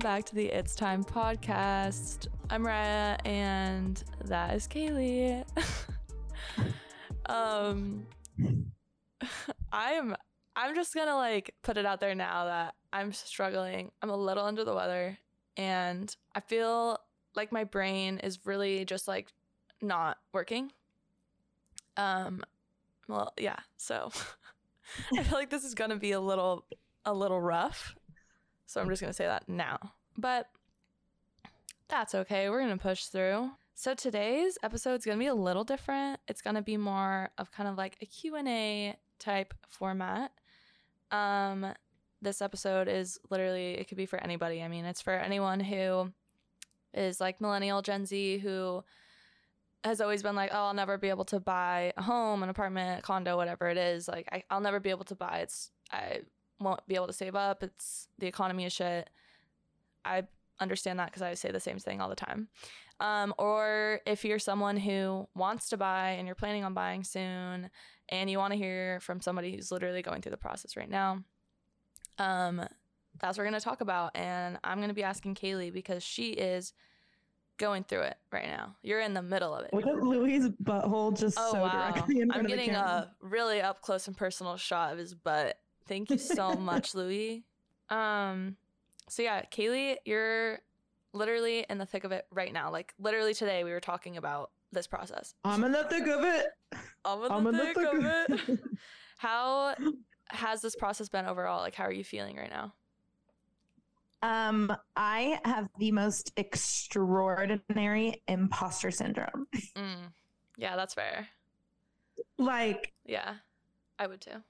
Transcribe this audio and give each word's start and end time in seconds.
back 0.00 0.24
to 0.24 0.34
the 0.34 0.46
It's 0.46 0.74
Time 0.74 1.04
podcast. 1.04 2.28
I'm 2.48 2.62
Mariah 2.62 3.18
and 3.26 4.02
that 4.24 4.54
is 4.54 4.66
Cailey. 4.66 5.44
um 7.26 8.06
I'm 9.70 10.16
I'm 10.56 10.74
just 10.74 10.94
gonna 10.94 11.16
like 11.16 11.54
put 11.62 11.76
it 11.76 11.84
out 11.84 12.00
there 12.00 12.14
now 12.14 12.46
that 12.46 12.74
I'm 12.94 13.12
struggling. 13.12 13.90
I'm 14.00 14.08
a 14.08 14.16
little 14.16 14.42
under 14.42 14.64
the 14.64 14.74
weather 14.74 15.18
and 15.58 16.16
I 16.34 16.40
feel 16.40 16.98
like 17.36 17.52
my 17.52 17.64
brain 17.64 18.20
is 18.20 18.46
really 18.46 18.86
just 18.86 19.06
like 19.06 19.28
not 19.82 20.16
working. 20.32 20.72
Um 21.98 22.42
well 23.06 23.34
yeah, 23.38 23.58
so 23.76 24.10
I 25.18 25.22
feel 25.24 25.36
like 25.36 25.50
this 25.50 25.64
is 25.64 25.74
gonna 25.74 25.96
be 25.96 26.12
a 26.12 26.20
little 26.20 26.64
a 27.04 27.12
little 27.12 27.40
rough. 27.40 27.94
So 28.70 28.80
I'm 28.80 28.88
just 28.88 29.02
gonna 29.02 29.12
say 29.12 29.26
that 29.26 29.48
now. 29.48 29.80
But 30.16 30.48
that's 31.88 32.14
okay. 32.14 32.48
We're 32.48 32.60
gonna 32.60 32.76
push 32.76 33.06
through. 33.06 33.50
So 33.74 33.94
today's 33.94 34.58
episode 34.62 34.94
is 34.94 35.04
gonna 35.04 35.18
be 35.18 35.26
a 35.26 35.34
little 35.34 35.64
different. 35.64 36.20
It's 36.28 36.40
gonna 36.40 36.62
be 36.62 36.76
more 36.76 37.30
of 37.36 37.50
kind 37.50 37.68
of 37.68 37.76
like 37.76 37.96
a 38.00 38.06
Q&A 38.06 38.96
type 39.18 39.54
format. 39.66 40.30
Um, 41.10 41.66
this 42.22 42.40
episode 42.40 42.86
is 42.86 43.18
literally 43.28 43.72
it 43.72 43.88
could 43.88 43.96
be 43.96 44.06
for 44.06 44.22
anybody. 44.22 44.62
I 44.62 44.68
mean, 44.68 44.84
it's 44.84 45.02
for 45.02 45.14
anyone 45.14 45.58
who 45.58 46.12
is 46.94 47.20
like 47.20 47.40
millennial 47.40 47.82
Gen 47.82 48.06
Z 48.06 48.38
who 48.38 48.84
has 49.82 50.00
always 50.00 50.22
been 50.22 50.36
like, 50.36 50.50
oh, 50.52 50.66
I'll 50.66 50.74
never 50.74 50.96
be 50.96 51.08
able 51.08 51.24
to 51.24 51.40
buy 51.40 51.92
a 51.96 52.02
home, 52.02 52.44
an 52.44 52.50
apartment, 52.50 53.00
a 53.00 53.02
condo, 53.02 53.36
whatever 53.36 53.68
it 53.68 53.78
is. 53.78 54.06
Like, 54.06 54.28
I, 54.30 54.44
I'll 54.48 54.60
never 54.60 54.78
be 54.78 54.90
able 54.90 55.06
to 55.06 55.16
buy. 55.16 55.38
It's 55.38 55.72
I 55.90 56.20
won't 56.60 56.86
be 56.86 56.94
able 56.94 57.06
to 57.06 57.12
save 57.12 57.34
up. 57.34 57.62
It's 57.62 58.08
the 58.18 58.26
economy 58.26 58.64
is 58.64 58.72
shit. 58.72 59.10
I 60.04 60.24
understand 60.60 60.98
that 60.98 61.06
because 61.06 61.22
I 61.22 61.34
say 61.34 61.50
the 61.50 61.60
same 61.60 61.78
thing 61.78 62.00
all 62.00 62.08
the 62.08 62.14
time. 62.14 62.48
Um, 63.00 63.34
or 63.38 64.00
if 64.06 64.24
you're 64.24 64.38
someone 64.38 64.76
who 64.76 65.26
wants 65.34 65.70
to 65.70 65.78
buy 65.78 66.10
and 66.10 66.26
you're 66.26 66.34
planning 66.34 66.64
on 66.64 66.74
buying 66.74 67.02
soon, 67.02 67.70
and 68.10 68.28
you 68.28 68.38
want 68.38 68.52
to 68.52 68.58
hear 68.58 69.00
from 69.00 69.20
somebody 69.20 69.54
who's 69.54 69.72
literally 69.72 70.02
going 70.02 70.20
through 70.20 70.30
the 70.30 70.36
process 70.36 70.76
right 70.76 70.90
now, 70.90 71.22
um, 72.18 72.56
that's 73.18 73.38
what 73.38 73.44
we're 73.44 73.50
going 73.50 73.60
to 73.60 73.64
talk 73.64 73.80
about. 73.80 74.16
And 74.16 74.58
I'm 74.64 74.78
going 74.78 74.88
to 74.88 74.94
be 74.94 75.02
asking 75.02 75.36
Cailey 75.36 75.72
because 75.72 76.02
she 76.02 76.30
is 76.32 76.72
going 77.56 77.84
through 77.84 78.02
it 78.02 78.16
right 78.32 78.46
now. 78.46 78.74
You're 78.82 79.00
in 79.00 79.14
the 79.14 79.22
middle 79.22 79.54
of 79.54 79.64
it. 79.64 79.72
Look 79.72 79.86
at 79.86 80.02
Louis' 80.02 80.48
butthole 80.62 81.16
just 81.16 81.38
Oh 81.38 81.52
so 81.52 81.62
wow! 81.62 81.92
directly 81.92 82.20
in 82.20 82.28
front 82.28 82.40
I'm 82.40 82.46
of 82.46 82.50
the 82.50 82.56
getting 82.56 82.74
a 82.74 83.12
really 83.20 83.60
up 83.60 83.80
close 83.80 84.08
and 84.08 84.16
personal 84.16 84.56
shot 84.56 84.92
of 84.92 84.98
his 84.98 85.14
butt. 85.14 85.56
Thank 85.90 86.08
you 86.10 86.18
so 86.18 86.54
much, 86.54 86.94
Louis. 86.94 87.42
Um, 87.88 88.56
so 89.08 89.22
yeah, 89.22 89.42
Cailey, 89.50 89.96
you're 90.04 90.60
literally 91.12 91.66
in 91.68 91.78
the 91.78 91.84
thick 91.84 92.04
of 92.04 92.12
it 92.12 92.28
right 92.30 92.52
now. 92.52 92.70
Like 92.70 92.94
literally 93.00 93.34
today, 93.34 93.64
we 93.64 93.72
were 93.72 93.80
talking 93.80 94.16
about 94.16 94.52
this 94.70 94.86
process. 94.86 95.34
I'm 95.44 95.64
in 95.64 95.72
the 95.72 95.82
thick 95.82 96.06
of 96.06 96.22
it. 96.22 96.46
I'm 97.04 97.24
in 97.24 97.32
I'm 97.32 97.42
the 97.42 97.50
in 97.50 97.56
the 97.56 97.64
thick 97.64 97.76
thick 97.76 97.92
of 97.92 98.04
it. 98.04 98.60
How 99.18 99.74
has 100.28 100.62
this 100.62 100.76
process 100.76 101.08
been 101.08 101.26
overall? 101.26 101.58
Like, 101.60 101.74
how 101.74 101.84
are 101.84 101.92
you 101.92 102.04
feeling 102.04 102.36
right 102.36 102.48
now? 102.48 102.72
Um, 104.22 104.72
I 104.96 105.40
have 105.44 105.68
the 105.78 105.90
most 105.90 106.32
extraordinary 106.36 108.22
imposter 108.28 108.92
syndrome. 108.92 109.48
Mm. 109.76 110.12
Yeah, 110.56 110.76
that's 110.76 110.94
fair. 110.94 111.26
like, 112.38 112.92
Yeah, 113.04 113.34
I 113.98 114.06
would 114.06 114.20
too. 114.20 114.42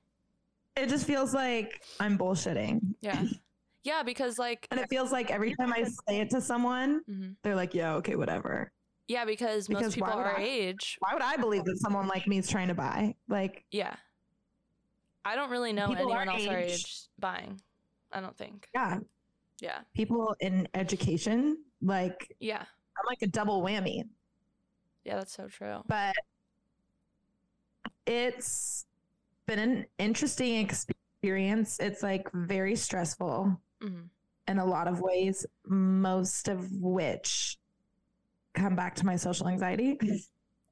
It 0.77 0.89
just 0.89 1.07
feels 1.07 1.35
like 1.35 1.83
I'm 1.99 2.17
bullshitting. 2.19 2.81
Yeah, 3.01 3.25
yeah, 3.83 4.03
because 4.03 4.39
like 4.39 4.67
And 4.71 4.81
it 4.81 4.89
feels 4.89 5.13
like 5.13 5.31
every 5.31 5.55
time 5.57 5.73
I 5.73 5.85
say 5.85 6.21
it 6.21 6.31
to 6.31 6.41
someone, 6.41 7.03
Mhm. 7.09 7.37
they're 7.43 7.57
like, 7.57 7.75
yeah, 7.75 7.95
okay, 7.97 8.17
whatever. 8.17 8.73
yeah, 9.09 9.25
because, 9.25 9.69
most 9.69 9.79
Because 9.81 9.95
people 9.95 10.09
why 10.11 10.17
would 10.17 10.27
our 10.27 10.39
I- 10.39 10.43
age 10.43 10.97
Why 11.01 11.13
would 11.15 11.23
I 11.23 11.37
believe 11.37 11.65
that 11.65 11.79
someone 11.79 12.07
like 12.09 12.27
me 12.27 12.39
is 12.39 12.49
trying 12.49 12.69
to 12.69 12.75
buy? 12.75 13.15
Like, 13.29 13.65
Yeah. 13.71 13.97
I 15.25 15.35
don't 15.37 15.51
really 15.51 15.73
know 15.73 15.93
anyone 15.93 16.29
our 16.29 16.35
else 16.35 16.47
our 16.47 16.59
age- 16.59 16.73
age 16.73 17.09
buying. 17.19 17.61
I 18.13 18.21
don't 18.21 18.37
think. 18.37 18.69
yeah, 18.75 19.01
Yeah. 19.61 19.81
people 19.95 20.35
in 20.41 20.67
education, 20.75 21.65
like, 21.83 22.35
Yeah. 22.41 22.61
I'm 22.97 23.07
like 23.07 23.23
a 23.23 23.27
double 23.27 23.63
whammy. 23.63 24.09
Yeah, 25.05 25.17
that's 25.17 25.33
so 25.35 25.49
true. 25.49 25.83
but 25.87 26.15
it's 28.07 28.87
been 29.51 29.59
an 29.59 29.85
interesting 29.99 30.65
experience. 30.65 31.79
It's 31.81 32.03
like 32.05 32.29
very 32.33 32.77
stressful 32.77 33.61
hmm 33.83 34.01
in 34.49 34.59
a 34.59 34.65
lot 34.65 34.89
of 34.89 35.01
ways, 35.01 35.47
most 35.69 36.49
of 36.49 36.67
which 36.73 37.57
come 38.55 38.75
back 38.75 38.97
to 38.97 39.07
my 39.07 39.15
social 39.15 39.47
anxiety 39.47 39.97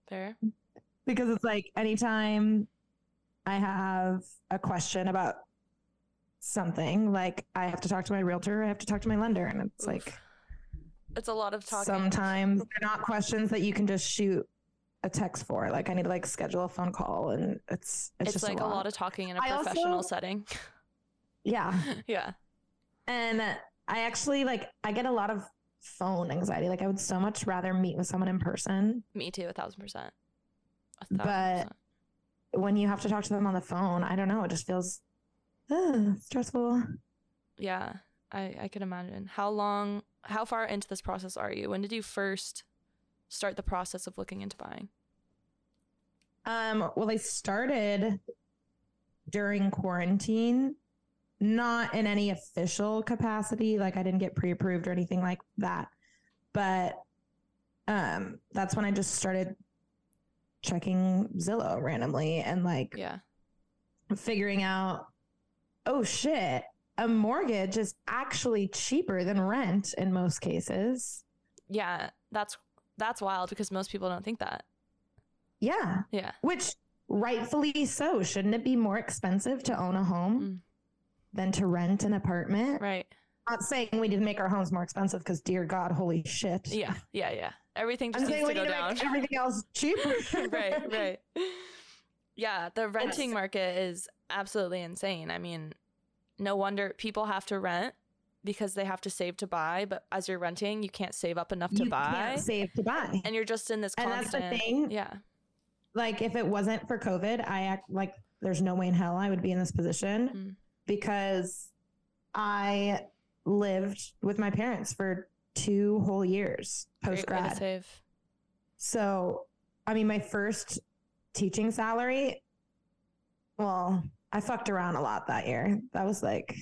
Fair. 0.09 0.37
because 1.07 1.29
it's 1.29 1.45
like 1.45 1.71
anytime 1.77 2.67
I 3.47 3.57
have 3.59 4.25
a 4.51 4.59
question 4.59 5.07
about 5.07 5.37
something, 6.41 7.13
like 7.13 7.47
I 7.55 7.69
have 7.69 7.81
to 7.83 7.89
talk 7.89 8.05
to 8.07 8.13
my 8.13 8.19
realtor, 8.21 8.65
I 8.65 8.69
have 8.69 8.79
to 8.79 8.87
talk 8.87 9.01
to 9.03 9.09
my 9.09 9.17
lender, 9.17 9.47
and 9.47 9.61
it's 9.63 9.85
Oof. 9.85 9.89
like 9.89 10.15
It's 11.17 11.29
a 11.29 11.35
lot 11.35 11.55
of 11.55 11.65
talking. 11.65 11.85
sometimes 11.85 12.59
they're 12.59 12.89
not 12.89 13.03
questions 13.03 13.49
that 13.51 13.61
you 13.61 13.73
can 13.73 13.87
just 13.87 14.11
shoot 14.11 14.45
a 15.03 15.11
text 15.11 15.47
for. 15.47 15.71
Like 15.71 15.89
I 15.91 15.95
need 15.95 16.05
to 16.05 16.09
like 16.09 16.27
schedule 16.27 16.65
a 16.65 16.69
phone 16.69 16.93
call, 16.93 17.31
and 17.31 17.61
it's 17.69 18.13
it's, 18.21 18.29
it's 18.29 18.33
just 18.33 18.45
like 18.49 18.61
a 18.61 18.65
lot. 18.67 18.87
of 18.87 18.93
talking 18.93 19.29
in 19.29 19.37
a 19.37 19.41
I 19.43 19.51
also- 19.51 19.65
professional 19.71 20.03
setting. 20.03 20.45
yeah. 21.45 21.79
yeah. 22.07 22.33
And 23.07 23.41
I 23.41 24.01
actually 24.03 24.45
like 24.45 24.69
I 24.85 24.93
get 24.93 25.07
a 25.07 25.11
lot 25.13 25.31
of 25.31 25.43
phone 25.81 26.31
anxiety. 26.31 26.69
Like 26.69 26.83
I 26.83 26.87
would 26.87 27.01
so 27.01 27.19
much 27.21 27.47
rather 27.47 27.73
meet 27.73 27.97
with 27.97 28.07
someone 28.07 28.29
in 28.29 28.39
person. 28.39 29.03
Me 29.15 29.31
too, 29.31 29.47
a 29.49 29.53
thousand 29.53 29.81
percent. 29.81 30.13
A 31.01 31.05
thousand 31.07 31.17
But- 31.19 31.53
percent. 31.55 31.73
When 32.53 32.79
you 32.79 32.89
have 32.89 33.03
to 33.03 33.11
talk 33.11 33.25
to 33.25 33.29
them 33.35 33.47
on 33.47 33.53
the 33.53 33.61
phone, 33.61 34.03
I 34.03 34.17
don't 34.17 34.27
know. 34.27 34.43
It 34.43 34.49
just 34.49 34.67
feels 34.67 35.03
uh, 35.71 36.15
stressful. 36.19 36.83
Yeah, 37.59 37.93
I, 38.33 38.57
I 38.63 38.69
can 38.69 38.83
imagine. 38.83 39.27
How 39.27 39.51
long, 39.51 40.03
how 40.23 40.47
far 40.47 40.65
into 40.65 40.89
this 40.89 41.03
process 41.03 41.37
are 41.37 41.53
you? 41.53 41.69
When 41.69 41.83
did 41.83 41.93
you 41.93 42.01
first 42.01 42.65
start 43.29 43.57
the 43.57 43.63
process 43.63 44.07
of 44.07 44.17
looking 44.19 44.41
into 44.41 44.57
buying? 44.57 44.89
Um, 46.45 46.91
well, 46.97 47.11
I 47.11 47.17
started 47.17 48.21
during 49.31 49.71
quarantine, 49.71 50.75
not 51.41 51.95
in 51.95 52.07
any 52.07 52.31
official 52.31 53.03
capacity. 53.03 53.79
Like 53.79 53.97
I 53.97 54.03
didn't 54.03 54.21
get 54.21 54.35
pre-approved 54.35 54.87
or 54.87 54.93
anything 54.93 55.21
like 55.21 55.41
that. 55.59 55.89
But 56.55 56.95
um, 57.87 58.39
that's 58.53 58.75
when 58.75 58.85
I 58.85 58.91
just 58.91 59.15
started 59.15 59.55
checking 60.63 61.29
Zillow 61.39 61.81
randomly 61.83 62.39
and 62.41 62.65
like 62.65 62.95
Yeah. 62.97 63.19
figuring 64.17 64.63
out, 64.63 65.07
oh 65.87 66.03
shit, 66.03 66.65
a 66.97 67.07
mortgage 67.07 67.77
is 67.77 67.95
actually 68.09 68.69
cheaper 68.69 69.23
than 69.23 69.41
rent 69.41 69.95
in 69.99 70.13
most 70.13 70.41
cases. 70.41 71.25
Yeah, 71.69 72.11
that's 72.33 72.57
that's 72.99 73.23
wild 73.23 73.49
because 73.49 73.71
most 73.71 73.91
people 73.91 74.09
don't 74.09 74.25
think 74.25 74.41
that. 74.41 74.65
Yeah. 75.61 76.03
Yeah. 76.13 76.33
Which 76.43 76.75
rightfully 77.09 77.87
so. 77.87 78.23
Shouldn't 78.23 78.55
it 78.55 78.65
be 78.65 78.77
more 78.77 78.99
expensive 78.99 79.63
to 79.65 79.81
own 79.81 79.97
a 79.97 80.05
home 80.05 80.43
Mm. 80.43 80.59
than 81.33 81.53
to 81.53 81.67
rent 81.67 82.05
an 82.05 82.13
apartment? 82.13 82.81
Right. 82.83 83.07
Not 83.49 83.63
saying 83.63 83.89
we 83.95 84.09
need 84.09 84.19
to 84.19 84.23
make 84.25 84.41
our 84.41 84.49
homes 84.49 84.71
more 84.73 84.83
expensive 84.83 85.21
because 85.21 85.41
dear 85.41 85.65
God, 85.65 85.91
holy 85.93 86.23
shit. 86.27 86.69
Yeah. 86.69 86.95
Yeah. 87.13 87.31
Yeah. 87.31 87.53
Everything 87.77 88.11
I'm 88.15 88.21
just 88.21 88.31
saying 88.33 88.45
needs 88.47 88.49
we 88.49 88.55
to 88.55 88.61
need 88.61 88.67
go 88.69 88.73
to 88.75 88.79
down. 88.79 88.95
make 88.95 89.05
everything 89.05 89.39
else 89.39 89.65
cheaper. 89.73 90.15
right, 90.53 90.93
right. 90.93 91.19
Yeah, 92.37 92.69
the 92.75 92.89
renting 92.89 93.33
market 93.33 93.79
is 93.79 94.09
absolutely 94.31 94.83
insane. 94.83 95.31
I 95.31 95.39
mean, 95.39 95.73
no 96.39 96.57
wonder 96.57 96.95
people 96.99 97.27
have 97.27 97.47
to 97.47 97.59
rent 97.59 97.95
because 98.45 98.75
they 98.75 98.85
have 98.85 99.01
to 99.03 99.11
save 99.11 99.37
to 99.39 99.47
buy, 99.47 99.85
but 99.89 100.05
as 100.13 100.29
you're 100.29 100.39
renting, 100.39 100.83
you 100.83 100.89
can't 100.91 101.15
save 101.15 101.37
up 101.39 101.53
enough 101.53 101.71
to 101.73 101.85
you 101.85 101.91
buy. 101.91 102.13
can't 102.13 102.41
save 102.41 102.73
to 102.75 102.83
buy. 102.83 103.21
and 103.25 103.35
you're 103.35 103.45
just 103.45 103.71
in 103.71 103.81
this 103.81 103.95
Constant, 103.95 104.43
And 104.45 104.53
that's 104.53 104.59
the 104.59 104.59
thing. 104.59 104.91
Yeah. 104.91 105.13
like 105.95 106.23
if 106.23 106.37
it 106.37 106.47
wasn't 106.47 106.87
for 106.89 106.99
COVID, 106.99 107.47
I 107.49 107.63
act 107.65 107.91
like 107.91 108.15
there's 108.41 108.63
no 108.63 108.75
way 108.75 108.87
in 108.89 108.95
hell 108.95 109.17
I 109.17 109.29
would 109.31 109.43
be 109.43 109.51
in 109.53 109.59
this 109.59 109.73
position 109.73 110.29
Mm. 110.29 110.57
because 110.87 111.71
I 112.35 113.01
lived 113.45 114.13
with 114.23 114.39
my 114.39 114.51
parents 114.51 114.93
for 114.93 115.29
two 115.55 115.99
whole 116.01 116.25
years 116.25 116.87
post 117.03 117.27
Great 117.27 117.43
way 117.43 117.49
to 117.49 117.55
grad. 117.59 117.85
So, 118.77 119.47
I 119.87 119.95
mean, 119.95 120.07
my 120.07 120.21
first 120.21 120.79
teaching 121.35 121.71
salary, 121.73 122.43
well, 123.57 124.05
I 124.33 124.41
fucked 124.41 124.69
around 124.69 124.95
a 124.97 125.01
lot 125.03 125.27
that 125.29 125.47
year. 125.49 125.81
That 125.93 126.05
was 126.07 126.23
like, 126.23 126.55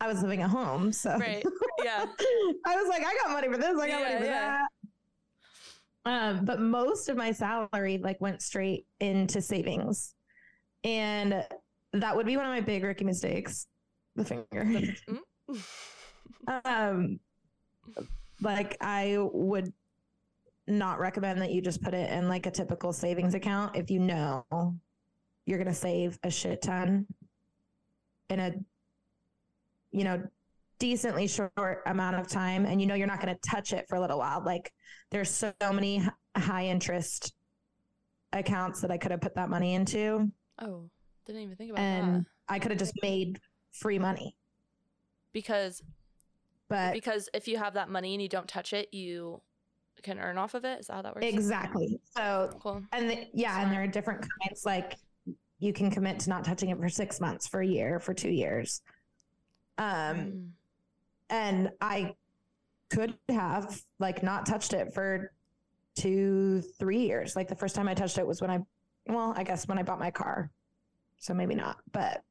I 0.00 0.08
was 0.08 0.22
living 0.22 0.42
at 0.42 0.50
home. 0.50 0.92
So, 0.92 1.16
Right. 1.18 1.44
Yeah. 1.82 2.04
I 2.66 2.76
was 2.76 2.88
like, 2.88 3.02
I 3.04 3.16
got 3.22 3.30
money 3.32 3.48
for 3.48 3.56
this. 3.56 3.78
I 3.78 3.88
got 3.88 3.88
Yeah, 3.88 3.98
money 4.00 4.18
for 4.18 4.24
yeah. 4.24 4.58
that. 6.04 6.10
Um, 6.38 6.44
but 6.44 6.60
most 6.60 7.08
of 7.08 7.16
my 7.16 7.32
salary 7.32 7.98
like 7.98 8.20
went 8.20 8.40
straight 8.40 8.86
into 9.00 9.42
savings, 9.42 10.14
and 10.84 11.44
that 11.92 12.14
would 12.14 12.26
be 12.26 12.36
one 12.36 12.46
of 12.46 12.52
my 12.52 12.60
big 12.60 12.84
rookie 12.84 13.04
mistakes. 13.04 13.66
The 14.14 14.24
finger. 14.24 14.80
Um, 16.64 17.18
like 18.40 18.76
I 18.80 19.16
would 19.18 19.72
not 20.66 20.98
recommend 20.98 21.40
that 21.42 21.50
you 21.52 21.62
just 21.62 21.82
put 21.82 21.94
it 21.94 22.10
in 22.10 22.28
like 22.28 22.46
a 22.46 22.50
typical 22.50 22.92
savings 22.92 23.34
account 23.34 23.76
if 23.76 23.90
you 23.90 24.00
know 24.00 24.44
you're 25.44 25.58
going 25.58 25.68
to 25.68 25.74
save 25.74 26.18
a 26.24 26.30
shit 26.30 26.62
ton 26.62 27.06
in 28.28 28.40
a 28.40 28.52
you 29.96 30.04
know 30.04 30.22
decently 30.78 31.26
short 31.26 31.82
amount 31.86 32.16
of 32.16 32.28
time 32.28 32.66
and 32.66 32.80
you 32.82 32.86
know 32.86 32.94
you're 32.94 33.06
not 33.06 33.20
going 33.20 33.34
to 33.34 33.50
touch 33.50 33.72
it 33.72 33.86
for 33.88 33.96
a 33.96 34.00
little 34.00 34.18
while 34.18 34.42
like 34.44 34.70
there's 35.10 35.30
so 35.30 35.52
many 35.72 36.06
high 36.36 36.66
interest 36.66 37.32
accounts 38.34 38.82
that 38.82 38.90
I 38.90 38.98
could 38.98 39.10
have 39.10 39.22
put 39.22 39.34
that 39.36 39.48
money 39.48 39.74
into 39.74 40.30
Oh, 40.60 40.88
didn't 41.26 41.42
even 41.42 41.56
think 41.56 41.70
about 41.70 41.82
and 41.82 42.08
that. 42.08 42.12
And 42.14 42.26
I 42.48 42.58
could 42.58 42.72
have 42.72 42.78
just 42.78 42.92
made 43.02 43.40
free 43.72 43.98
money 43.98 44.36
Because 45.32 45.82
but 46.68 46.92
because 46.92 47.30
if 47.32 47.48
you 47.48 47.56
have 47.56 47.74
that 47.74 47.88
money 47.88 48.12
and 48.12 48.20
you 48.22 48.28
don't 48.28 48.48
touch 48.48 48.74
it, 48.74 48.92
you 48.92 49.40
can 50.02 50.18
earn 50.18 50.36
off 50.36 50.52
of 50.52 50.66
it. 50.66 50.80
Is 50.80 50.88
that 50.88 50.94
how 50.94 51.02
that 51.02 51.14
works? 51.14 51.26
exactly 51.26 51.98
so 52.14 52.50
Cool. 52.60 52.82
And 52.92 53.08
the, 53.08 53.26
yeah, 53.32 53.62
and 53.62 53.72
there 53.72 53.82
are 53.82 53.86
different 53.86 54.20
kinds. 54.42 54.66
Like 54.66 54.98
you 55.58 55.72
can 55.72 55.90
commit 55.90 56.18
to 56.20 56.28
not 56.28 56.44
touching 56.44 56.68
it 56.68 56.78
for 56.78 56.90
six 56.90 57.18
months, 57.18 57.48
for 57.48 57.62
a 57.62 57.66
year, 57.66 57.98
for 57.98 58.12
two 58.12 58.28
years. 58.30 58.82
Um, 59.78 60.16
Mm. 60.16 60.48
and 61.30 61.70
I 61.80 62.14
could 62.90 63.18
have 63.28 63.82
like 63.98 64.22
not 64.22 64.46
touched 64.46 64.72
it 64.72 64.94
for 64.94 65.32
two, 65.96 66.62
three 66.78 67.00
years. 67.00 67.34
Like 67.36 67.48
the 67.48 67.56
first 67.56 67.74
time 67.74 67.88
I 67.88 67.94
touched 67.94 68.18
it 68.18 68.26
was 68.26 68.40
when 68.40 68.50
I, 68.50 68.60
well, 69.06 69.34
I 69.36 69.42
guess 69.44 69.66
when 69.68 69.78
I 69.78 69.82
bought 69.82 69.98
my 69.98 70.10
car. 70.10 70.50
So 71.18 71.34
maybe 71.34 71.54
not, 71.54 71.78
but 71.92 72.22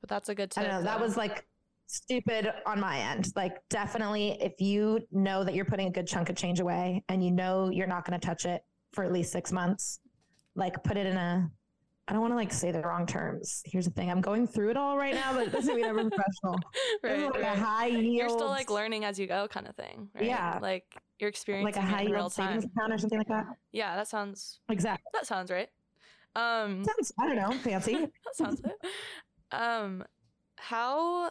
But 0.00 0.08
that's 0.08 0.28
a 0.28 0.34
good 0.34 0.50
tip. 0.50 0.62
I 0.62 0.66
don't 0.66 0.76
know. 0.78 0.82
That 0.84 1.00
was 1.00 1.16
like 1.16 1.46
stupid 1.86 2.50
on 2.66 2.78
my 2.80 2.98
end. 2.98 3.32
Like, 3.34 3.56
definitely, 3.68 4.38
if 4.40 4.60
you 4.60 5.00
know 5.10 5.42
that 5.44 5.54
you're 5.54 5.64
putting 5.64 5.88
a 5.88 5.90
good 5.90 6.06
chunk 6.06 6.30
of 6.30 6.36
change 6.36 6.60
away 6.60 7.02
and 7.08 7.22
you 7.24 7.30
know 7.30 7.68
you're 7.70 7.86
not 7.86 8.04
going 8.04 8.18
to 8.18 8.24
touch 8.24 8.44
it 8.46 8.62
for 8.92 9.02
at 9.04 9.12
least 9.12 9.32
six 9.32 9.50
months, 9.52 9.98
like, 10.54 10.82
put 10.84 10.96
it 10.96 11.06
in 11.06 11.16
a. 11.16 11.50
I 12.10 12.12
don't 12.12 12.22
want 12.22 12.32
to 12.32 12.36
like 12.36 12.52
say 12.52 12.72
the 12.72 12.80
wrong 12.80 13.06
terms. 13.06 13.62
Here's 13.64 13.84
the 13.84 13.92
thing: 13.92 14.10
I'm 14.10 14.20
going 14.20 14.48
through 14.48 14.70
it 14.70 14.76
all 14.76 14.98
right 14.98 15.14
now, 15.14 15.32
but 15.32 15.46
it 15.46 15.52
doesn't 15.52 15.76
mean 15.76 15.84
I'm 15.84 15.96
a 15.96 16.10
professional. 16.10 16.58
Right, 17.04 17.22
like 17.22 17.34
right. 17.34 17.56
a 17.56 17.60
high 17.60 17.86
yield. 17.86 18.14
You're 18.14 18.28
still 18.28 18.48
like 18.48 18.68
learning 18.68 19.04
as 19.04 19.16
you 19.16 19.28
go, 19.28 19.46
kind 19.46 19.68
of 19.68 19.76
thing. 19.76 20.08
Right? 20.16 20.24
Yeah. 20.24 20.58
Like 20.60 20.86
you're 21.20 21.28
experiencing 21.28 21.72
like 21.72 21.76
a 21.76 21.86
high 21.86 22.02
yield 22.02 22.32
savings 22.32 22.64
time. 22.64 22.72
account 22.76 22.92
or 22.94 22.98
something 22.98 23.18
like 23.18 23.28
that. 23.28 23.46
Yeah, 23.70 23.94
that 23.94 24.08
sounds 24.08 24.58
Exactly. 24.68 25.04
that 25.12 25.24
sounds 25.24 25.52
right. 25.52 25.68
Um, 26.34 26.84
Sounds 26.84 27.12
I 27.20 27.28
don't 27.28 27.36
know 27.36 27.52
fancy. 27.58 27.94
that 28.24 28.34
sounds 28.34 28.60
it. 28.60 28.72
Um, 29.52 30.04
how? 30.56 31.30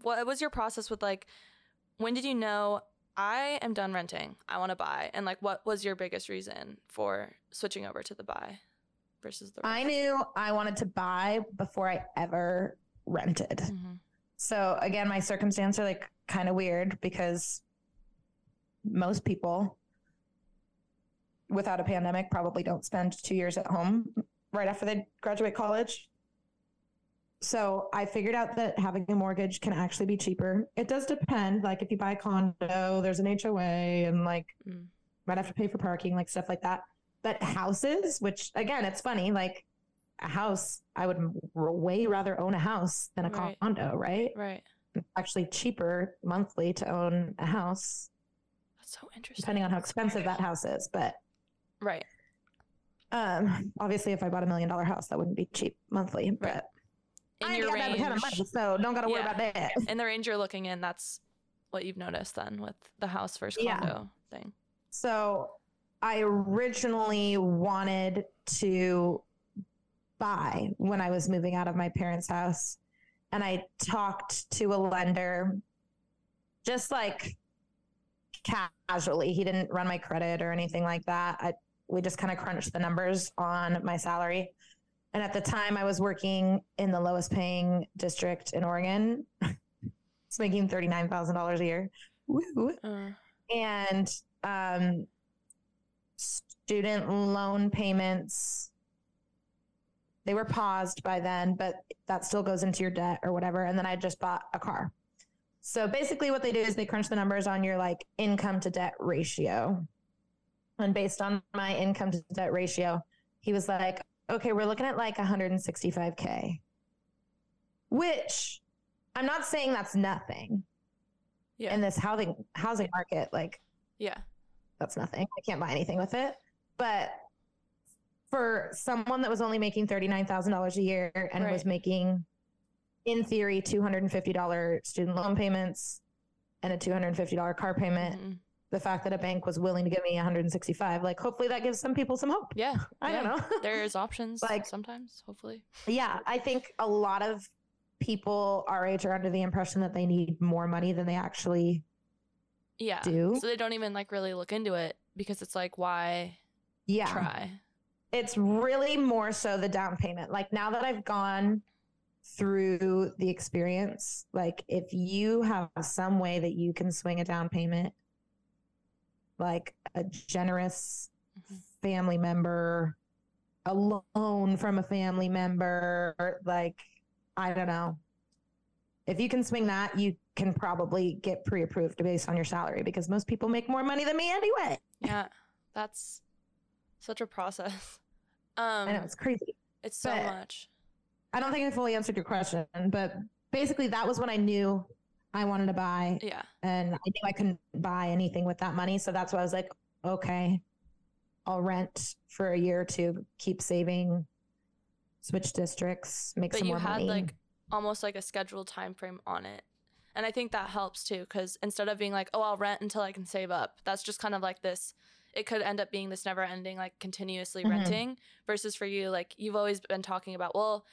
What 0.00 0.26
was 0.26 0.40
your 0.40 0.50
process 0.50 0.88
with 0.88 1.02
like? 1.02 1.26
When 1.98 2.14
did 2.14 2.24
you 2.24 2.34
know 2.34 2.80
I 3.18 3.58
am 3.60 3.74
done 3.74 3.92
renting? 3.92 4.36
I 4.48 4.56
want 4.56 4.70
to 4.70 4.76
buy, 4.76 5.10
and 5.12 5.26
like, 5.26 5.42
what 5.42 5.60
was 5.66 5.84
your 5.84 5.94
biggest 5.94 6.30
reason 6.30 6.78
for 6.88 7.32
switching 7.50 7.84
over 7.84 8.02
to 8.02 8.14
the 8.14 8.24
buy 8.24 8.60
versus 9.24 9.50
the? 9.52 9.66
I 9.66 9.82
knew 9.82 10.22
I 10.36 10.52
wanted 10.52 10.76
to 10.76 10.86
buy 10.86 11.40
before 11.56 11.88
I 11.90 12.04
ever 12.16 12.76
rented. 13.06 13.58
Mhm. 13.58 13.98
So 14.36 14.78
again, 14.80 15.08
my 15.08 15.18
circumstance 15.18 15.78
are 15.80 15.84
like 15.84 16.08
kind 16.28 16.48
of 16.48 16.54
weird 16.54 17.00
because 17.00 17.62
most 18.84 19.24
people 19.24 19.78
without 21.48 21.80
a 21.80 21.84
pandemic 21.84 22.30
probably 22.30 22.62
don't 22.62 22.84
spend 22.84 23.12
two 23.22 23.34
years 23.34 23.56
at 23.56 23.66
home 23.66 24.12
right 24.52 24.68
after 24.68 24.84
they 24.86 25.06
graduate 25.20 25.54
college. 25.54 26.08
So 27.40 27.88
I 27.92 28.06
figured 28.06 28.34
out 28.34 28.56
that 28.56 28.78
having 28.78 29.04
a 29.08 29.14
mortgage 29.14 29.60
can 29.60 29.72
actually 29.72 30.06
be 30.06 30.16
cheaper. 30.16 30.66
It 30.76 30.88
does 30.88 31.04
depend. 31.06 31.62
Like 31.62 31.82
if 31.82 31.90
you 31.90 31.96
buy 31.98 32.12
a 32.12 32.16
condo, 32.16 33.00
there's 33.02 33.20
an 33.20 33.26
HOA 33.26 34.06
and 34.06 34.24
like 34.24 34.54
Mm. 34.68 34.86
might 35.26 35.36
have 35.38 35.48
to 35.48 35.54
pay 35.54 35.68
for 35.68 35.78
parking, 35.78 36.14
like 36.14 36.28
stuff 36.28 36.46
like 36.48 36.62
that. 36.62 36.82
But 37.24 37.42
houses, 37.42 38.18
which 38.20 38.50
again, 38.54 38.84
it's 38.84 39.00
funny, 39.00 39.32
like 39.32 39.64
a 40.20 40.28
house, 40.28 40.82
I 40.94 41.06
would 41.06 41.16
way 41.54 42.06
rather 42.06 42.38
own 42.38 42.52
a 42.54 42.58
house 42.58 43.10
than 43.16 43.24
a 43.24 43.30
Right. 43.30 43.56
condo, 43.60 43.96
right? 43.96 44.30
Right. 44.36 44.62
It's 44.94 45.08
actually 45.16 45.46
cheaper 45.46 46.16
monthly 46.22 46.74
to 46.74 46.88
own 46.88 47.34
a 47.38 47.46
house, 47.46 48.10
That's 48.78 48.92
so 49.00 49.08
interesting. 49.16 49.42
depending 49.42 49.64
on 49.64 49.70
how 49.70 49.78
expensive 49.78 50.22
that 50.24 50.38
house 50.38 50.64
is. 50.66 50.88
But 50.92 51.14
Right. 51.80 52.04
um, 53.10 53.72
obviously, 53.80 54.12
if 54.12 54.22
I 54.22 54.28
bought 54.28 54.42
a 54.42 54.46
million 54.46 54.68
dollar 54.68 54.84
house, 54.84 55.08
that 55.08 55.18
wouldn't 55.18 55.36
be 55.36 55.46
cheap 55.46 55.76
monthly. 55.90 56.30
But 56.30 56.66
In 57.40 57.48
I 57.48 57.56
your 57.56 57.68
ain't 57.68 57.78
got 57.78 57.88
that 57.88 57.98
kind 57.98 58.12
of 58.14 58.22
range, 58.22 58.38
money, 58.38 58.44
so 58.52 58.76
don't 58.76 58.94
got 58.94 59.00
to 59.00 59.08
worry 59.08 59.20
Yeah. 59.22 59.32
about 59.32 59.54
that. 59.54 59.72
in 59.88 59.96
the 59.96 60.04
range 60.04 60.26
you're 60.26 60.36
looking 60.36 60.66
in, 60.66 60.80
that's 60.82 61.20
what 61.70 61.86
you've 61.86 61.96
noticed 61.96 62.34
then 62.34 62.60
with 62.60 62.76
the 62.98 63.06
house 63.06 63.38
versus 63.38 63.64
Yeah. 63.64 63.80
condo 63.80 64.10
thing. 64.30 64.52
So 64.90 65.50
I 66.04 66.20
originally 66.20 67.38
wanted 67.38 68.24
to 68.58 69.22
buy 70.18 70.68
when 70.76 71.00
I 71.00 71.08
was 71.08 71.30
moving 71.30 71.54
out 71.54 71.66
of 71.66 71.76
my 71.76 71.88
parents' 71.96 72.28
house. 72.28 72.76
And 73.32 73.42
I 73.42 73.64
talked 73.82 74.50
to 74.58 74.74
a 74.74 74.76
lender 74.76 75.56
just 76.66 76.90
like 76.90 77.34
casually. 78.86 79.32
He 79.32 79.44
didn't 79.44 79.72
run 79.72 79.88
my 79.88 79.96
credit 79.96 80.42
or 80.42 80.52
anything 80.52 80.82
like 80.82 81.06
that. 81.06 81.38
I, 81.40 81.54
we 81.88 82.02
just 82.02 82.18
kind 82.18 82.30
of 82.30 82.36
crunched 82.36 82.74
the 82.74 82.78
numbers 82.78 83.32
on 83.38 83.80
my 83.82 83.96
salary. 83.96 84.50
And 85.14 85.22
at 85.22 85.32
the 85.32 85.40
time, 85.40 85.78
I 85.78 85.84
was 85.84 86.02
working 86.02 86.60
in 86.76 86.92
the 86.92 87.00
lowest 87.00 87.32
paying 87.32 87.86
district 87.96 88.52
in 88.52 88.62
Oregon. 88.62 89.24
it's 90.26 90.38
making 90.38 90.68
$39,000 90.68 91.60
a 91.60 91.64
year. 91.64 91.90
Woo 92.26 92.74
Uh, 92.84 93.08
and 93.50 94.10
um, 94.42 95.06
student 96.66 97.08
loan 97.08 97.70
payments 97.70 98.70
they 100.24 100.34
were 100.34 100.44
paused 100.44 101.02
by 101.02 101.20
then 101.20 101.54
but 101.54 101.74
that 102.06 102.24
still 102.24 102.42
goes 102.42 102.62
into 102.62 102.82
your 102.82 102.90
debt 102.90 103.18
or 103.22 103.32
whatever 103.32 103.64
and 103.64 103.78
then 103.78 103.86
i 103.86 103.94
just 103.94 104.18
bought 104.18 104.42
a 104.54 104.58
car 104.58 104.90
so 105.60 105.86
basically 105.86 106.30
what 106.30 106.42
they 106.42 106.52
do 106.52 106.58
is 106.58 106.74
they 106.74 106.86
crunch 106.86 107.08
the 107.08 107.16
numbers 107.16 107.46
on 107.46 107.62
your 107.62 107.76
like 107.76 108.04
income 108.18 108.60
to 108.60 108.70
debt 108.70 108.94
ratio 108.98 109.86
and 110.78 110.94
based 110.94 111.20
on 111.20 111.42
my 111.54 111.76
income 111.76 112.10
to 112.10 112.22
debt 112.32 112.52
ratio 112.52 113.00
he 113.40 113.52
was 113.52 113.68
like 113.68 114.00
okay 114.30 114.52
we're 114.52 114.66
looking 114.66 114.86
at 114.86 114.96
like 114.96 115.16
165k 115.16 116.60
which 117.90 118.62
i'm 119.14 119.26
not 119.26 119.44
saying 119.44 119.72
that's 119.72 119.94
nothing 119.94 120.62
yeah. 121.58 121.74
in 121.74 121.80
this 121.80 121.96
housing 121.96 122.34
housing 122.54 122.88
market 122.94 123.28
like 123.32 123.60
yeah. 123.98 124.16
that's 124.78 124.96
nothing. 124.96 125.26
I 125.36 125.40
can't 125.42 125.60
buy 125.60 125.70
anything 125.70 125.98
with 125.98 126.14
it. 126.14 126.34
But 126.76 127.10
for 128.30 128.70
someone 128.72 129.22
that 129.22 129.30
was 129.30 129.40
only 129.40 129.58
making 129.58 129.86
$39,000 129.86 130.76
a 130.76 130.82
year 130.82 131.30
and 131.32 131.48
was 131.50 131.64
making, 131.64 132.24
in 133.04 133.22
theory, 133.24 133.60
$250 133.62 134.80
student 134.86 135.16
loan 135.16 135.36
payments 135.36 136.00
and 136.62 136.72
a 136.72 136.76
$250 136.76 137.54
car 137.56 137.74
payment, 137.74 138.20
Mhm. 138.20 138.38
the 138.70 138.80
fact 138.80 139.04
that 139.04 139.12
a 139.12 139.18
bank 139.18 139.46
was 139.46 139.58
willing 139.60 139.84
to 139.84 139.90
give 139.90 140.02
me 140.02 140.16
165, 140.16 141.02
like 141.04 141.20
hopefully 141.20 141.46
that 141.48 141.62
gives 141.62 141.78
some 141.78 141.94
people 141.94 142.16
some 142.16 142.30
hope. 142.30 142.52
Yeah. 142.56 142.74
I 143.00 143.12
yeah. 143.12 143.22
don't 143.22 143.36
know. 143.38 143.58
There's 143.62 143.94
options 143.94 144.42
Like- 144.42 144.66
sometimes, 144.66 145.22
hopefully. 145.26 145.62
yeah, 145.86 146.18
I 146.26 146.38
think 146.38 146.72
a 146.80 146.86
lot 146.88 147.22
of 147.22 147.48
people 148.00 148.64
our 148.66 148.84
age 148.84 149.06
are 149.06 149.12
under 149.14 149.30
the 149.30 149.42
impression 149.42 149.80
that 149.82 149.94
they 149.94 150.06
need 150.06 150.40
more 150.40 150.66
money 150.66 150.92
than 150.92 151.06
they 151.06 151.14
actually 151.14 151.84
Yeah. 152.78 153.00
do. 153.02 153.36
So 153.40 153.46
they 153.46 153.56
don't 153.56 153.72
even 153.74 153.92
like 153.92 154.10
really 154.10 154.34
look 154.34 154.52
into 154.52 154.74
it 154.74 154.96
because 155.16 155.40
it's 155.40 155.54
like, 155.54 155.78
why 155.78 156.38
Yeah. 156.86 157.06
try? 157.10 157.50
it's 158.12 158.38
really 158.38 158.96
more 158.96 159.32
so 159.32 159.56
the 159.58 159.68
down 159.68 159.96
payment. 159.96 160.30
Like 160.30 160.52
now 160.52 160.70
that 160.70 160.84
I've 160.84 161.04
gone 161.04 161.62
through 162.24 163.10
the 163.18 163.28
experience, 163.28 164.26
like 164.32 164.64
if 164.68 164.92
you 164.92 165.42
have 165.42 165.68
some 165.82 166.20
way 166.20 166.38
that 166.38 166.52
you 166.52 166.72
can 166.72 166.92
swing 166.92 167.20
a 167.20 167.24
down 167.24 167.48
payment, 167.48 167.92
like 169.38 169.74
a 169.96 170.04
generous 170.04 171.10
Mhm. 171.40 171.58
family 171.82 172.18
member, 172.18 172.96
a 173.66 173.74
loan 173.74 174.56
from 174.56 174.78
a 174.78 174.82
family 174.82 175.28
member, 175.28 176.40
like 176.44 176.80
I 177.36 177.52
don't 177.52 177.66
know. 177.66 177.98
If 179.06 179.18
you 179.18 179.28
can 179.28 179.42
swing 179.42 179.66
that, 179.66 179.98
you 179.98 180.16
can 180.36 180.54
probably 180.54 181.14
get 181.14 181.44
pre-approved 181.44 182.02
based 182.02 182.28
on 182.28 182.36
your 182.36 182.44
salary 182.44 182.82
because 182.82 183.08
most 183.08 183.26
people 183.26 183.48
make 183.48 183.68
more 183.68 183.82
money 183.82 184.04
than 184.04 184.16
me 184.16 184.30
anyway. 184.30 184.78
Yeah. 185.00 185.26
That's 185.74 186.22
such 187.04 187.20
a 187.20 187.26
process. 187.26 187.98
Um, 188.56 188.64
I 188.88 188.92
know 188.92 189.02
it's 189.04 189.14
crazy. 189.14 189.54
it's 189.82 189.96
so 189.96 190.10
but- 190.10 190.24
much. 190.24 190.68
I 191.32 191.40
don't 191.40 191.50
think 191.52 191.66
I 191.66 191.70
fully 191.74 191.96
answered 191.96 192.14
your 192.16 192.24
question, 192.24 192.64
but 192.90 193.14
basically 193.50 193.88
that 193.88 194.06
was 194.06 194.20
when 194.20 194.30
I 194.30 194.36
knew 194.36 194.84
I 195.32 195.44
wanted 195.44 195.66
to 195.66 195.72
buy 195.72 196.20
Yeah. 196.22 196.42
and 196.62 196.94
I 196.94 196.98
knew 197.06 197.20
I 197.24 197.32
couldn't 197.32 197.58
buy 197.74 198.08
anything 198.10 198.44
with 198.44 198.58
that 198.58 198.76
money. 198.76 198.98
So 198.98 199.10
that's 199.10 199.32
why 199.32 199.40
I 199.40 199.42
was 199.42 199.52
like, 199.52 199.68
okay, 200.04 200.60
I'll 201.44 201.60
rent 201.60 202.14
for 202.28 202.52
a 202.52 202.56
year 202.56 202.80
or 202.80 202.84
two, 202.84 203.26
keep 203.38 203.60
saving, 203.60 204.24
switch 205.22 205.52
districts, 205.54 206.34
make 206.36 206.52
But 206.52 206.58
some 206.58 206.68
you 206.68 206.74
more 206.74 206.80
had 206.80 207.02
like 207.02 207.34
almost 207.72 208.04
like 208.04 208.14
a 208.14 208.22
scheduled 208.22 208.68
time 208.68 208.94
frame 208.94 209.18
on 209.26 209.44
it. 209.44 209.62
And 210.14 210.24
I 210.24 210.30
think 210.30 210.52
that 210.52 210.70
helps 210.70 211.02
too, 211.02 211.20
because 211.22 211.58
instead 211.64 211.88
of 211.88 211.98
being 211.98 212.12
like, 212.12 212.30
oh, 212.32 212.42
I'll 212.42 212.56
rent 212.56 212.80
until 212.80 213.02
I 213.02 213.10
can 213.10 213.26
save 213.26 213.50
up, 213.50 213.80
that's 213.84 214.04
just 214.04 214.20
kind 214.20 214.36
of 214.36 214.42
like 214.42 214.62
this. 214.62 214.94
It 215.34 215.46
could 215.46 215.62
end 215.62 215.80
up 215.80 215.90
being 215.90 216.08
this 216.08 216.24
never 216.24 216.42
ending, 216.42 216.76
like 216.76 216.98
continuously 217.00 217.64
Mhm. 217.64 217.70
renting 217.70 218.16
versus 218.46 218.74
for 218.74 218.86
you, 218.86 219.10
like 219.10 219.34
you've 219.36 219.56
always 219.56 219.80
been 219.80 220.02
talking 220.02 220.34
about, 220.34 220.54
well, 220.54 220.84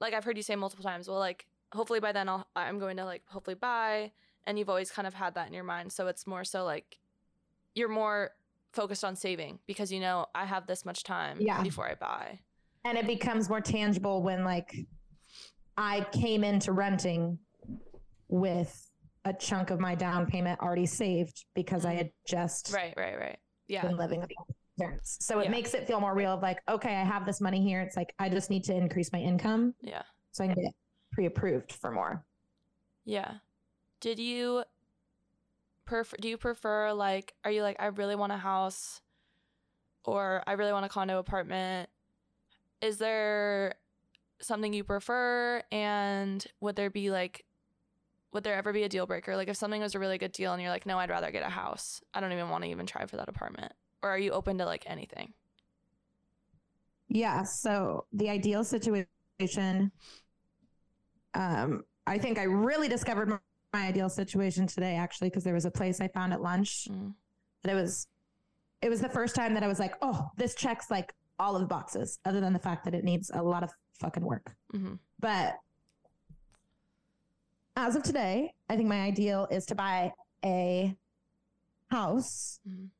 like 0.00 0.14
I've 0.14 0.24
heard 0.24 0.36
you 0.36 0.42
say 0.42 0.56
multiple 0.56 0.82
times, 0.84 1.08
well, 1.08 1.18
like 1.18 1.46
hopefully 1.72 2.00
by 2.00 2.12
then 2.12 2.28
I'll, 2.28 2.46
I'm 2.56 2.78
going 2.78 2.96
to 2.96 3.04
like 3.04 3.22
hopefully 3.26 3.54
buy. 3.56 4.12
And 4.46 4.58
you've 4.58 4.68
always 4.68 4.90
kind 4.90 5.06
of 5.06 5.14
had 5.14 5.34
that 5.34 5.46
in 5.48 5.54
your 5.54 5.64
mind. 5.64 5.92
So 5.92 6.06
it's 6.06 6.26
more 6.26 6.44
so 6.44 6.64
like 6.64 6.98
you're 7.74 7.88
more 7.88 8.30
focused 8.72 9.04
on 9.04 9.16
saving 9.16 9.58
because 9.66 9.92
you 9.92 10.00
know, 10.00 10.26
I 10.34 10.44
have 10.46 10.66
this 10.66 10.84
much 10.84 11.04
time 11.04 11.38
Yeah. 11.40 11.62
before 11.62 11.86
I 11.88 11.94
buy. 11.94 12.40
and 12.86 12.98
it 12.98 13.06
becomes 13.06 13.48
more 13.48 13.60
tangible 13.62 14.22
when 14.22 14.44
like 14.44 14.74
I 15.76 16.06
came 16.12 16.44
into 16.44 16.72
renting 16.72 17.38
with 18.28 18.90
a 19.24 19.32
chunk 19.32 19.70
of 19.70 19.80
my 19.80 19.94
down 19.94 20.26
payment 20.26 20.60
already 20.60 20.84
saved 20.86 21.46
because 21.54 21.86
I 21.86 21.94
had 21.94 22.12
just 22.26 22.70
Right, 22.72 22.92
right, 22.96 23.18
right. 23.18 23.38
Yeah. 23.68 23.88
living 23.90 24.20
with 24.20 24.30
parents. 24.78 25.18
So 25.20 25.38
it 25.40 25.44
Yeah. 25.44 25.50
makes 25.50 25.74
it 25.74 25.86
feel 25.86 26.00
more 26.00 26.14
real 26.14 26.32
of 26.32 26.42
like, 26.42 26.60
okay, 26.68 26.96
I 26.96 27.04
have 27.04 27.24
this 27.26 27.40
money 27.40 27.62
here. 27.62 27.80
It's 27.80 27.96
like 27.96 28.14
I 28.18 28.28
just 28.28 28.50
need 28.50 28.64
to 28.64 28.74
increase 28.74 29.12
my 29.12 29.20
income 29.20 29.74
Yeah. 29.80 30.02
so 30.32 30.44
I 30.44 30.48
can 30.48 30.62
get 30.62 30.74
pre-approved 31.12 31.72
for 31.72 31.90
more. 31.90 32.24
Yeah. 33.04 33.38
Did 34.00 34.18
you 34.18 34.64
prefer 35.84 36.16
do 36.18 36.28
you 36.28 36.38
prefer 36.38 36.92
like 36.92 37.34
are 37.44 37.50
you 37.50 37.62
like 37.62 37.76
I 37.78 37.86
really 37.86 38.16
want 38.16 38.32
a 38.32 38.38
house 38.38 39.02
or 40.04 40.42
I 40.46 40.52
really 40.52 40.72
want 40.72 40.84
a 40.86 40.88
condo 40.88 41.18
apartment? 41.18 41.88
Is 42.80 42.98
there 42.98 43.74
something 44.40 44.72
you 44.72 44.84
prefer 44.84 45.62
and 45.70 46.44
would 46.60 46.76
there 46.76 46.90
be 46.90 47.10
like 47.10 47.44
would 48.34 48.44
there 48.44 48.54
ever 48.54 48.72
be 48.72 48.82
a 48.82 48.88
deal 48.88 49.06
breaker? 49.06 49.36
Like 49.36 49.48
if 49.48 49.56
something 49.56 49.80
was 49.80 49.94
a 49.94 49.98
really 49.98 50.18
good 50.18 50.32
deal 50.32 50.52
and 50.52 50.60
you're 50.60 50.70
like, 50.70 50.84
"No, 50.86 50.98
I'd 50.98 51.08
rather 51.08 51.30
get 51.30 51.42
a 51.44 51.48
house. 51.48 52.02
I 52.12 52.20
don't 52.20 52.32
even 52.32 52.50
want 52.50 52.64
to 52.64 52.70
even 52.70 52.84
try 52.84 53.06
for 53.06 53.16
that 53.16 53.28
apartment." 53.28 53.72
Or 54.02 54.10
are 54.10 54.18
you 54.18 54.32
open 54.32 54.58
to 54.58 54.66
like 54.66 54.84
anything? 54.86 55.32
Yeah. 57.08 57.44
So 57.44 58.06
the 58.12 58.28
ideal 58.28 58.64
situation, 58.64 59.92
um, 61.34 61.84
I 62.06 62.18
think 62.18 62.38
I 62.38 62.42
really 62.44 62.88
discovered 62.88 63.28
my, 63.28 63.38
my 63.72 63.86
ideal 63.86 64.08
situation 64.08 64.66
today, 64.66 64.96
actually, 64.96 65.30
because 65.30 65.44
there 65.44 65.54
was 65.54 65.64
a 65.64 65.70
place 65.70 66.00
I 66.00 66.08
found 66.08 66.32
at 66.32 66.42
lunch 66.42 66.88
Mm. 66.90 67.14
that 67.62 67.72
it 67.72 67.74
was, 67.74 68.08
it 68.82 68.88
was 68.88 69.00
the 69.00 69.08
first 69.08 69.34
time 69.34 69.54
that 69.54 69.62
I 69.62 69.68
was 69.68 69.78
like, 69.78 69.94
oh, 70.02 70.28
this 70.36 70.54
checks 70.54 70.90
like 70.90 71.14
all 71.38 71.54
of 71.54 71.60
the 71.62 71.66
boxes, 71.66 72.18
other 72.24 72.40
than 72.40 72.52
the 72.52 72.58
fact 72.58 72.84
that 72.84 72.94
it 72.94 73.04
needs 73.04 73.30
a 73.32 73.42
lot 73.42 73.62
of 73.62 73.70
fucking 74.00 74.24
work. 74.24 74.54
Mhm. 74.74 74.98
But 75.18 75.56
as 77.76 77.96
of 77.96 78.02
today, 78.02 78.52
I 78.68 78.76
think 78.76 78.88
my 78.88 79.00
ideal 79.02 79.48
is 79.50 79.66
to 79.66 79.74
buy 79.74 80.12
a 80.44 80.96
house 81.90 82.60
Mhm. 82.66 82.90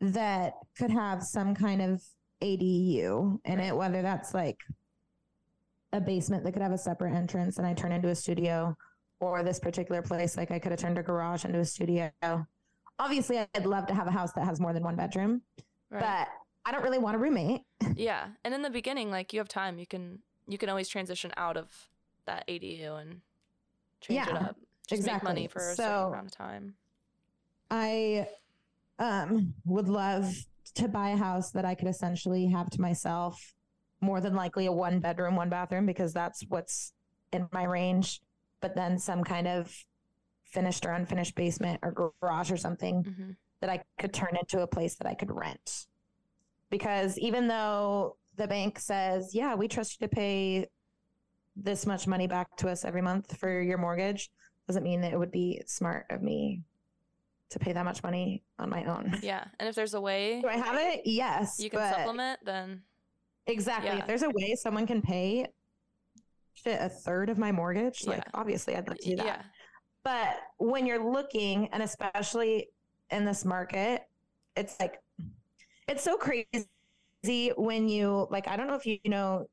that 0.00 0.54
could 0.76 0.90
have 0.90 1.22
some 1.22 1.54
kind 1.54 1.80
of 1.82 2.02
ADU 2.42 3.40
in 3.44 3.60
it, 3.60 3.74
whether 3.74 4.02
that's 4.02 4.34
like 4.34 4.58
a 5.92 6.00
basement 6.00 6.44
that 6.44 6.52
could 6.52 6.62
have 6.62 6.72
a 6.72 6.78
separate 6.78 7.14
entrance 7.14 7.56
and 7.58 7.66
I 7.66 7.72
turn 7.72 7.92
into 7.92 8.08
a 8.08 8.14
studio, 8.14 8.76
or 9.20 9.42
this 9.42 9.58
particular 9.58 10.02
place, 10.02 10.36
like 10.36 10.50
I 10.50 10.58
could 10.58 10.72
have 10.72 10.80
turned 10.80 10.98
a 10.98 11.02
garage 11.02 11.44
into 11.46 11.58
a 11.60 11.64
studio. 11.64 12.10
Obviously, 12.98 13.38
I'd 13.38 13.64
love 13.66 13.86
to 13.86 13.94
have 13.94 14.06
a 14.06 14.10
house 14.10 14.32
that 14.34 14.44
has 14.44 14.60
more 14.60 14.72
than 14.74 14.82
one 14.82 14.96
bedroom, 14.96 15.42
Right. 15.90 16.00
but 16.00 16.28
I 16.66 16.72
don't 16.72 16.82
really 16.82 16.98
want 16.98 17.16
a 17.16 17.18
roommate. 17.18 17.64
Yeah, 17.94 18.32
and 18.44 18.52
in 18.52 18.60
the 18.62 18.70
beginning, 18.70 19.10
like 19.10 19.32
you 19.32 19.40
have 19.40 19.48
time, 19.48 19.78
you 19.78 19.86
can 19.86 20.22
you 20.48 20.58
can 20.58 20.68
always 20.68 20.88
transition 20.88 21.32
out 21.36 21.56
of 21.56 21.88
that 22.26 22.46
ADU 22.48 23.00
and 23.00 23.20
change 24.00 24.26
it 24.26 24.36
up. 24.36 24.56
Just 24.88 25.04
make 25.04 25.22
money 25.22 25.44
exactly. 25.44 25.48
for 25.48 25.70
a 25.70 25.74
So- 25.74 25.82
certain 25.82 26.06
amount 26.12 26.26
of 26.26 26.32
time. 26.32 26.74
I 27.70 28.28
um 28.98 29.54
would 29.64 29.88
love 29.88 30.32
to 30.74 30.88
buy 30.88 31.10
a 31.10 31.16
house 31.16 31.50
that 31.52 31.64
I 31.64 31.74
could 31.74 31.88
essentially 31.88 32.46
have 32.46 32.70
to 32.70 32.80
myself, 32.80 33.54
more 34.00 34.20
than 34.20 34.34
likely 34.34 34.66
a 34.66 34.72
one 34.72 35.00
bedroom, 35.00 35.36
one 35.36 35.48
bathroom, 35.48 35.86
because 35.86 36.12
that's 36.12 36.42
what's 36.48 36.92
in 37.32 37.48
my 37.52 37.64
range. 37.64 38.20
But 38.60 38.74
then 38.76 38.98
some 38.98 39.24
kind 39.24 39.48
of 39.48 39.74
finished 40.44 40.86
or 40.86 40.92
unfinished 40.92 41.34
basement 41.34 41.80
or 41.82 42.12
garage 42.20 42.50
or 42.50 42.56
something 42.56 43.02
hmm 43.02 43.30
that 43.60 43.70
I 43.70 43.82
could 43.98 44.12
turn 44.12 44.36
into 44.38 44.60
a 44.60 44.66
place 44.66 44.96
that 44.96 45.06
I 45.06 45.14
could 45.14 45.30
rent. 45.30 45.86
Because 46.68 47.16
even 47.18 47.48
though 47.48 48.18
the 48.36 48.46
bank 48.46 48.78
says, 48.78 49.34
yeah, 49.34 49.54
we 49.54 49.66
trust 49.66 49.98
you 49.98 50.06
to 50.06 50.14
pay 50.14 50.66
this 51.56 51.86
much 51.86 52.06
money 52.06 52.26
back 52.26 52.56
to 52.58 52.68
us 52.68 52.84
every 52.84 53.02
month 53.02 53.36
for 53.38 53.60
your 53.60 53.78
mortgage, 53.78 54.30
doesn't 54.66 54.82
mean 54.82 55.00
that 55.00 55.12
it 55.12 55.18
would 55.18 55.32
be 55.32 55.62
smart 55.66 56.06
of 56.10 56.22
me 56.22 56.62
to 57.50 57.58
pay 57.58 57.72
that 57.72 57.84
much 57.84 58.02
money 58.02 58.42
on 58.58 58.68
my 58.68 58.84
own. 58.84 59.18
Yeah, 59.22 59.44
and 59.58 59.68
if 59.68 59.74
there's 59.74 59.94
a 59.94 60.00
way 60.00 60.40
Do 60.40 60.48
I 60.48 60.56
have 60.56 60.76
it? 60.76 61.02
Yes. 61.04 61.56
you 61.58 61.70
can 61.70 61.92
supplement, 61.92 62.40
then 62.44 62.82
Exactly. 63.46 63.90
Yeah. 63.90 63.98
If 63.98 64.06
there's 64.06 64.22
a 64.24 64.30
way 64.30 64.56
someone 64.56 64.86
can 64.86 65.00
pay 65.00 65.46
shit 66.54 66.80
a 66.80 66.88
third 66.88 67.30
of 67.30 67.38
my 67.38 67.52
mortgage, 67.52 68.04
like 68.06 68.24
obviously 68.34 68.74
I'd 68.74 68.88
like 68.88 68.98
to 68.98 69.10
do 69.10 69.16
that. 69.16 69.26
yeah, 69.26 69.42
But 70.02 70.38
when 70.58 70.84
you're 70.86 71.12
looking, 71.12 71.68
and 71.68 71.82
especially 71.82 72.68
in 73.10 73.24
this 73.24 73.44
market, 73.44 74.02
it's 74.56 74.78
like 74.80 75.00
it's 75.86 76.02
so 76.02 76.16
crazy 76.16 77.52
when 77.56 77.88
you 77.88 78.26
like. 78.30 78.48
I 78.48 78.56
don't 78.56 78.66
know 78.66 78.74
if 78.74 78.86
you 78.86 78.98
know 79.04 79.46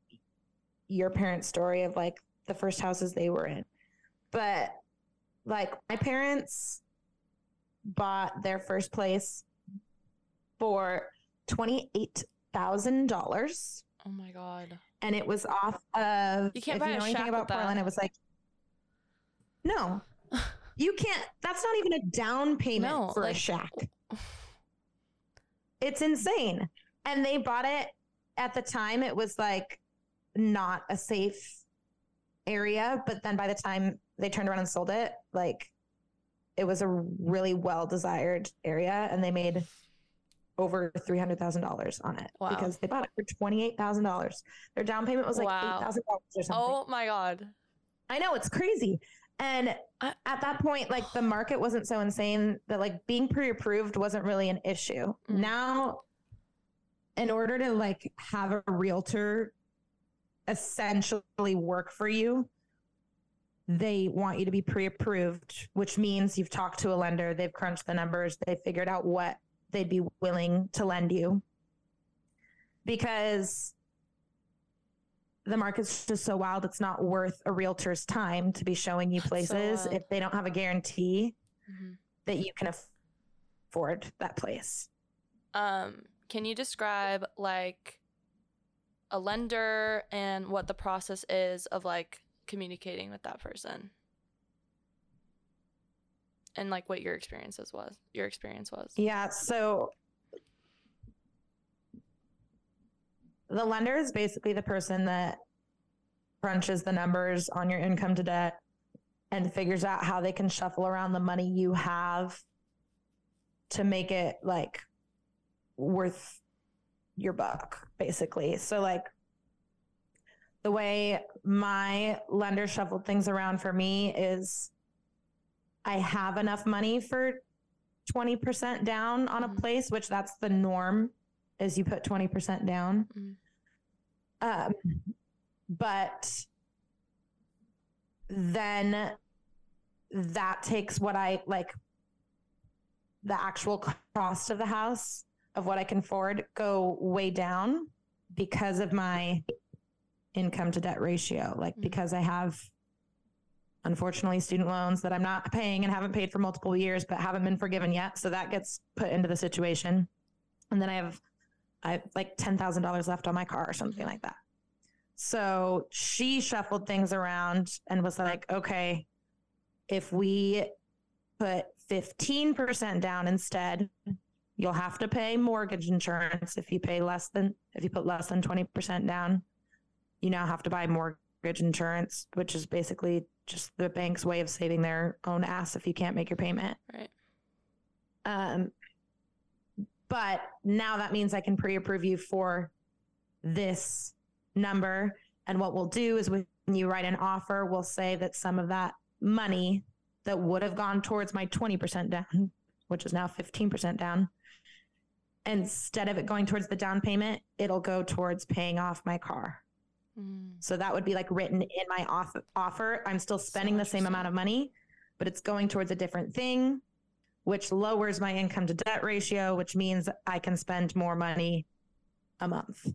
your 0.94 1.10
parents' 1.10 1.48
story 1.48 1.84
of 1.84 1.96
like 1.96 2.18
the 2.48 2.54
first 2.54 2.80
houses 2.80 3.14
they 3.14 3.30
were 3.30 3.46
in, 3.46 3.66
but 4.32 4.70
like 5.46 5.74
my 5.90 5.96
parents 5.96 6.82
bought 7.84 8.44
their 8.44 8.60
first 8.60 8.92
place 8.92 9.44
for 10.60 11.08
twenty 11.48 11.90
eight 11.96 12.24
thousand 12.54 13.08
dollars 13.08 13.84
oh 14.06 14.10
my 14.12 14.30
god, 14.32 14.78
and 15.02 15.16
it 15.16 15.26
was 15.26 15.46
off 15.46 15.82
of 15.96 16.52
You 16.54 16.62
can't 16.62 16.78
if 16.78 16.80
buy 16.82 16.92
you 16.92 17.00
know 17.00 17.06
anything 17.06 17.30
about. 17.30 17.48
Portland, 17.48 17.80
it 17.80 17.86
was 17.86 17.98
like 17.98 18.14
no. 19.64 20.02
You 20.76 20.94
can't 20.98 21.24
that's 21.44 21.64
not 21.64 21.78
even 21.78 21.94
a 21.94 22.06
down 22.08 22.58
payment 22.58 22.92
No, 22.92 23.10
for 23.10 23.26
a 23.26 23.34
shack. 23.34 23.72
It's 25.82 26.02
insane. 26.02 26.70
And 27.04 27.26
they 27.26 27.38
bought 27.38 27.66
it 27.66 27.90
at 28.38 28.54
the 28.54 28.62
time 28.62 29.04
it 29.04 29.14
was 29.14 29.38
like 29.38 29.78
not 30.36 30.84
a 30.90 30.98
safe 30.98 31.62
area, 32.48 33.04
but 33.06 33.24
then 33.24 33.36
by 33.36 33.48
the 33.48 33.56
time 33.56 34.00
they 34.18 34.30
turned 34.30 34.50
around 34.50 34.60
and 34.60 34.68
sold 34.70 34.90
it, 34.90 35.12
like 35.34 35.70
it 36.58 36.66
was 36.66 36.82
a 36.82 36.88
really 36.88 37.54
well 37.54 37.88
desired 37.88 38.50
area 38.64 39.08
and 39.12 39.24
they 39.24 39.32
made 39.32 39.64
over 40.60 40.92
$300,000 41.08 42.00
on 42.04 42.20
it 42.20 42.30
Wow. 42.40 42.50
because 42.50 42.78
they 42.78 42.86
bought 42.88 43.04
it 43.06 43.10
for 43.16 43.24
$28,000. 43.24 44.44
Their 44.76 44.84
down 44.84 45.06
payment 45.06 45.26
was 45.28 45.38
like 45.38 45.48
Wow. 45.48 45.80
$8,000 45.82 45.98
or 46.36 46.44
something. 46.44 46.56
oh 46.56 46.86
my 46.88 47.06
god, 47.08 47.48
I 48.10 48.20
know 48.20 48.36
it's 48.36 48.50
crazy. 48.50 49.00
And 49.40 49.70
at 50.00 50.42
that 50.42 50.60
point, 50.62 50.92
like 50.92 51.12
the 51.14 51.22
market 51.24 51.60
wasn't 51.60 51.88
so 51.88 52.02
insane 52.02 52.60
that 52.68 52.80
like 52.80 53.04
being 53.08 53.28
pre-approved 53.28 53.96
wasn't 53.98 54.26
really 54.26 54.50
an 54.50 54.60
issue. 54.64 55.08
Mm. 55.30 55.38
Now, 55.40 56.02
in 57.18 57.32
order 57.32 57.58
to 57.58 57.72
like 57.74 58.12
have 58.18 58.52
a 58.52 58.64
realtor 58.68 59.54
essentially 60.48 61.56
work 61.56 61.92
for 61.92 62.08
you, 62.08 62.48
they 63.68 64.10
want 64.10 64.40
you 64.40 64.46
to 64.46 64.52
be 64.52 64.62
pre-approved, 64.62 65.70
which 65.74 65.98
means 65.98 66.38
you've 66.38 66.50
talked 66.50 66.80
to 66.80 66.94
a 66.94 66.96
lender, 66.96 67.34
they've 67.34 67.54
crunched 67.54 67.86
the 67.86 67.94
numbers, 67.94 68.38
they 68.46 68.58
figured 68.66 68.90
out 68.90 69.06
what 69.06 69.38
they'd 69.72 69.90
be 69.90 70.02
willing 70.22 70.70
to 70.74 70.86
lend 70.86 71.12
you. 71.12 71.42
Because 72.86 73.74
the 75.46 75.58
market's 75.58 76.06
just 76.06 76.24
so 76.24 76.38
wild 76.38 76.64
it's 76.66 76.80
not 76.80 77.04
worth 77.04 77.42
a 77.46 77.52
realtor's 77.52 78.06
time 78.06 78.52
to 78.54 78.64
be 78.64 78.74
showing 78.74 79.12
you 79.12 79.20
That's 79.22 79.48
so 79.48 79.56
places 79.56 79.86
if 79.92 80.08
they 80.10 80.20
don't 80.20 80.34
have 80.34 80.46
a 80.46 80.50
guarantee 80.50 81.36
Mhm. 81.70 81.98
that 82.26 82.38
you 82.38 82.54
can 82.56 82.70
afford 83.70 84.12
that 84.20 84.38
place 84.38 84.90
Um, 85.54 86.06
can 86.30 86.46
you 86.46 86.56
describe 86.56 87.26
like 87.38 88.00
a 89.14 89.20
lender 89.20 90.04
and 90.12 90.48
what 90.48 90.68
the 90.68 90.74
process 90.74 91.24
is 91.30 91.66
of 91.68 91.86
like 91.86 92.20
communicating 92.48 93.10
with 93.10 93.24
that 93.24 93.40
person? 93.40 93.92
And 96.58 96.70
like 96.70 96.90
what 96.90 97.02
your 97.02 97.14
experiences 97.14 97.72
was, 97.72 97.96
your 98.14 98.26
experience 98.26 98.72
was. 98.72 98.92
yeah 98.98 99.30
so 99.30 99.92
the 103.50 103.64
lender 103.64 103.96
is 103.96 104.12
basically 104.12 104.54
the 104.54 104.62
person 104.62 105.06
that 105.06 105.38
crunches 106.42 106.84
the 106.84 106.92
numbers 106.92 107.48
on 107.50 107.70
your 107.70 107.80
income 107.80 108.16
to 108.16 108.24
debt 108.24 108.56
and 109.32 109.54
figures 109.54 109.84
out 109.84 110.04
how 110.04 110.20
they 110.20 110.32
can 110.32 110.50
shuffle 110.50 110.86
around 110.86 111.14
the 111.14 111.20
money 111.20 111.48
you 111.48 111.74
have 111.74 112.38
to 113.70 113.84
make 113.84 114.12
it 114.12 114.36
like 114.44 114.80
worth 115.78 116.42
your 117.16 117.34
buck 117.34 117.88
basically 117.98 118.58
so 118.58 118.80
like 118.80 119.06
the 120.64 120.72
way 120.72 121.20
my 121.44 122.20
lender 122.30 122.68
shuffled 122.68 123.06
things 123.06 123.28
around 123.28 123.60
for 123.62 123.74
me 123.74 124.14
is 124.16 124.72
I 125.86 125.98
have 125.98 126.38
enough 126.38 126.66
money 126.66 127.02
for 127.02 127.34
20% 128.14 128.86
down 128.86 129.28
on 129.28 129.44
a 129.44 129.50
Mhm. 129.50 129.60
place, 129.60 129.92
which 129.92 130.08
that's 130.08 130.36
the 130.38 130.50
norm 130.50 131.12
is 131.60 131.78
you 131.78 131.84
put 131.84 132.04
20% 132.04 132.66
down. 132.66 133.06
Mhm. 133.14 133.36
Um, 134.40 134.74
but 135.70 136.46
then 138.30 139.18
that 140.12 140.64
takes 140.64 141.00
what 141.00 141.16
I 141.16 141.44
like 141.46 141.74
the 143.24 143.40
actual 143.40 143.84
cost 144.16 144.50
of 144.50 144.58
the 144.58 144.66
house 144.66 145.26
of 145.56 145.66
what 145.66 145.78
I 145.78 145.84
can 145.84 146.00
afford 146.00 146.46
go 146.56 146.98
way 147.00 147.30
down 147.30 147.88
because 148.34 148.80
of 148.80 148.92
my 148.94 149.44
income 150.34 150.72
to 150.72 150.82
debt 150.82 151.00
ratio. 151.00 151.56
Like 151.58 151.76
Mhm. 151.76 151.82
because 151.82 152.14
I 152.14 152.22
have 152.22 152.60
unfortunately 153.86 154.40
student 154.40 154.70
loans 154.70 155.02
that 155.02 155.12
I'm 155.12 155.22
not 155.22 155.52
paying 155.52 155.84
and 155.84 155.94
haven't 155.94 156.14
paid 156.14 156.32
for 156.32 156.40
multiple 156.40 156.76
years 156.76 157.06
but 157.06 157.20
haven't 157.20 157.44
been 157.44 157.58
forgiven 157.58 157.92
yet. 157.92 158.18
So 158.18 158.30
that 158.30 158.50
gets 158.50 158.80
put 158.96 159.10
into 159.10 159.28
the 159.28 159.36
situation. 159.36 160.08
And 160.72 160.82
then 160.82 160.90
I 160.90 160.94
have 160.96 161.22
I 161.84 161.92
have 161.94 162.04
like 162.16 162.38
ten 162.38 162.58
thousand 162.58 162.84
dollars 162.84 163.08
left 163.08 163.28
on 163.28 163.36
my 163.36 163.46
car 163.46 163.68
or 163.68 163.74
something 163.74 164.06
like 164.06 164.22
that. 164.22 164.36
So 165.16 165.88
she 165.92 166.42
shuffled 166.42 166.88
things 166.88 167.14
around 167.14 167.68
and 167.88 168.02
was 168.02 168.18
like, 168.18 168.52
okay, 168.52 169.06
if 169.90 170.12
we 170.12 170.66
put 171.40 171.66
15% 171.90 173.02
down 173.02 173.28
instead, 173.28 173.90
you'll 174.64 174.72
have 174.72 174.98
to 174.98 175.10
pay 175.10 175.36
mortgage 175.36 175.90
insurance 175.90 176.58
if 176.58 176.72
you 176.72 176.80
pay 176.80 177.02
less 177.02 177.28
than 177.28 177.54
if 177.76 177.84
you 177.84 177.90
put 177.90 178.06
less 178.06 178.28
than 178.28 178.42
20% 178.42 179.06
down. 179.06 179.42
You 180.22 180.30
now 180.30 180.46
have 180.46 180.64
to 180.64 180.70
buy 180.70 180.88
mortgage 180.88 181.60
insurance, 181.60 182.28
which 182.36 182.56
is 182.56 182.66
basically 182.66 183.26
just 183.46 183.72
the 183.78 183.90
bank's 183.90 184.26
way 184.26 184.40
of 184.40 184.50
saving 184.50 184.82
their 184.82 185.18
own 185.28 185.44
ass 185.44 185.76
if 185.76 185.86
you 185.86 185.94
can't 185.94 186.16
make 186.16 186.30
your 186.30 186.38
payment. 186.38 186.78
Right. 186.94 187.10
Um, 188.24 188.72
but 190.08 190.40
now 190.64 190.96
that 190.96 191.12
means 191.12 191.34
I 191.34 191.42
can 191.42 191.58
pre-approve 191.58 192.06
you 192.06 192.16
for 192.16 192.72
this 193.44 194.14
number. 194.56 195.14
And 195.46 195.60
what 195.60 195.74
we'll 195.74 195.88
do 195.88 196.16
is 196.16 196.30
when 196.30 196.48
you 196.72 196.88
write 196.88 197.04
an 197.04 197.18
offer, 197.18 197.66
we'll 197.66 197.84
say 197.84 198.16
that 198.16 198.34
some 198.34 198.60
of 198.60 198.70
that 198.70 198.94
money 199.20 199.84
that 200.24 200.40
would 200.40 200.62
have 200.62 200.78
gone 200.78 201.02
towards 201.02 201.34
my 201.34 201.48
20% 201.48 202.10
down, 202.10 202.52
which 202.88 203.06
is 203.06 203.12
now 203.12 203.28
15% 203.28 203.98
down, 203.98 204.30
instead 205.46 206.08
of 206.08 206.18
it 206.18 206.26
going 206.26 206.46
towards 206.46 206.68
the 206.68 206.76
down 206.76 207.02
payment, 207.02 207.42
it'll 207.58 207.80
go 207.80 208.04
towards 208.04 208.46
paying 208.46 208.80
off 208.80 209.02
my 209.06 209.18
car. 209.18 209.60
Mm. 210.20 210.52
So 210.60 210.78
that 210.78 210.94
would 210.94 211.06
be 211.06 211.14
like 211.14 211.30
written 211.30 211.62
in 211.62 211.86
my 211.90 212.06
off- 212.06 212.36
offer. 212.56 213.04
I'm 213.06 213.20
still 213.20 213.40
spending 213.40 213.78
the 213.78 213.86
same 213.86 214.06
amount 214.06 214.28
of 214.28 214.34
money, 214.34 214.72
but 215.18 215.28
it's 215.28 215.42
going 215.42 215.68
towards 215.68 215.92
a 215.92 215.96
different 215.96 216.34
thing, 216.34 216.82
which 217.44 217.72
lowers 217.72 218.22
my 218.22 218.34
income 218.34 218.68
to 218.68 218.74
debt 218.74 219.04
ratio, 219.04 219.56
which 219.56 219.76
means 219.76 220.08
I 220.26 220.40
can 220.40 220.56
spend 220.56 220.96
more 220.96 221.16
money 221.16 221.66
a 222.40 222.48
month. 222.48 222.88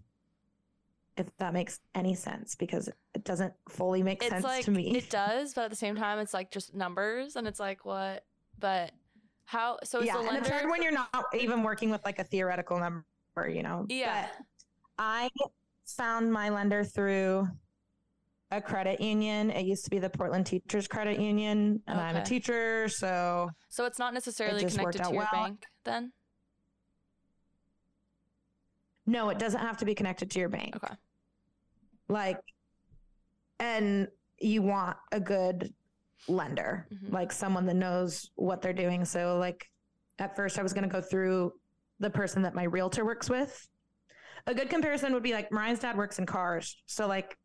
If 1.17 1.27
that 1.39 1.53
makes 1.53 1.81
any 1.97 2.15
sense, 2.15 2.55
because 2.55 2.89
it 3.13 3.25
doesn't 3.25 3.53
fully 3.69 4.05
make 4.05 4.23
It's 4.23 4.31
sense 4.31 4.45
like 4.45 4.65
to 4.67 4.71
me. 4.71 4.97
it 4.97 5.11
does, 5.11 5.53
but 5.53 5.65
at 5.65 5.71
the 5.71 5.77
same 5.77 5.97
time, 5.97 6.21
it's 6.21 6.33
like 6.33 6.53
just 6.53 6.75
numbers, 6.75 7.35
and 7.35 7.49
it's 7.49 7.59
like 7.59 7.85
what? 7.85 8.25
But 8.61 8.93
how? 9.49 9.79
So 9.83 10.01
is 10.01 10.07
yeah, 10.07 10.13
the 10.13 10.19
and 10.19 10.29
it's 10.29 10.49
lender? 10.49 10.51
hard 10.53 10.71
when 10.71 10.83
you're 10.83 10.93
not 10.93 11.09
even 11.35 11.63
working 11.63 11.89
with 11.89 12.05
like 12.05 12.19
a 12.19 12.25
theoretical 12.25 12.79
number, 12.79 13.49
you 13.49 13.63
know. 13.63 13.87
yeah. 13.89 14.27
But 14.37 14.45
I 14.99 15.31
found 15.87 16.31
my 16.31 16.51
lender 16.51 16.85
through 16.85 17.49
a 18.51 18.61
credit 18.61 19.01
union. 19.01 19.51
It 19.51 19.65
used 19.65 19.85
to 19.85 19.91
be 19.91 19.99
the 20.01 20.11
Portland 20.11 20.45
Teachers 20.45 20.87
Credit 20.87 21.19
Union, 21.19 21.81
and 21.87 21.99
I'm 21.99 22.17
a 22.17 22.25
teacher, 22.25 22.89
so 22.91 23.49
So 23.71 23.87
it's 23.87 23.99
not 23.99 24.13
necessarily 24.13 24.65
worked 24.65 24.77
connected 24.77 25.05
to 25.05 25.11
your 25.13 25.27
well. 25.33 25.43
bank 25.45 25.65
then. 25.85 26.13
no, 29.07 29.31
it 29.31 29.39
doesn't 29.39 29.61
have 29.61 29.79
to 29.79 29.87
be 29.87 29.95
connected 29.95 30.31
to 30.33 30.39
your 30.39 30.51
bank. 30.51 30.77
Okay. 30.77 30.95
Like, 32.09 32.39
and 33.59 34.09
you 34.41 34.61
want 34.63 34.99
a 35.11 35.21
good 35.21 35.73
lender, 36.27 36.87
Mhm. 36.93 37.13
like 37.13 37.33
someone 37.33 37.67
that 37.67 37.75
knows 37.75 38.31
what 38.35 38.61
they're 38.63 38.73
doing. 38.73 39.05
So, 39.05 39.39
like, 39.39 39.71
at 40.19 40.35
first, 40.35 40.59
I 40.59 40.63
was 40.63 40.73
going 40.73 40.83
to 40.85 40.91
go 40.91 41.01
through 41.01 41.53
the 42.01 42.11
person 42.11 42.43
that 42.43 42.55
my 42.55 42.65
realtor 42.65 43.05
works 43.05 43.31
with. 43.31 43.69
A 44.47 44.55
good 44.55 44.71
comparison 44.71 45.13
would 45.15 45.23
be 45.23 45.33
like 45.33 45.53
Mariah's 45.53 45.79
dad 45.81 45.97
works 45.97 46.19
in 46.19 46.27
cars. 46.27 46.83
So, 46.87 47.07
like, 47.07 47.37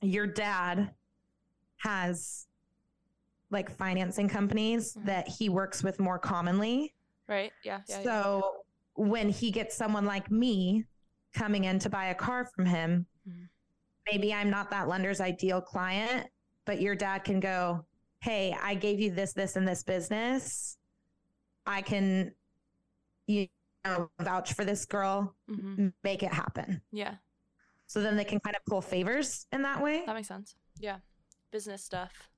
your 0.00 0.26
dad 0.26 0.94
has 1.78 2.46
like 3.50 3.70
financing 3.70 4.28
companies 4.28 4.94
Mhm. 4.94 5.04
that 5.06 5.28
he 5.28 5.48
works 5.50 5.82
with 5.82 6.00
more 6.00 6.18
commonly. 6.18 6.94
Right. 7.28 7.52
Yeah. 7.62 7.82
Yeah. 7.86 7.98
yeah. 7.98 8.02
so 8.02 8.64
when 8.94 9.28
he 9.28 9.50
gets 9.50 9.76
someone 9.76 10.04
like 10.06 10.30
me 10.30 10.86
coming 11.34 11.64
in 11.64 11.78
to 11.80 11.90
buy 11.90 12.06
a 12.06 12.14
car 12.14 12.46
from 12.46 12.64
him, 12.66 13.06
Mhm. 13.28 13.48
maybe 14.10 14.32
I'm 14.32 14.48
not 14.50 14.70
that 14.70 14.88
lender's 14.88 15.20
ideal 15.20 15.60
client, 15.60 16.28
but 16.64 16.80
your 16.80 16.94
dad 16.94 17.24
can 17.24 17.40
go, 17.40 17.84
Hey, 18.20 18.56
I 18.60 18.74
gave 18.74 19.00
you 19.00 19.10
this, 19.10 19.32
this, 19.32 19.56
and 19.56 19.66
this 19.66 19.82
business. 19.82 20.76
I 21.66 21.82
can, 21.82 22.32
you 23.26 23.48
know, 23.84 24.10
vouch 24.20 24.52
for 24.54 24.64
this 24.64 24.84
girl, 24.84 25.34
hmm 25.48 25.88
make 26.04 26.22
it 26.22 26.32
happen. 26.32 26.80
Yeah. 26.92 27.14
So 27.86 28.00
then 28.00 28.16
they 28.16 28.24
can 28.24 28.40
kind 28.40 28.56
of 28.56 28.62
pull 28.66 28.80
favors 28.80 29.46
in 29.52 29.62
that 29.62 29.82
way. 29.82 30.02
That 30.06 30.14
makes 30.14 30.28
sense. 30.28 30.54
Yeah. 30.78 30.98
Business 31.50 31.84
stuff. 31.84 32.30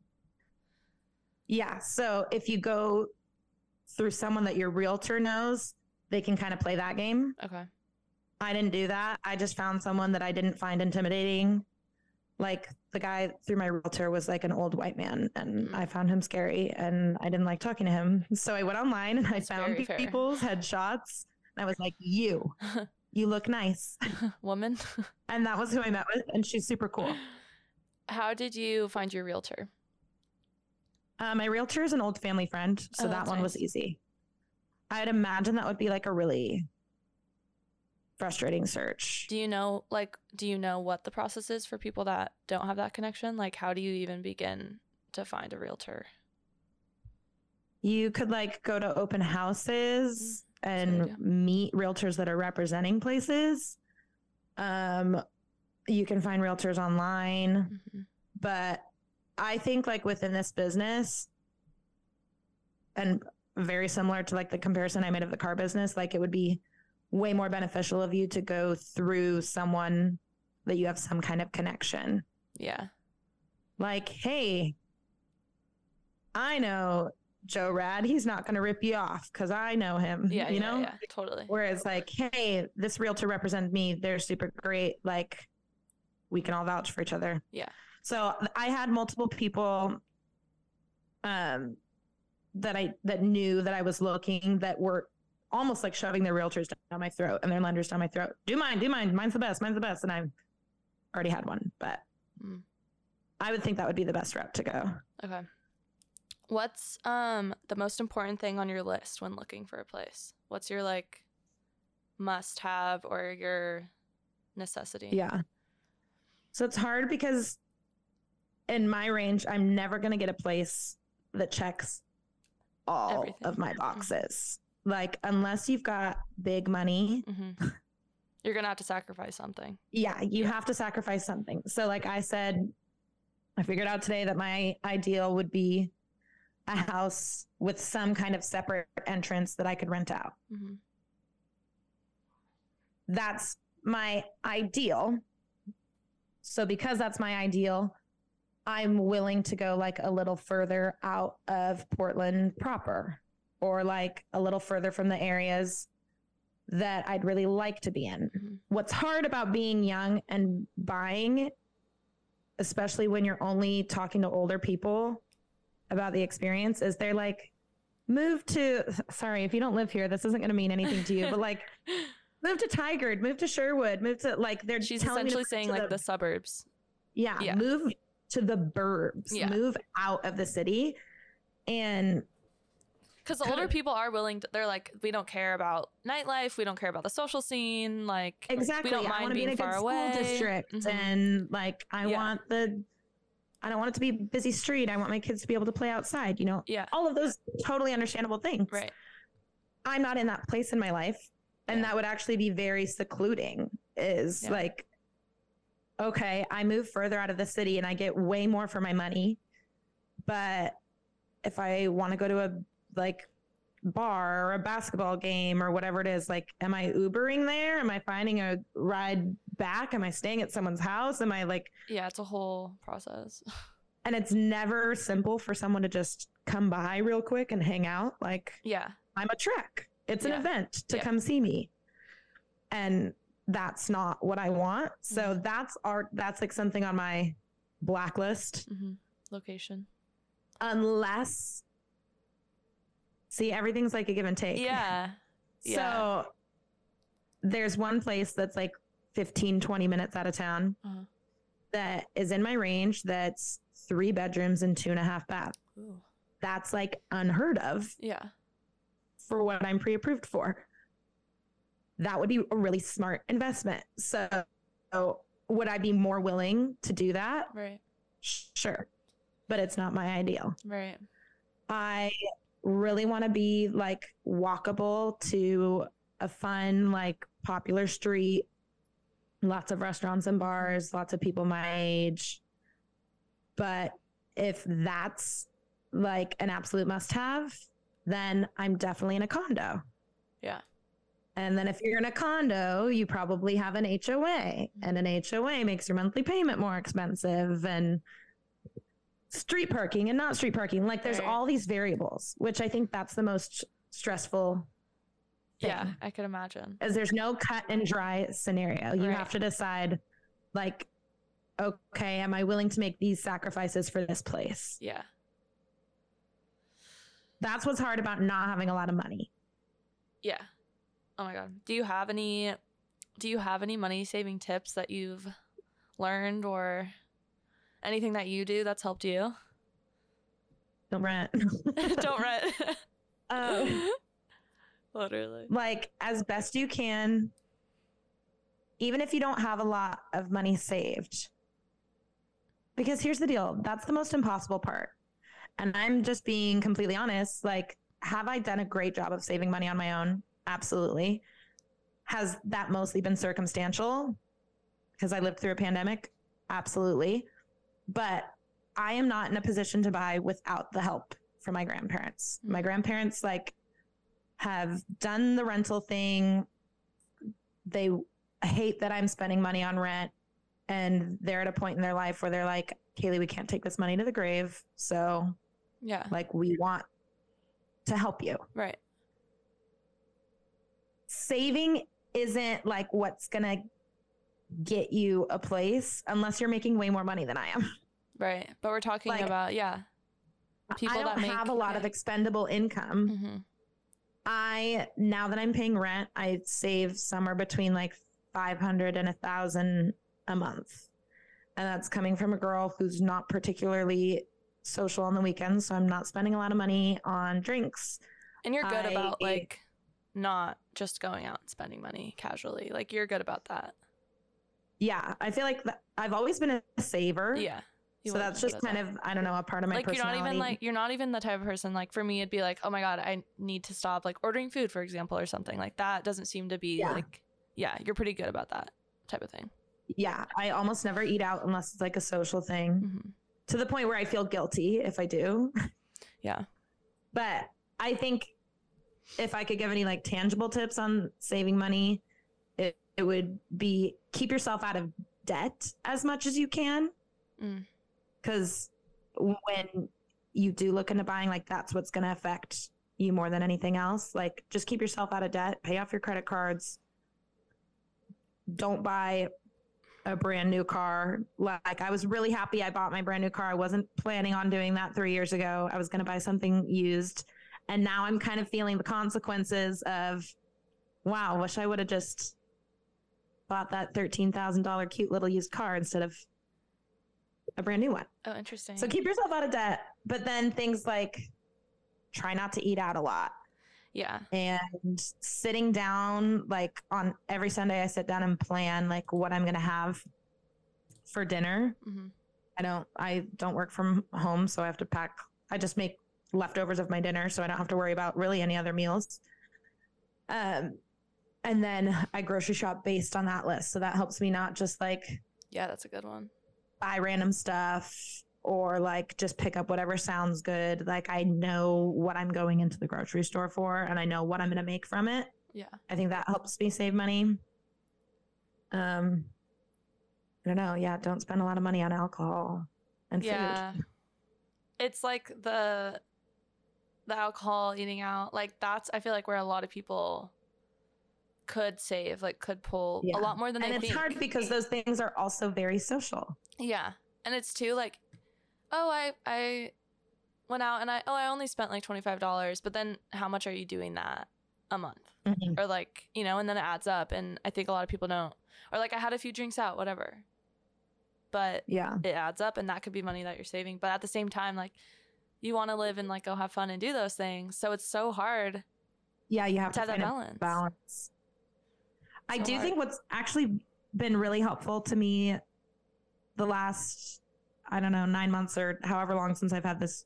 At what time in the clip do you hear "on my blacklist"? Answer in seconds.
236.85-238.66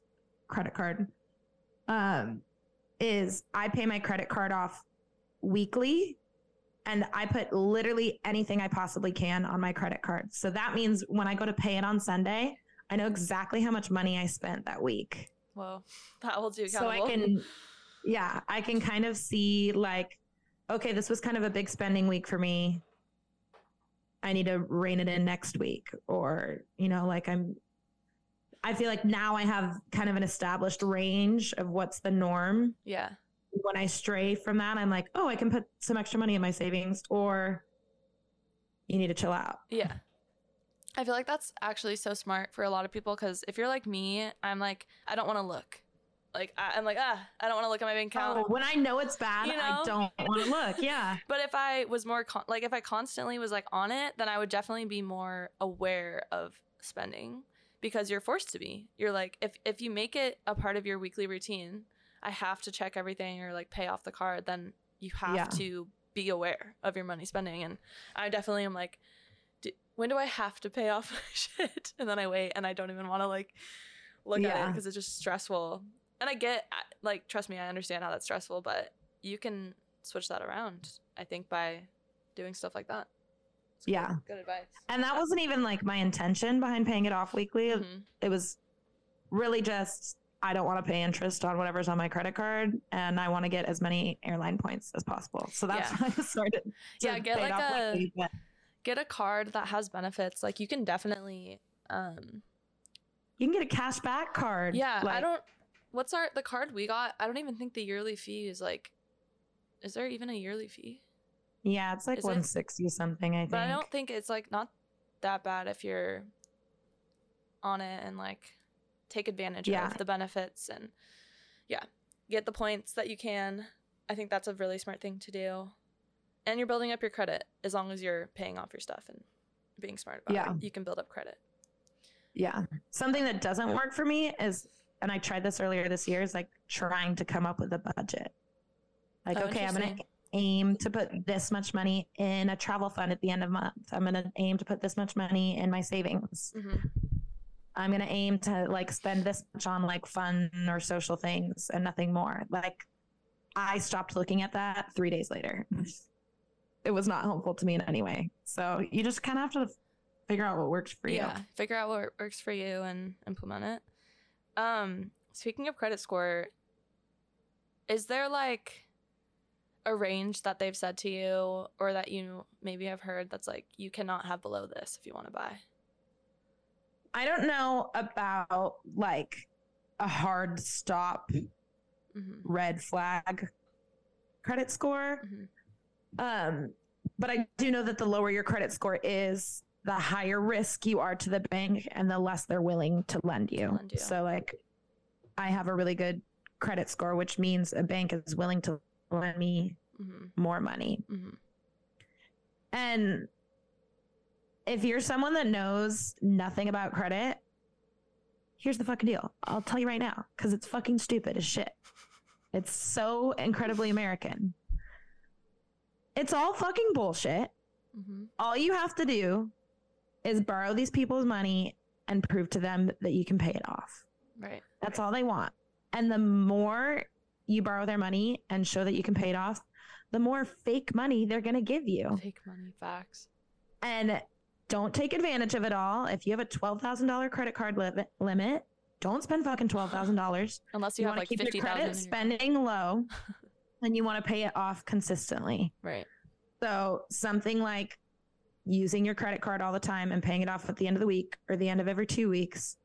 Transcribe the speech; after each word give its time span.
credit 0.49 0.75
card, 0.75 1.07
um, 1.87 2.43
is 3.01 3.45
I 3.55 3.69
pay 3.69 3.87
my 3.87 3.99
credit 3.99 4.29
card 4.29 4.53
off 4.53 4.85
weekly 5.41 6.19
and 6.87 7.07
I 7.13 7.27
put 7.27 7.53
literally 7.53 8.19
anything 8.25 8.61
I 8.61 8.69
possibly 8.69 9.13
can 9.13 9.45
on 9.45 9.61
my 9.61 9.73
credit 9.73 10.03
card. 10.03 10.33
So 10.35 10.51
that 10.51 10.75
means 10.75 11.05
when 11.09 11.29
I 11.29 11.35
go 11.35 11.47
to 11.47 11.53
pay 11.53 11.77
it 11.77 11.85
on 11.85 12.01
Sunday, 12.01 12.57
I 12.91 12.97
know 12.97 13.07
exactly 13.07 13.61
how 13.63 13.71
much 13.71 13.91
money 13.91 14.19
I 14.19 14.27
spent 14.27 14.65
that 14.65 14.81
week 14.83 15.29
Whoa. 15.55 15.83
That 16.23 16.41
will 16.41 16.51
do 16.51 16.69
so 16.69 16.89
I 16.89 17.01
can, 17.01 17.43
yeah, 18.05 18.41
I 18.49 18.61
can 18.61 18.81
kind 18.81 19.05
of 19.05 19.17
see 19.17 19.73
like, 19.73 20.18
okay, 20.71 20.93
this 20.93 21.09
was 21.09 21.21
kind 21.21 21.37
of 21.37 21.45
a 21.45 21.51
big 21.51 21.69
spending 21.69 22.07
week 22.07 22.27
for 22.27 22.39
me. 22.39 22.83
I 24.23 24.33
need 24.33 24.47
to 24.47 24.59
rein 24.59 25.01
it 25.01 25.09
in 25.09 25.25
next 25.25 25.59
week, 25.59 25.89
or 26.07 26.63
you 26.77 26.89
know, 26.89 27.07
like 27.07 27.29
I'm. 27.29 27.57
I 28.65 28.75
feel 28.75 28.89
like 28.89 29.05
now 29.05 29.37
I 29.37 29.43
have 29.43 29.81
kind 29.93 30.11
of 30.11 30.17
an 30.17 30.25
established 30.25 30.83
range 30.83 31.55
of 31.55 31.69
what's 31.71 32.01
the 32.01 32.11
norm. 32.11 32.75
Yeah. 32.85 33.11
When 33.53 33.77
I 33.77 33.87
stray 33.87 34.35
from 34.35 34.59
that, 34.59 34.77
I'm 34.77 34.91
like, 34.91 35.07
oh, 35.15 35.29
I 35.29 35.37
can 35.37 35.51
put 35.51 35.65
some 35.79 35.97
extra 35.97 36.19
money 36.19 36.35
in 36.35 36.43
my 36.43 36.51
savings, 36.51 37.03
or 37.09 37.65
you 38.89 38.99
need 38.99 39.07
to 39.07 39.15
chill 39.15 39.33
out. 39.33 39.61
Yeah. 39.71 39.93
I 40.97 41.05
feel 41.05 41.15
like 41.15 41.27
that's 41.27 41.53
actually 41.61 41.95
so 41.95 42.13
smart 42.13 42.53
for 42.53 42.65
a 42.65 42.71
lot 42.71 42.85
of 42.85 42.91
people 42.91 43.15
because 43.15 43.45
if 43.47 43.57
you're 43.57 43.69
like 43.69 43.87
me, 43.87 44.29
I'm 44.43 44.59
like, 44.59 44.87
I 45.07 45.15
don't 45.15 45.29
want 45.29 45.39
to 45.39 45.43
look. 45.45 45.81
Like, 46.39 46.53
I, 46.57 46.75
I'm 46.79 46.85
like, 46.85 46.97
ah, 47.01 47.21
I 47.41 47.47
don't 47.49 47.57
want 47.57 47.65
to 47.67 47.69
look 47.71 47.83
at 47.83 47.87
my 47.87 47.95
bank 47.95 48.15
account. 48.15 48.39
Oh, 48.39 48.45
when 48.53 48.63
I 48.63 48.75
know 48.75 49.01
it's 49.01 49.17
bad, 49.17 49.49
You 49.49 49.55
I 49.55 49.83
don't 49.85 50.13
want 50.21 50.45
to 50.45 50.51
look. 50.51 50.77
Yeah. 50.83 51.17
But 51.27 51.41
if 51.41 51.55
I 51.55 51.85
was 51.87 52.07
more, 52.07 52.23
con- 52.25 52.45
like, 52.49 52.63
if 52.63 52.73
I 52.73 52.81
constantly 52.81 53.39
was 53.39 53.51
like 53.51 53.67
on 53.73 53.91
it, 53.91 54.15
then 54.19 54.29
I 54.29 54.39
would 54.39 54.49
definitely 54.49 54.85
be 54.85 55.03
more 55.03 55.51
aware 55.61 56.23
of 56.31 56.55
spending 56.81 57.43
because 57.81 58.09
you're 58.11 58.21
forced 58.21 58.53
to 58.53 58.59
be. 58.59 58.89
You're 58.99 59.13
like, 59.13 59.37
if, 59.41 59.53
if 59.65 59.81
you 59.83 59.91
make 59.91 60.15
it 60.17 60.39
a 60.47 60.55
part 60.55 60.77
of 60.77 60.87
your 60.87 60.99
weekly 60.99 61.27
routine, 61.27 61.83
I 62.23 62.31
have 62.31 62.63
to 62.63 62.71
check 62.71 62.97
everything 62.97 63.43
or 63.43 63.53
like 63.53 63.71
pay 63.71 63.89
off 63.89 64.05
the 64.05 64.13
card, 64.13 64.47
then 64.47 64.73
you 65.01 65.11
have 65.17 65.35
Yeah. 65.35 65.45
to 65.45 65.89
be 66.15 66.29
aware 66.29 66.77
of 66.85 66.95
your 66.97 67.05
money 67.05 67.25
spending. 67.25 67.63
And 67.65 67.79
I 68.17 68.29
definitely 68.29 68.65
am 68.65 68.75
like, 68.75 68.99
"D- 69.63 69.75
when 69.97 70.09
do 70.09 70.17
I 70.17 70.25
have 70.25 70.59
to 70.61 70.71
pay 70.71 70.89
off 70.89 71.13
my 71.13 71.19
shit? 71.33 71.93
And 71.99 72.09
then 72.09 72.19
I 72.19 72.27
wait 72.29 72.53
and 72.57 72.67
I 72.67 72.73
don't 72.75 72.91
even 72.91 73.09
want 73.09 73.23
to 73.23 73.29
like 73.29 73.55
look 74.25 74.43
at 74.45 74.65
it 74.65 74.67
because 74.69 74.87
it's 74.87 74.95
just 74.97 75.17
stressful. 75.19 75.83
And 76.21 76.29
I 76.29 76.35
get, 76.35 76.67
like, 77.03 77.29
trust 77.29 77.49
me, 77.49 77.59
I 77.59 77.69
understand 77.69 78.03
how 78.03 78.11
that's 78.11 78.25
stressful, 78.25 78.61
but 78.63 78.93
you 79.23 79.39
can 79.39 79.75
switch 80.03 80.29
that 80.29 80.43
around, 80.43 80.91
I 81.17 81.25
think, 81.25 81.49
by 81.49 81.81
doing 82.35 82.55
stuff 82.55 82.75
like 82.75 82.89
that. 82.89 83.07
It's 83.79 83.87
Yeah. 83.87 84.17
Good 84.27 84.39
advice. 84.39 84.67
And 84.89 85.03
that 85.05 85.15
wasn't 85.17 85.41
even 85.41 85.63
like 85.63 85.85
my 85.85 85.97
intention 85.97 86.59
behind 86.61 86.87
paying 86.87 87.05
it 87.05 87.13
off 87.13 87.35
weekly. 87.35 87.69
Mhm. 87.71 88.03
It 88.21 88.29
was 88.29 88.59
really 89.31 89.63
just 89.63 90.17
I 90.41 90.53
don't 90.53 90.67
want 90.67 90.85
to 90.85 90.89
pay 90.89 91.03
interest 91.03 91.45
on 91.45 91.59
whatever's 91.59 91.89
on 91.89 91.99
my 91.99 92.09
credit 92.09 92.33
card 92.37 92.81
and 92.93 93.19
I 93.19 93.29
want 93.29 93.45
to 93.45 93.49
get 93.49 93.65
as 93.65 93.81
many 93.81 94.21
airline 94.23 94.57
points 94.57 94.93
as 94.95 95.03
possible. 95.03 95.49
So 95.53 95.67
that's 95.67 95.91
Yeah. 95.91 95.97
why 96.09 96.15
I 96.17 96.23
started. 96.23 96.73
Yeah, 97.01 97.19
get 97.19 97.41
like 97.41 97.53
a- 97.53 97.93
weekly, 97.93 98.13
but 98.17 98.31
Get 98.85 98.99
a 98.99 99.05
card 99.05 99.53
that 99.55 99.67
has 99.67 99.89
benefits. 99.89 100.43
Like, 100.45 100.61
you 100.61 100.69
can 100.69 100.85
definitely, 100.85 101.61
um, 101.91 102.43
you 103.39 103.49
can 103.49 103.53
get 103.53 103.63
a 103.63 103.67
cash 103.77 103.99
back 103.99 104.33
card. 104.33 104.77
yeah, 104.77 105.03
I 105.07 105.21
don't, 105.21 105.43
what's 105.93 106.13
our, 106.15 106.29
the 106.35 106.43
card 106.43 106.73
we 106.73 106.87
got? 106.87 107.15
I 107.19 107.27
don't 107.27 107.39
even 107.39 107.57
think 107.57 107.75
the 107.75 107.83
yearly 107.83 108.17
fee 108.17 108.49
is 108.49 108.61
like, 108.61 108.91
is 109.83 109.95
there 109.95 110.07
even 110.09 110.29
a 110.31 110.35
yearly 110.35 110.69
fee? 110.69 111.03
Yeah, 111.63 111.93
it's 111.93 112.07
like 112.07 112.19
Is 112.19 112.25
it? 112.25 112.29
160 112.29 112.89
something, 112.89 113.35
I 113.35 113.41
think. 113.41 113.51
But 113.51 113.61
I 113.61 113.69
don't 113.69 113.91
think 113.91 114.11
it's 114.11 114.29
like 114.29 114.51
not 114.51 114.71
that 115.21 115.43
bad 115.45 115.67
if 115.67 115.85
you're 115.85 116.23
on 117.63 117.81
it 117.81 118.03
and 118.05 118.17
like 118.17 118.57
take 119.09 119.29
advantage 119.29 119.69
Yeah. 119.69 119.89
of 119.89 119.99
the 119.99 120.05
benefits 120.05 120.69
and 120.69 120.91
yeah, 121.69 121.83
get 122.31 122.47
the 122.47 122.53
points 122.53 122.93
that 122.93 123.09
you 123.11 123.17
can. 123.17 123.67
I 124.09 124.15
think 124.15 124.31
that's 124.31 124.49
a 124.49 124.55
really 124.55 124.79
smart 124.79 125.01
thing 125.01 125.19
to 125.21 125.31
do. 125.31 125.71
And 126.47 126.59
you're 126.59 126.67
building 126.67 126.93
up 126.93 127.03
your 127.03 127.11
credit 127.11 127.45
as 127.65 127.75
long 127.75 127.91
as 127.91 128.03
you're 128.03 128.29
paying 128.35 128.57
off 128.57 128.73
your 128.73 128.81
stuff 128.81 129.03
and 129.09 129.23
being 129.81 129.99
smart 129.99 130.23
about 130.27 130.35
Yeah. 130.35 130.55
it. 130.55 130.63
You 130.63 130.71
can 130.71 130.83
build 130.85 130.99
up 130.99 131.09
credit. 131.09 131.39
Yeah. 132.35 132.65
Something 132.91 133.25
that 133.25 133.41
doesn't 133.41 133.75
work 133.75 133.93
for 133.93 134.05
me 134.05 134.33
is, 134.41 134.67
and 135.03 135.11
I 135.13 135.19
tried 135.19 135.43
this 135.43 135.61
earlier 135.61 135.89
this 135.89 136.07
year, 136.09 136.23
is 136.23 136.35
like 136.35 136.49
trying 136.69 137.15
to 137.17 137.25
come 137.25 137.47
up 137.47 137.61
with 137.61 137.73
a 137.73 137.79
budget. 137.79 138.33
Like, 139.27 139.39
Oh, 139.39 139.45
okay, 139.45 139.65
I'm 139.67 139.75
gonna 139.75 139.97
aim 140.33 140.77
to 140.77 140.91
put 140.91 141.27
this 141.27 141.51
much 141.51 141.73
money 141.73 142.09
in 142.19 142.51
a 142.51 142.57
travel 142.57 142.91
fund 142.91 143.13
at 143.13 143.21
the 143.21 143.31
end 143.31 143.43
of 143.43 143.51
month. 143.51 143.73
I'm 143.93 144.03
going 144.03 144.13
to 144.13 144.31
aim 144.37 144.59
to 144.59 144.65
put 144.65 144.83
this 144.83 144.95
much 144.95 145.17
money 145.17 145.57
in 145.59 145.71
my 145.71 145.81
savings. 145.81 146.53
hmm 146.55 146.77
I'm 147.77 147.91
going 147.91 148.03
to 148.03 148.13
aim 148.13 148.41
to 148.41 148.65
like 148.65 148.91
spend 148.91 149.23
this 149.23 149.45
much 149.55 149.67
on 149.67 149.85
like 149.85 150.05
fun 150.05 150.51
or 150.69 150.81
social 150.81 151.15
things 151.15 151.71
and 151.73 151.85
nothing 151.85 152.13
more. 152.13 152.43
Like 152.51 152.85
I 153.55 153.79
stopped 153.79 154.17
looking 154.17 154.43
at 154.43 154.53
that 154.53 154.87
3 154.97 155.09
days 155.11 155.31
later. 155.31 155.65
It 156.85 156.91
was 156.91 157.07
not 157.07 157.23
helpful 157.23 157.55
to 157.55 157.65
me 157.65 157.75
in 157.77 157.81
any 157.83 158.03
way. 158.03 158.31
So 158.45 158.85
you 158.91 159.05
just 159.05 159.23
kind 159.23 159.39
of 159.39 159.43
have 159.45 159.53
to 159.69 159.73
figure 160.27 160.45
out 160.45 160.59
what 160.59 160.71
works 160.71 160.91
for 161.01 161.09
you. 161.09 161.17
Yeah, 161.19 161.39
figure 161.57 161.77
out 161.77 161.89
what 161.89 162.11
works 162.19 162.41
for 162.41 162.53
you 162.53 162.83
and 162.83 163.15
implement 163.29 163.65
it. 163.65 163.83
Um, 164.59 165.13
speaking 165.33 165.69
of 165.69 165.77
credit 165.77 166.01
score, 166.01 166.49
is 167.89 168.07
there 168.07 168.29
like 168.29 168.85
a 169.87 169.95
range 169.95 170.43
that 170.43 170.59
they've 170.59 170.77
said 170.77 170.99
to 170.99 171.09
you 171.11 171.67
or 171.79 171.93
that 171.95 172.09
you 172.09 172.45
maybe 172.63 172.87
have 172.87 173.01
heard 173.01 173.31
that's 173.31 173.49
like 173.49 173.67
you 173.79 173.91
cannot 173.91 174.27
have 174.27 174.43
below 174.43 174.67
this 174.67 174.99
if 175.01 175.07
you 175.07 175.15
want 175.15 175.27
to 175.29 175.33
buy? 175.33 175.53
I 177.15 177.25
don't 177.25 177.47
know 177.47 177.91
about 177.95 178.75
like 178.97 179.49
a 180.01 180.09
hard 180.09 180.61
stop 180.61 181.31
hmm 182.15 182.43
red 182.45 182.83
flag 182.83 183.49
credit 184.45 184.71
score. 184.71 185.29
hmm 185.29 185.45
Um, 186.19 186.73
but 187.19 187.31
I 187.31 187.47
do 187.59 187.71
know 187.71 187.83
that 187.85 187.99
the 187.99 188.07
lower 188.07 188.31
your 188.31 188.45
credit 188.45 188.73
score 188.73 188.99
is, 189.03 189.63
the 189.85 189.93
higher 189.93 190.41
risk 190.41 190.85
you 190.87 190.99
are 191.01 191.15
to 191.15 191.31
the 191.31 191.41
bank 191.41 191.89
and 191.93 192.11
the 192.11 192.19
less 192.19 192.45
they're 192.45 192.61
willing 192.63 193.05
to 193.05 193.21
lend 193.25 193.51
you. 193.53 193.71
lend 193.71 193.93
you. 193.93 193.99
So 193.99 194.23
like 194.23 194.55
I 195.37 195.49
have 195.49 195.69
a 195.69 195.75
really 195.75 195.95
good 195.95 196.21
credit 196.61 196.89
score, 196.91 197.15
which 197.15 197.39
means 197.39 197.73
a 197.73 197.83
bank 197.83 198.13
is 198.13 198.35
willing 198.37 198.61
to 198.63 198.81
lend 199.11 199.39
me 199.39 199.77
hmm 199.97 200.27
more 200.37 200.61
money. 200.61 201.03
hmm 201.09 201.31
And 202.73 203.29
if 204.67 204.85
you're 204.85 205.01
someone 205.01 205.33
that 205.35 205.47
knows 205.47 206.15
nothing 206.21 206.69
about 206.69 206.93
credit, 206.93 207.39
here's 208.59 208.77
the 208.79 208.85
fucking 208.85 209.07
deal. 209.07 209.33
I'll 209.45 209.63
tell 209.63 209.79
you 209.79 209.87
right 209.87 209.99
now, 210.01 210.27
because 210.37 210.53
it's 210.53 210.67
fucking 210.67 210.99
stupid 210.99 211.37
as 211.37 211.45
shit. 211.45 211.71
It's 212.53 212.71
so 212.73 213.33
incredibly 213.33 213.91
American. 213.91 214.55
It's 216.17 216.33
all 216.33 216.53
fucking 216.53 216.91
bullshit. 216.95 217.51
hmm 217.95 218.25
All 218.39 218.57
you 218.57 218.73
have 218.75 218.95
to 218.97 219.05
do 219.05 219.51
is 220.25 220.41
borrow 220.41 220.75
these 220.75 220.91
people's 220.91 221.25
money 221.25 221.77
and 222.09 222.27
prove 222.29 222.49
to 222.51 222.59
them 222.61 222.91
that 223.01 223.13
you 223.13 223.25
can 223.25 223.39
pay 223.39 223.51
it 223.51 223.63
off. 223.69 224.05
Right. 224.39 224.63
That's 224.83 224.99
all 224.99 225.13
they 225.13 225.23
want. 225.23 225.53
And 225.93 226.11
the 226.11 226.19
more 226.19 227.03
you 227.47 227.63
borrow 227.63 227.87
their 227.87 227.99
money 227.99 228.43
and 228.51 228.67
show 228.67 228.85
that 228.85 228.95
you 228.95 229.03
can 229.03 229.15
pay 229.15 229.31
it 229.31 229.37
off, 229.37 229.61
the 230.11 230.19
more 230.19 230.45
fake 230.45 230.95
money 230.95 231.27
they're 231.27 231.41
going 231.41 231.55
to 231.55 231.63
give 231.63 231.87
you. 231.89 232.17
Fake 232.23 232.41
money 232.47 232.73
facts. 232.81 233.29
And 233.83 234.21
don't 234.69 234.93
take 234.95 235.13
advantage 235.13 235.55
of 235.55 235.65
it 235.65 235.73
all. 235.73 236.07
If 236.07 236.27
you 236.27 236.33
have 236.33 236.41
a 236.41 236.45
$12,000 236.47 237.31
credit 237.31 237.55
card 237.55 237.77
limit, 237.77 238.09
limit, 238.21 238.65
don't 239.01 239.23
spend 239.23 239.45
fucking 239.45 239.69
$12,000. 239.69 240.61
Unless 240.75 240.99
you, 240.99 241.03
You, 241.03 241.07
have 241.09 241.13
want 241.17 241.19
like 241.21 241.29
to 241.29 241.35
keep 241.37 241.41
fifty 241.41 241.59
your 241.59 241.65
credit 241.67 241.87
thousand. 241.89 242.03
spending 242.03 242.65
low 242.65 243.05
and 243.83 243.97
you 243.97 244.03
want 244.05 244.23
to 244.23 244.29
pay 244.29 244.45
it 244.45 244.53
off 244.57 244.85
consistently. 244.85 245.73
Right. 245.83 246.07
So 246.63 247.03
something 247.11 247.61
like 247.61 247.99
using 248.69 249.05
your 249.05 249.15
credit 249.15 249.41
card 249.41 249.61
all 249.61 249.73
the 249.73 249.81
time 249.81 250.13
and 250.13 250.23
paying 250.23 250.43
it 250.43 250.49
off 250.49 250.69
at 250.69 250.77
the 250.77 250.87
end 250.87 250.97
of 250.97 251.01
the 251.01 251.07
week 251.07 251.37
or 251.49 251.57
the 251.57 251.69
end 251.69 251.81
of 251.81 251.89
every 251.89 252.07
two 252.07 252.29
weeks 252.29 252.77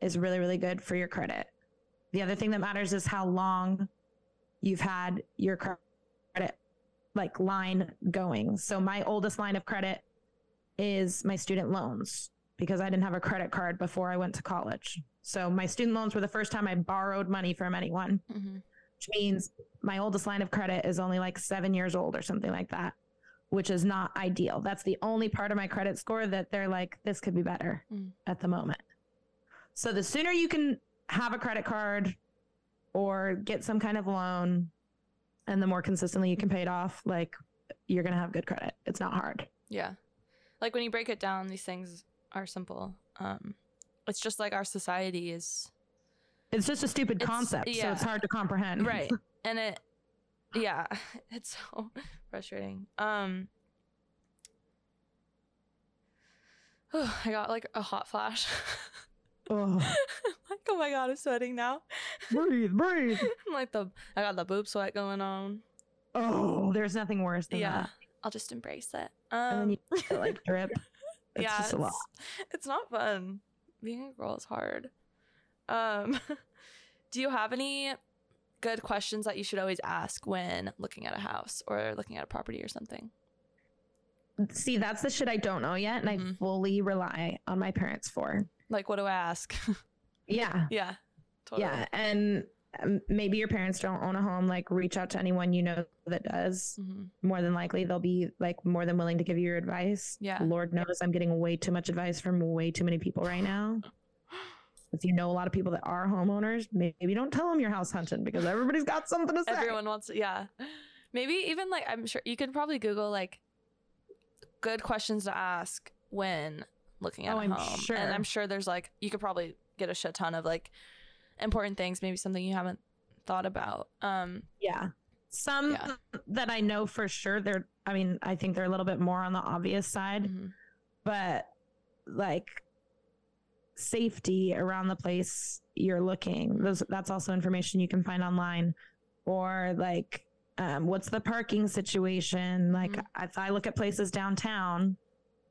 is 0.00 0.18
really, 0.18 0.38
really 0.38 0.58
good 0.58 0.82
for 0.82 0.94
your 0.94 1.08
credit. 1.08 1.46
The 2.12 2.22
other 2.22 2.34
thing 2.34 2.50
that 2.50 2.60
matters 2.60 2.92
is 2.92 3.06
how 3.06 3.26
long 3.26 3.88
you've 4.60 4.80
had 4.80 5.22
your 5.36 5.56
credit 5.56 6.56
like 7.14 7.40
line 7.40 7.92
going. 8.10 8.56
So 8.56 8.80
my 8.80 9.02
oldest 9.04 9.38
line 9.38 9.56
of 9.56 9.64
credit 9.64 10.00
is 10.78 11.24
my 11.24 11.36
student 11.36 11.70
loans 11.70 12.30
because 12.58 12.80
I 12.80 12.90
didn't 12.90 13.02
have 13.02 13.14
a 13.14 13.20
credit 13.20 13.50
card 13.50 13.78
before 13.78 14.10
I 14.10 14.16
went 14.16 14.34
to 14.36 14.42
college. 14.42 15.00
So 15.22 15.48
my 15.50 15.66
student 15.66 15.94
loans 15.94 16.14
were 16.14 16.20
the 16.20 16.28
first 16.28 16.52
time 16.52 16.68
I 16.68 16.74
borrowed 16.74 17.28
money 17.28 17.54
from 17.54 17.74
anyone 17.74 18.20
hmm 18.30 18.58
which 19.02 19.20
means 19.20 19.50
my 19.82 19.98
oldest 19.98 20.26
line 20.26 20.42
of 20.42 20.50
credit 20.50 20.84
is 20.84 21.00
only 21.00 21.18
like 21.18 21.38
seven 21.38 21.74
years 21.74 21.96
old 21.96 22.14
or 22.14 22.22
something 22.22 22.52
like 22.52 22.70
that, 22.70 22.94
which 23.52 23.68
is 23.68 23.84
not 23.84 24.16
ideal. 24.16 24.60
That's 24.60 24.82
the 24.82 24.96
only 25.02 25.28
part 25.28 25.50
of 25.50 25.58
my 25.58 25.66
credit 25.66 25.98
score 25.98 26.26
that 26.26 26.50
they're 26.50 26.68
like, 26.68 26.96
this 27.04 27.20
could 27.20 27.34
be 27.34 27.42
better 27.42 27.84
Mm. 27.92 28.08
at 28.26 28.40
the 28.40 28.48
moment. 28.48 28.80
So 29.74 29.92
the 29.92 30.02
sooner 30.02 30.30
you 30.30 30.48
can 30.48 30.80
have 31.10 31.34
a 31.34 31.38
credit 31.38 31.62
card 31.62 32.16
or 32.94 33.34
get 33.34 33.62
some 33.62 33.78
kind 33.78 33.98
of 33.98 34.06
loan 34.06 34.70
and 35.46 35.60
the 35.62 35.66
more 35.66 35.82
consistently 35.82 36.30
you 36.30 36.36
can 36.36 36.48
pay 36.48 36.62
it 36.62 36.68
off, 36.68 37.02
like 37.04 37.34
you're 37.88 38.02
going 38.02 38.14
to 38.14 38.18
have 38.18 38.32
good 38.32 38.46
credit. 38.46 38.72
It's 38.86 39.00
not 39.00 39.12
hard. 39.12 39.46
Yeah. 39.68 39.90
Like 40.62 40.72
when 40.72 40.82
you 40.82 40.90
break 40.90 41.10
it 41.10 41.20
down, 41.20 41.48
these 41.48 41.62
things 41.62 42.04
are 42.32 42.46
simple. 42.46 42.94
Um, 43.20 43.54
it's 44.08 44.18
just 44.20 44.40
like 44.40 44.54
our 44.54 44.64
society 44.64 45.30
is 45.30 45.70
It's 46.52 46.66
just 46.66 46.82
a 46.84 46.88
stupid 46.88 47.20
concept. 47.20 47.68
So 47.74 47.90
it's 47.92 48.02
hard 48.02 48.22
to 48.22 48.28
comprehend. 48.28 48.86
right 48.86 49.10
and 49.44 49.58
it 49.58 49.78
yeah 50.54 50.86
it's 51.30 51.56
so 51.72 51.90
frustrating 52.30 52.86
um 52.98 53.48
oh, 56.94 57.20
i 57.24 57.30
got 57.30 57.48
like 57.48 57.66
a 57.74 57.82
hot 57.82 58.08
flash 58.08 58.46
oh, 59.50 59.80
like 60.50 60.60
oh 60.68 60.76
my 60.76 60.90
god 60.90 61.10
i'm 61.10 61.16
sweating 61.16 61.54
now 61.54 61.82
breathe, 62.30 62.72
breathe. 62.72 63.18
i'm 63.46 63.52
like 63.54 63.72
the 63.72 63.90
i 64.16 64.22
got 64.22 64.36
the 64.36 64.44
boob 64.44 64.66
sweat 64.68 64.94
going 64.94 65.20
on 65.20 65.60
Oh, 66.14 66.74
there's 66.74 66.94
nothing 66.94 67.22
worse 67.22 67.46
than 67.46 67.60
yeah 67.60 67.72
that. 67.82 67.90
i'll 68.22 68.30
just 68.30 68.52
embrace 68.52 68.88
it 68.92 69.08
And 69.30 69.70
then 69.70 69.78
um 69.92 70.00
you 70.10 70.18
like 70.18 70.44
drip. 70.44 70.70
It's 71.34 71.44
yeah 71.44 71.56
just 71.58 71.72
a 71.72 71.78
lot. 71.78 71.92
it's, 72.38 72.54
it's 72.54 72.66
not 72.66 72.90
fun 72.90 73.40
being 73.82 74.04
a 74.04 74.12
girl 74.12 74.36
is 74.36 74.44
hard 74.44 74.90
um 75.70 76.20
do 77.10 77.20
you 77.22 77.30
have 77.30 77.54
any 77.54 77.94
good 78.62 78.82
questions 78.82 79.26
that 79.26 79.36
you 79.36 79.44
should 79.44 79.58
always 79.58 79.80
ask 79.84 80.26
when 80.26 80.72
looking 80.78 81.06
at 81.06 81.14
a 81.16 81.20
house 81.20 81.62
or 81.68 81.92
looking 81.96 82.16
at 82.16 82.24
a 82.24 82.26
property 82.26 82.62
or 82.64 82.68
something 82.68 83.10
See, 84.50 84.78
that's 84.78 85.02
the 85.02 85.10
shit 85.10 85.28
I 85.28 85.36
don't 85.36 85.60
know 85.62 85.74
yet, 85.74 86.00
and 86.00 86.08
I 86.08 86.16
Mhm. 86.16 86.38
fully 86.38 86.80
rely 86.80 87.38
on 87.46 87.58
my 87.58 87.70
parents 87.70 88.08
for. 88.08 88.48
like 88.70 88.88
what 88.88 88.96
do 88.96 89.04
i 89.04 89.12
ask 89.12 89.54
Yeah, 90.26 90.66
yeah 90.70 90.94
totally 91.44 91.68
yeah, 91.68 91.86
and 91.92 92.44
um, 92.82 93.00
maybe 93.08 93.36
your 93.36 93.48
parents 93.48 93.78
don't 93.80 94.02
own 94.02 94.16
a 94.16 94.22
home. 94.22 94.48
Like, 94.48 94.70
reach 94.70 94.96
out 94.96 95.10
to 95.10 95.18
anyone 95.18 95.52
you 95.52 95.62
know 95.62 95.84
that 96.06 96.22
does. 96.24 96.78
hmm 96.82 97.02
More 97.20 97.42
than 97.42 97.52
likely, 97.52 97.84
they'll 97.84 97.98
be 97.98 98.28
like 98.40 98.64
more 98.64 98.86
than 98.86 98.96
willing 98.96 99.18
to 99.18 99.24
give 99.24 99.36
you 99.36 99.44
your 99.44 99.58
advice. 99.58 100.16
Yeah. 100.20 100.38
Lord 100.42 100.72
knows 100.72 100.96
I'm 101.02 101.12
getting 101.12 101.38
way 101.38 101.56
too 101.58 101.70
much 101.70 101.90
advice 101.90 102.18
from 102.18 102.40
way 102.40 102.70
too 102.70 102.84
many 102.84 102.96
people 102.98 103.24
right 103.24 103.44
now. 103.44 103.80
If 104.92 105.04
you 105.04 105.12
know 105.12 105.30
a 105.30 105.32
lot 105.32 105.46
of 105.46 105.52
people 105.52 105.72
that 105.72 105.80
are 105.84 106.06
homeowners, 106.06 106.68
maybe 106.72 107.14
don't 107.14 107.32
tell 107.32 107.48
them 107.50 107.60
you're 107.60 107.70
house 107.70 107.90
hunting 107.90 108.24
because 108.24 108.44
everybody's 108.44 108.84
got 108.84 109.08
something 109.08 109.34
to 109.36 109.42
say. 109.44 109.52
Everyone 109.52 109.86
wants 109.86 110.08
to, 110.08 110.16
yeah. 110.16 110.46
Maybe 111.14 111.32
even 111.48 111.70
like 111.70 111.84
I'm 111.88 112.06
sure 112.06 112.20
you 112.24 112.36
could 112.36 112.52
probably 112.52 112.78
Google 112.78 113.10
like 113.10 113.40
good 114.60 114.82
questions 114.82 115.24
to 115.24 115.36
ask 115.36 115.90
when 116.10 116.64
looking 117.00 117.26
at 117.26 117.34
Oh, 117.34 117.38
a 117.38 117.42
I'm 117.42 117.50
home. 117.52 117.78
sure. 117.80 117.96
And 117.96 118.12
I'm 118.12 118.22
sure 118.22 118.46
there's 118.46 118.66
like 118.66 118.90
you 119.00 119.10
could 119.10 119.20
probably 119.20 119.56
get 119.78 119.88
a 119.88 119.94
shit 119.94 120.14
ton 120.14 120.34
of 120.34 120.44
like 120.44 120.70
important 121.40 121.76
things, 121.76 122.02
maybe 122.02 122.16
something 122.16 122.44
you 122.44 122.54
haven't 122.54 122.78
thought 123.26 123.46
about. 123.46 123.88
Um 124.02 124.42
Yeah. 124.60 124.88
Some 125.30 125.72
Yeah. 125.72 125.92
that 126.28 126.50
I 126.50 126.60
know 126.60 126.86
for 126.86 127.08
sure, 127.08 127.40
they're, 127.40 127.66
I 127.86 127.94
mean, 127.94 128.18
I 128.22 128.36
think 128.36 128.54
they're 128.54 128.64
a 128.64 128.68
little 128.68 128.84
bit 128.86 129.00
more 129.00 129.22
on 129.22 129.32
the 129.32 129.38
obvious 129.40 129.86
side, 129.86 130.24
mhm. 130.24 130.52
but 131.04 131.48
like 132.06 132.46
safety 133.82 134.54
around 134.56 134.88
the 134.88 134.96
place 134.96 135.60
you're 135.74 136.00
looking, 136.00 136.58
those, 136.58 136.82
that's 136.88 137.10
also 137.10 137.32
information 137.32 137.80
you 137.80 137.88
can 137.88 138.02
find 138.04 138.22
online. 138.22 138.74
Or 139.24 139.74
like, 139.76 140.24
um, 140.58 140.86
what's 140.86 141.08
the 141.08 141.20
parking 141.20 141.66
situation? 141.68 142.72
Like, 142.72 142.92
Mhm. 142.92 143.04
if 143.22 143.38
I 143.38 143.50
look 143.50 143.66
at 143.66 143.76
places 143.76 144.10
downtown, 144.10 144.96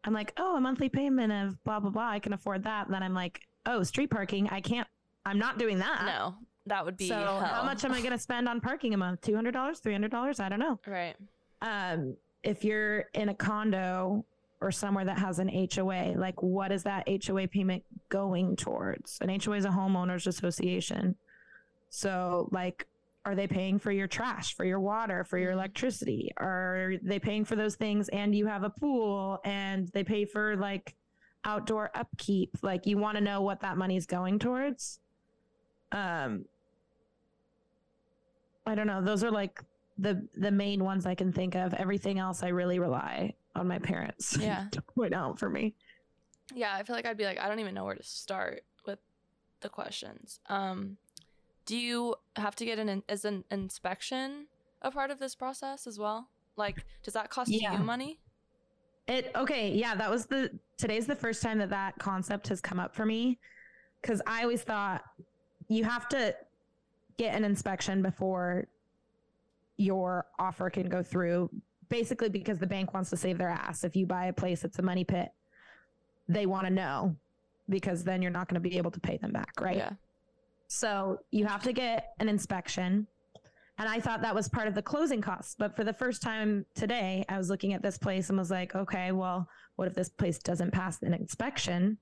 I'm 0.03 0.13
like, 0.13 0.33
oh, 0.37 0.57
a 0.57 0.61
monthly 0.61 0.89
payment 0.89 1.31
of 1.31 1.63
blah, 1.63 1.79
blah, 1.79 1.89
blah, 1.91 2.09
I 2.09 2.19
can 2.19 2.33
afford 2.33 2.63
that. 2.63 2.85
And 2.87 2.93
then 2.95 3.03
I'm 3.03 3.13
like, 3.13 3.41
oh, 3.65 3.83
street 3.83 4.09
parking, 4.09 4.49
I 4.49 4.59
can't, 4.61 4.87
I'm 5.25 5.37
not 5.39 5.57
doing 5.59 5.77
that. 5.79 6.05
no, 6.05 6.35
that 6.65 6.83
would 6.85 6.97
be 6.97 7.07
So 7.07 7.15
how 7.15 7.63
much 7.63 7.85
am 7.85 7.91
I 7.91 7.99
going 7.99 8.11
to 8.11 8.17
spend 8.17 8.49
on 8.49 8.59
parking 8.61 8.93
a 8.93 8.97
month? 8.97 9.21
Two 9.21 9.35
hundred 9.35 9.51
dollars, 9.51 9.79
three 9.79 9.93
hundred 9.93 10.11
dollars? 10.11 10.39
I 10.39 10.49
don't 10.49 10.59
know. 10.59 10.79
Right. 10.87 11.15
Um, 11.61 12.15
if 12.43 12.63
you're 12.63 13.01
in 13.13 13.29
a 13.29 13.33
condo 13.35 14.25
or 14.61 14.71
somewhere 14.71 15.05
that 15.05 15.17
has 15.17 15.39
an 15.39 15.49
HOA, 15.49 16.13
like 16.15 16.41
what 16.41 16.71
is 16.71 16.83
that 16.83 17.07
HOA 17.07 17.47
payment 17.47 17.83
going 18.09 18.55
towards? 18.55 19.17
An 19.21 19.29
HOA 19.29 19.57
is 19.57 19.65
a 19.65 19.69
homeowners 19.69 20.27
association. 20.27 21.15
So 21.89 22.47
like, 22.51 22.87
are 23.25 23.35
they 23.35 23.47
paying 23.47 23.79
for 23.79 23.91
your 23.91 24.07
trash, 24.07 24.55
for 24.55 24.65
your 24.65 24.79
water, 24.79 25.23
for 25.23 25.37
your 25.37 25.51
Mhm. 25.51 25.55
electricity? 25.55 26.31
Are 26.37 26.93
they 27.03 27.19
paying 27.19 27.43
for 27.45 27.55
those 27.55 27.75
things 27.75 28.07
and 28.09 28.33
you 28.35 28.45
have 28.47 28.63
a 28.63 28.69
pool 28.69 29.39
and 29.43 29.87
they 29.89 30.03
pay 30.03 30.25
for 30.25 30.55
like 30.55 30.95
outdoor 31.43 31.89
upkeep? 31.95 32.55
Like 32.61 32.85
you 32.85 32.97
want 32.97 33.17
to 33.17 33.23
know 33.23 33.41
what 33.41 33.59
that 33.61 33.77
money's 33.77 34.05
going 34.05 34.39
towards. 34.39 34.99
Um, 35.91 36.45
I 38.65 38.75
don't 38.75 38.87
know. 38.87 39.01
Those 39.01 39.23
are 39.23 39.31
like 39.31 39.59
the 39.97 40.27
the 40.35 40.51
main 40.51 40.83
ones 40.83 41.05
I 41.05 41.15
can 41.15 41.31
think 41.33 41.55
of. 41.55 41.73
Everything 41.73 42.17
else 42.19 42.43
I 42.43 42.49
really 42.49 42.79
rely 42.79 43.33
on 43.55 43.67
my 43.67 43.79
parents. 43.79 44.37
Yeah. 44.41 44.65
to 44.71 44.81
point 44.81 45.13
out 45.13 45.39
for 45.39 45.49
me. 45.49 45.75
Yeah, 46.53 46.73
I 46.75 46.83
feel 46.83 46.95
like 46.95 47.05
I'd 47.05 47.17
be 47.17 47.25
like, 47.25 47.39
I 47.39 47.47
don't 47.47 47.59
even 47.59 47.73
know 47.73 47.85
where 47.85 47.95
to 47.95 48.03
start 48.03 48.63
with 48.85 48.99
the 49.61 49.69
questions. 49.69 50.39
Um, 50.49 50.97
do 51.65 51.77
you 51.77 52.15
have 52.35 52.55
to 52.57 52.65
get 52.65 52.79
an 52.79 53.03
is 53.07 53.23
an 53.25 53.43
inspection 53.51 54.47
a 54.81 54.89
part 54.91 55.11
of 55.11 55.19
this 55.19 55.35
process 55.35 55.85
as 55.87 55.99
well? 55.99 56.27
Like, 56.57 56.83
does 57.03 57.13
that 57.13 57.29
cost 57.29 57.51
Yeah. 57.51 57.73
you 57.77 57.83
money? 57.83 58.19
It 59.07 59.31
okay, 59.35 59.71
yeah, 59.71 59.95
that 59.95 60.09
was 60.09 60.25
the 60.25 60.51
today's 60.77 61.05
the 61.07 61.15
first 61.15 61.41
time 61.41 61.59
that 61.59 61.69
that 61.69 61.97
concept 61.99 62.47
has 62.49 62.59
come 62.61 62.79
up 62.79 62.95
for 62.95 63.05
me 63.05 63.39
cuz 64.01 64.21
I 64.25 64.41
always 64.43 64.63
thought 64.63 65.03
you 65.67 65.83
have 65.85 66.09
to 66.09 66.35
get 67.17 67.35
an 67.35 67.43
inspection 67.45 68.01
before 68.01 68.67
your 69.77 70.25
offer 70.39 70.69
can 70.69 70.89
go 70.89 71.01
through 71.03 71.49
basically 71.91 72.29
because 72.29 72.57
the 72.57 72.65
bank 72.75 72.93
wants 72.95 73.09
to 73.11 73.17
save 73.17 73.37
their 73.37 73.49
ass 73.49 73.83
if 73.83 73.95
you 73.95 74.05
buy 74.07 74.25
a 74.25 74.33
place 74.33 74.63
it's 74.63 74.79
a 74.79 74.81
money 74.81 75.03
pit 75.03 75.29
they 76.27 76.45
want 76.47 76.65
to 76.65 76.73
know 76.73 77.15
because 77.69 78.03
then 78.03 78.21
you're 78.21 78.31
not 78.31 78.47
going 78.47 78.61
to 78.61 78.67
be 78.69 78.77
able 78.77 78.89
to 78.91 78.99
pay 78.99 79.17
them 79.17 79.31
back 79.31 79.53
right 79.61 79.77
Yeah. 79.77 79.91
so 80.67 81.19
you 81.31 81.45
have 81.45 81.63
to 81.63 81.73
get 81.73 82.13
an 82.19 82.27
inspection. 82.29 83.07
And 83.77 83.89
I 83.89 83.99
thought 83.99 84.21
that 84.21 84.35
was 84.35 84.47
part 84.47 84.67
of 84.67 84.75
the 84.75 84.81
closing 84.81 85.21
costs. 85.21 85.55
But 85.57 85.75
for 85.75 85.83
the 85.83 85.93
first 85.93 86.21
time 86.21 86.65
today, 86.75 87.25
I 87.29 87.37
was 87.39 87.49
looking 87.49 87.73
at 87.73 87.81
this 87.81 87.97
place 87.97 88.29
and 88.29 88.37
was 88.37 88.51
like, 88.51 88.75
okay, 88.75 89.11
well, 89.11 89.47
what 89.75 89.87
if 89.87 89.95
this 89.95 90.09
place 90.09 90.37
doesn't 90.37 90.71
pass 90.71 91.01
an 91.01 91.15
inspection? 91.15 91.97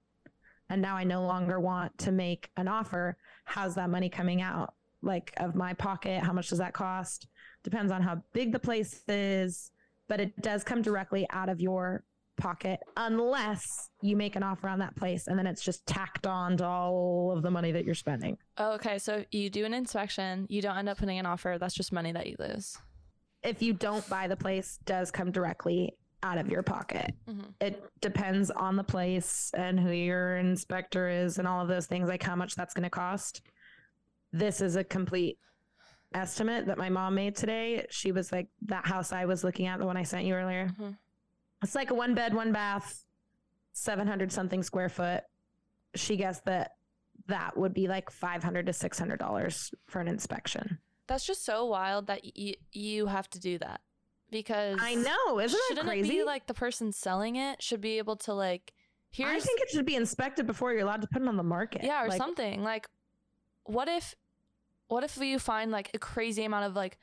And 0.69 0.81
now 0.81 0.97
I 0.97 1.05
no 1.05 1.21
longer 1.25 1.57
want 1.61 1.97
to 1.99 2.11
make 2.11 2.49
an 2.57 2.67
offer. 2.67 3.15
How's 3.45 3.75
that 3.75 3.89
money 3.89 4.09
coming 4.09 4.41
out? 4.41 4.73
Like, 5.01 5.31
of 5.37 5.55
my 5.55 5.73
pocket? 5.73 6.21
How 6.21 6.33
much 6.33 6.49
does 6.49 6.57
that 6.57 6.73
cost? 6.73 7.27
Depends 7.63 7.93
on 7.93 8.01
how 8.01 8.21
big 8.33 8.51
the 8.51 8.59
place 8.59 9.03
is, 9.07 9.71
but 10.10 10.20
it 10.20 10.36
does 10.41 10.64
come 10.66 10.82
directly 10.82 11.26
out 11.30 11.47
of 11.47 11.62
your 11.62 12.03
pocket 12.38 12.80
unless 12.97 13.89
you 14.01 14.16
make 14.16 14.36
an 14.38 14.43
offer 14.43 14.70
on 14.70 14.80
that 14.80 14.95
place 14.95 15.28
and 15.28 15.38
then 15.38 15.45
it's 15.45 15.62
just 15.62 15.86
tacked 15.86 16.26
on 16.26 16.55
to 16.57 16.66
all 16.66 17.34
of 17.36 17.41
the 17.43 17.51
money 17.51 17.72
that 17.72 17.84
you're 17.86 17.93
spending. 17.95 18.38
Oh, 18.57 18.72
okay, 18.74 18.97
so 18.97 19.24
you 19.32 19.49
do 19.49 19.66
an 19.66 19.74
inspection, 19.74 20.45
you 20.49 20.62
don't 20.62 20.78
end 20.78 20.88
up 20.89 20.97
putting 20.97 21.20
an 21.20 21.26
offer. 21.26 21.57
That's 21.60 21.74
just 21.76 21.91
money 21.93 22.12
that 22.14 22.28
you 22.28 22.36
lose. 22.39 22.78
if 23.41 23.62
you 23.62 23.72
don't 23.72 24.07
buy 24.10 24.28
the 24.28 24.36
place 24.36 24.80
does 24.86 25.12
come 25.12 25.32
directly 25.32 25.93
out 26.24 26.38
of 26.38 26.49
your 26.49 26.62
pocket 26.62 27.14
Mhm. 27.26 27.53
it 27.62 27.82
depends 28.01 28.51
on 28.51 28.76
the 28.76 28.84
place 28.84 29.49
and 29.55 29.80
who 29.80 29.91
your 29.91 30.36
inspector 30.36 31.07
is 31.07 31.38
and 31.39 31.47
all 31.47 31.62
of 31.62 31.70
those 31.70 31.86
things 31.86 32.10
like 32.10 32.22
how 32.22 32.36
much 32.36 32.55
that's 32.55 32.74
going 32.74 32.84
to 32.84 32.89
cost 32.89 33.41
this 34.34 34.60
is 34.60 34.76
a 34.76 34.84
complete 34.84 35.38
estimate 36.14 36.66
that 36.68 36.78
my 36.78 36.89
mom 36.89 37.14
made 37.16 37.36
today 37.36 37.86
she 37.91 38.12
was 38.12 38.32
like 38.32 38.47
that 38.64 38.86
house 38.88 39.12
i 39.12 39.26
was 39.26 39.43
looking 39.43 39.68
at 39.68 39.78
the 39.80 39.86
one 39.86 39.95
i 39.95 40.03
sent 40.03 40.26
you 40.26 40.34
earlier. 40.34 40.68
Mhm. 40.80 40.97
it's 41.64 41.76
like 41.76 41.91
a 41.91 41.93
one 41.93 42.16
bed 42.16 42.34
one 42.34 42.51
bath 42.51 43.05
700 43.74 44.32
something 44.32 44.64
square 44.64 44.89
foot. 44.89 45.24
She 45.95 46.18
guessed 46.18 46.45
that 46.45 46.72
that 47.28 47.55
would 47.55 47.74
be 47.74 47.88
like 47.88 48.10
500 48.10 48.66
to 48.66 48.74
600 48.74 49.20
dollars 49.20 49.72
for 49.88 50.01
an 50.01 50.07
inspection. 50.07 50.80
That's 51.07 51.26
just 51.26 51.45
so 51.45 51.66
wild 51.66 52.07
that 52.07 52.22
y- 52.36 52.55
you 52.72 53.05
have 53.05 53.30
to 53.30 53.39
do 53.39 53.57
that 53.60 53.82
because 54.32 54.80
i 54.82 54.95
know. 54.95 55.39
Isn't 55.39 55.57
that 55.57 55.66
shouldn't 55.70 55.88
crazy 55.88 56.10
it 56.10 56.12
be 56.20 56.24
like 56.24 56.47
the 56.47 56.53
person 56.53 56.91
selling 56.91 57.36
it 57.36 57.62
should 57.62 57.82
be 57.82 57.99
able 57.99 58.16
to 58.18 58.34
like 58.34 58.74
here's 59.12 59.30
I 59.43 59.45
think 59.45 59.62
it 59.62 59.70
should 59.70 59.86
be 59.86 59.95
inspected 59.95 60.45
before 60.47 60.72
you're 60.74 60.82
allowed 60.82 61.01
to 61.03 61.07
put 61.07 61.22
it 61.22 61.28
on 61.28 61.38
the 61.38 61.43
market. 61.43 61.84
yeah 61.84 62.03
or 62.03 62.10
Like, 62.10 62.18
something. 62.18 62.62
Like 62.64 62.88
what 63.64 63.88
if 63.88 64.16
what 64.89 65.03
if 65.03 65.17
you 65.17 65.39
find 65.39 65.71
like 65.71 65.89
a 65.93 65.99
crazy 65.99 66.43
amount 66.43 66.65
of 66.65 66.75
like 66.75 66.97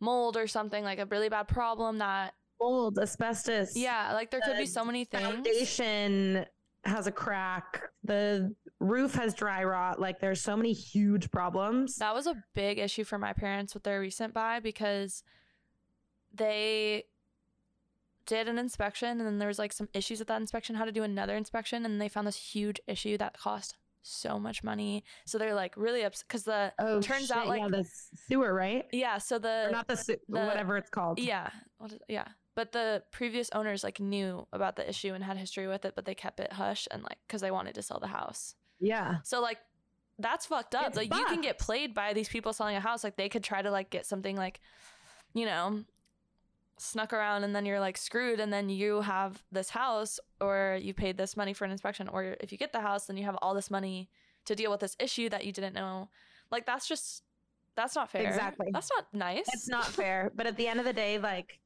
mold 0.00 0.36
or 0.36 0.46
something 0.46 0.82
like 0.82 0.98
a 0.98 1.06
really 1.06 1.28
bad 1.28 1.46
problem 1.46 1.98
that 1.98 2.34
Mold, 2.60 2.98
asbestos. 2.98 3.76
yeah 3.76 4.12
like 4.14 4.30
there 4.30 4.40
could 4.40 4.56
be 4.56 4.66
so 4.66 4.84
many 4.84 5.04
things 5.04 5.22
Foundation 5.22 6.46
has 6.86 7.06
a 7.06 7.12
crack. 7.12 7.82
The 8.04 8.54
roof 8.78 9.14
has 9.14 9.32
dry 9.32 9.64
rot. 9.64 9.98
Like 9.98 10.20
there's 10.20 10.40
so 10.42 10.54
many 10.56 10.72
huge 10.74 11.30
problems. 11.30 11.96
that 11.96 12.14
was 12.14 12.26
a 12.26 12.42
big 12.54 12.78
issue 12.78 13.04
for 13.04 13.16
my 13.18 13.32
parents 13.32 13.72
with 13.74 13.84
their 13.84 14.00
recent 14.00 14.34
buy 14.34 14.60
because 14.60 15.22
they 16.34 17.04
did 18.26 18.48
an 18.48 18.58
inspection 18.58 19.18
and 19.18 19.20
then 19.20 19.38
there 19.38 19.48
was 19.48 19.58
like 19.58 19.72
some 19.72 19.88
issues 19.94 20.18
with 20.18 20.28
that 20.28 20.40
inspection 20.40 20.76
how 20.76 20.84
to 20.84 20.92
do 20.92 21.02
another 21.02 21.36
inspection 21.36 21.84
and 21.84 22.00
they 22.00 22.08
found 22.08 22.26
this 22.26 22.36
huge 22.36 22.80
issue 22.86 23.16
that 23.18 23.38
cost 23.38 23.76
so 24.06 24.38
much 24.38 24.62
money 24.62 25.02
so 25.24 25.38
they're 25.38 25.54
like 25.54 25.74
really 25.76 26.02
upset 26.02 26.24
because 26.28 26.44
the 26.44 26.72
oh, 26.78 27.00
turns 27.00 27.28
shit, 27.28 27.36
out, 27.36 27.48
like- 27.48 27.62
yeah, 27.62 27.68
the 27.68 27.88
sewer, 28.28 28.52
right? 28.52 28.84
yeah 28.92 29.18
so 29.18 29.38
the 29.38 29.68
or 29.68 29.70
not 29.72 29.88
the, 29.88 29.96
se- 29.96 30.18
the- 30.28 30.40
whatever 30.40 30.76
it's 30.76 30.90
called. 30.90 31.18
Yeah. 31.18 31.48
What 31.78 31.92
is, 31.92 31.98
yeah. 32.08 32.28
But 32.54 32.72
the 32.72 33.02
previous 33.10 33.50
owners 33.52 33.82
like 33.82 33.98
knew 33.98 34.46
about 34.52 34.76
the 34.76 34.88
issue 34.88 35.12
and 35.12 35.24
had 35.24 35.36
history 35.36 35.66
with 35.66 35.84
it, 35.84 35.94
but 35.96 36.04
they 36.04 36.14
kept 36.14 36.38
it 36.38 36.52
hush 36.52 36.86
and 36.90 37.02
like 37.02 37.18
because 37.26 37.40
they 37.40 37.50
wanted 37.50 37.74
to 37.74 37.82
sell 37.82 37.98
the 37.98 38.06
house. 38.06 38.54
Yeah. 38.78 39.16
So 39.24 39.40
like 39.40 39.58
that's 40.18 40.46
fucked 40.46 40.74
up. 40.74 40.88
It's 40.88 40.96
like 40.96 41.12
you 41.12 41.24
can 41.26 41.40
get 41.40 41.58
played 41.58 41.94
by 41.94 42.12
these 42.12 42.28
people 42.28 42.52
selling 42.52 42.76
a 42.76 42.80
house. 42.80 43.02
Like 43.02 43.16
they 43.16 43.28
could 43.28 43.42
try 43.42 43.62
to 43.62 43.70
like 43.70 43.90
get 43.90 44.06
something 44.06 44.36
like, 44.36 44.60
you 45.34 45.46
know, 45.46 45.82
snuck 46.76 47.12
around 47.12 47.44
and 47.44 47.54
then 47.54 47.64
you're 47.64 47.80
like 47.80 47.96
screwed 47.96 48.40
and 48.40 48.52
then 48.52 48.68
you 48.68 49.00
have 49.02 49.42
this 49.52 49.70
house 49.70 50.18
or 50.40 50.78
you 50.82 50.92
paid 50.92 51.16
this 51.16 51.36
money 51.36 51.52
for 51.52 51.64
an 51.64 51.70
inspection 51.70 52.08
or 52.08 52.36
if 52.40 52.50
you 52.50 52.58
get 52.58 52.72
the 52.72 52.80
house 52.80 53.06
then 53.06 53.16
you 53.16 53.24
have 53.24 53.36
all 53.42 53.54
this 53.54 53.70
money 53.70 54.08
to 54.44 54.54
deal 54.54 54.70
with 54.70 54.80
this 54.80 54.96
issue 54.98 55.28
that 55.28 55.44
you 55.46 55.52
didn't 55.52 55.74
know. 55.74 56.08
Like 56.50 56.66
that's 56.66 56.86
just 56.88 57.22
that's 57.76 57.94
not 57.94 58.10
fair. 58.10 58.26
Exactly. 58.26 58.68
That's 58.72 58.90
not 58.96 59.06
nice. 59.12 59.46
It's 59.52 59.68
not 59.68 59.84
fair. 59.86 60.30
But 60.34 60.46
at 60.46 60.56
the 60.56 60.66
end 60.68 60.78
of 60.80 60.84
the 60.86 60.92
day, 60.92 61.18
like 61.18 61.58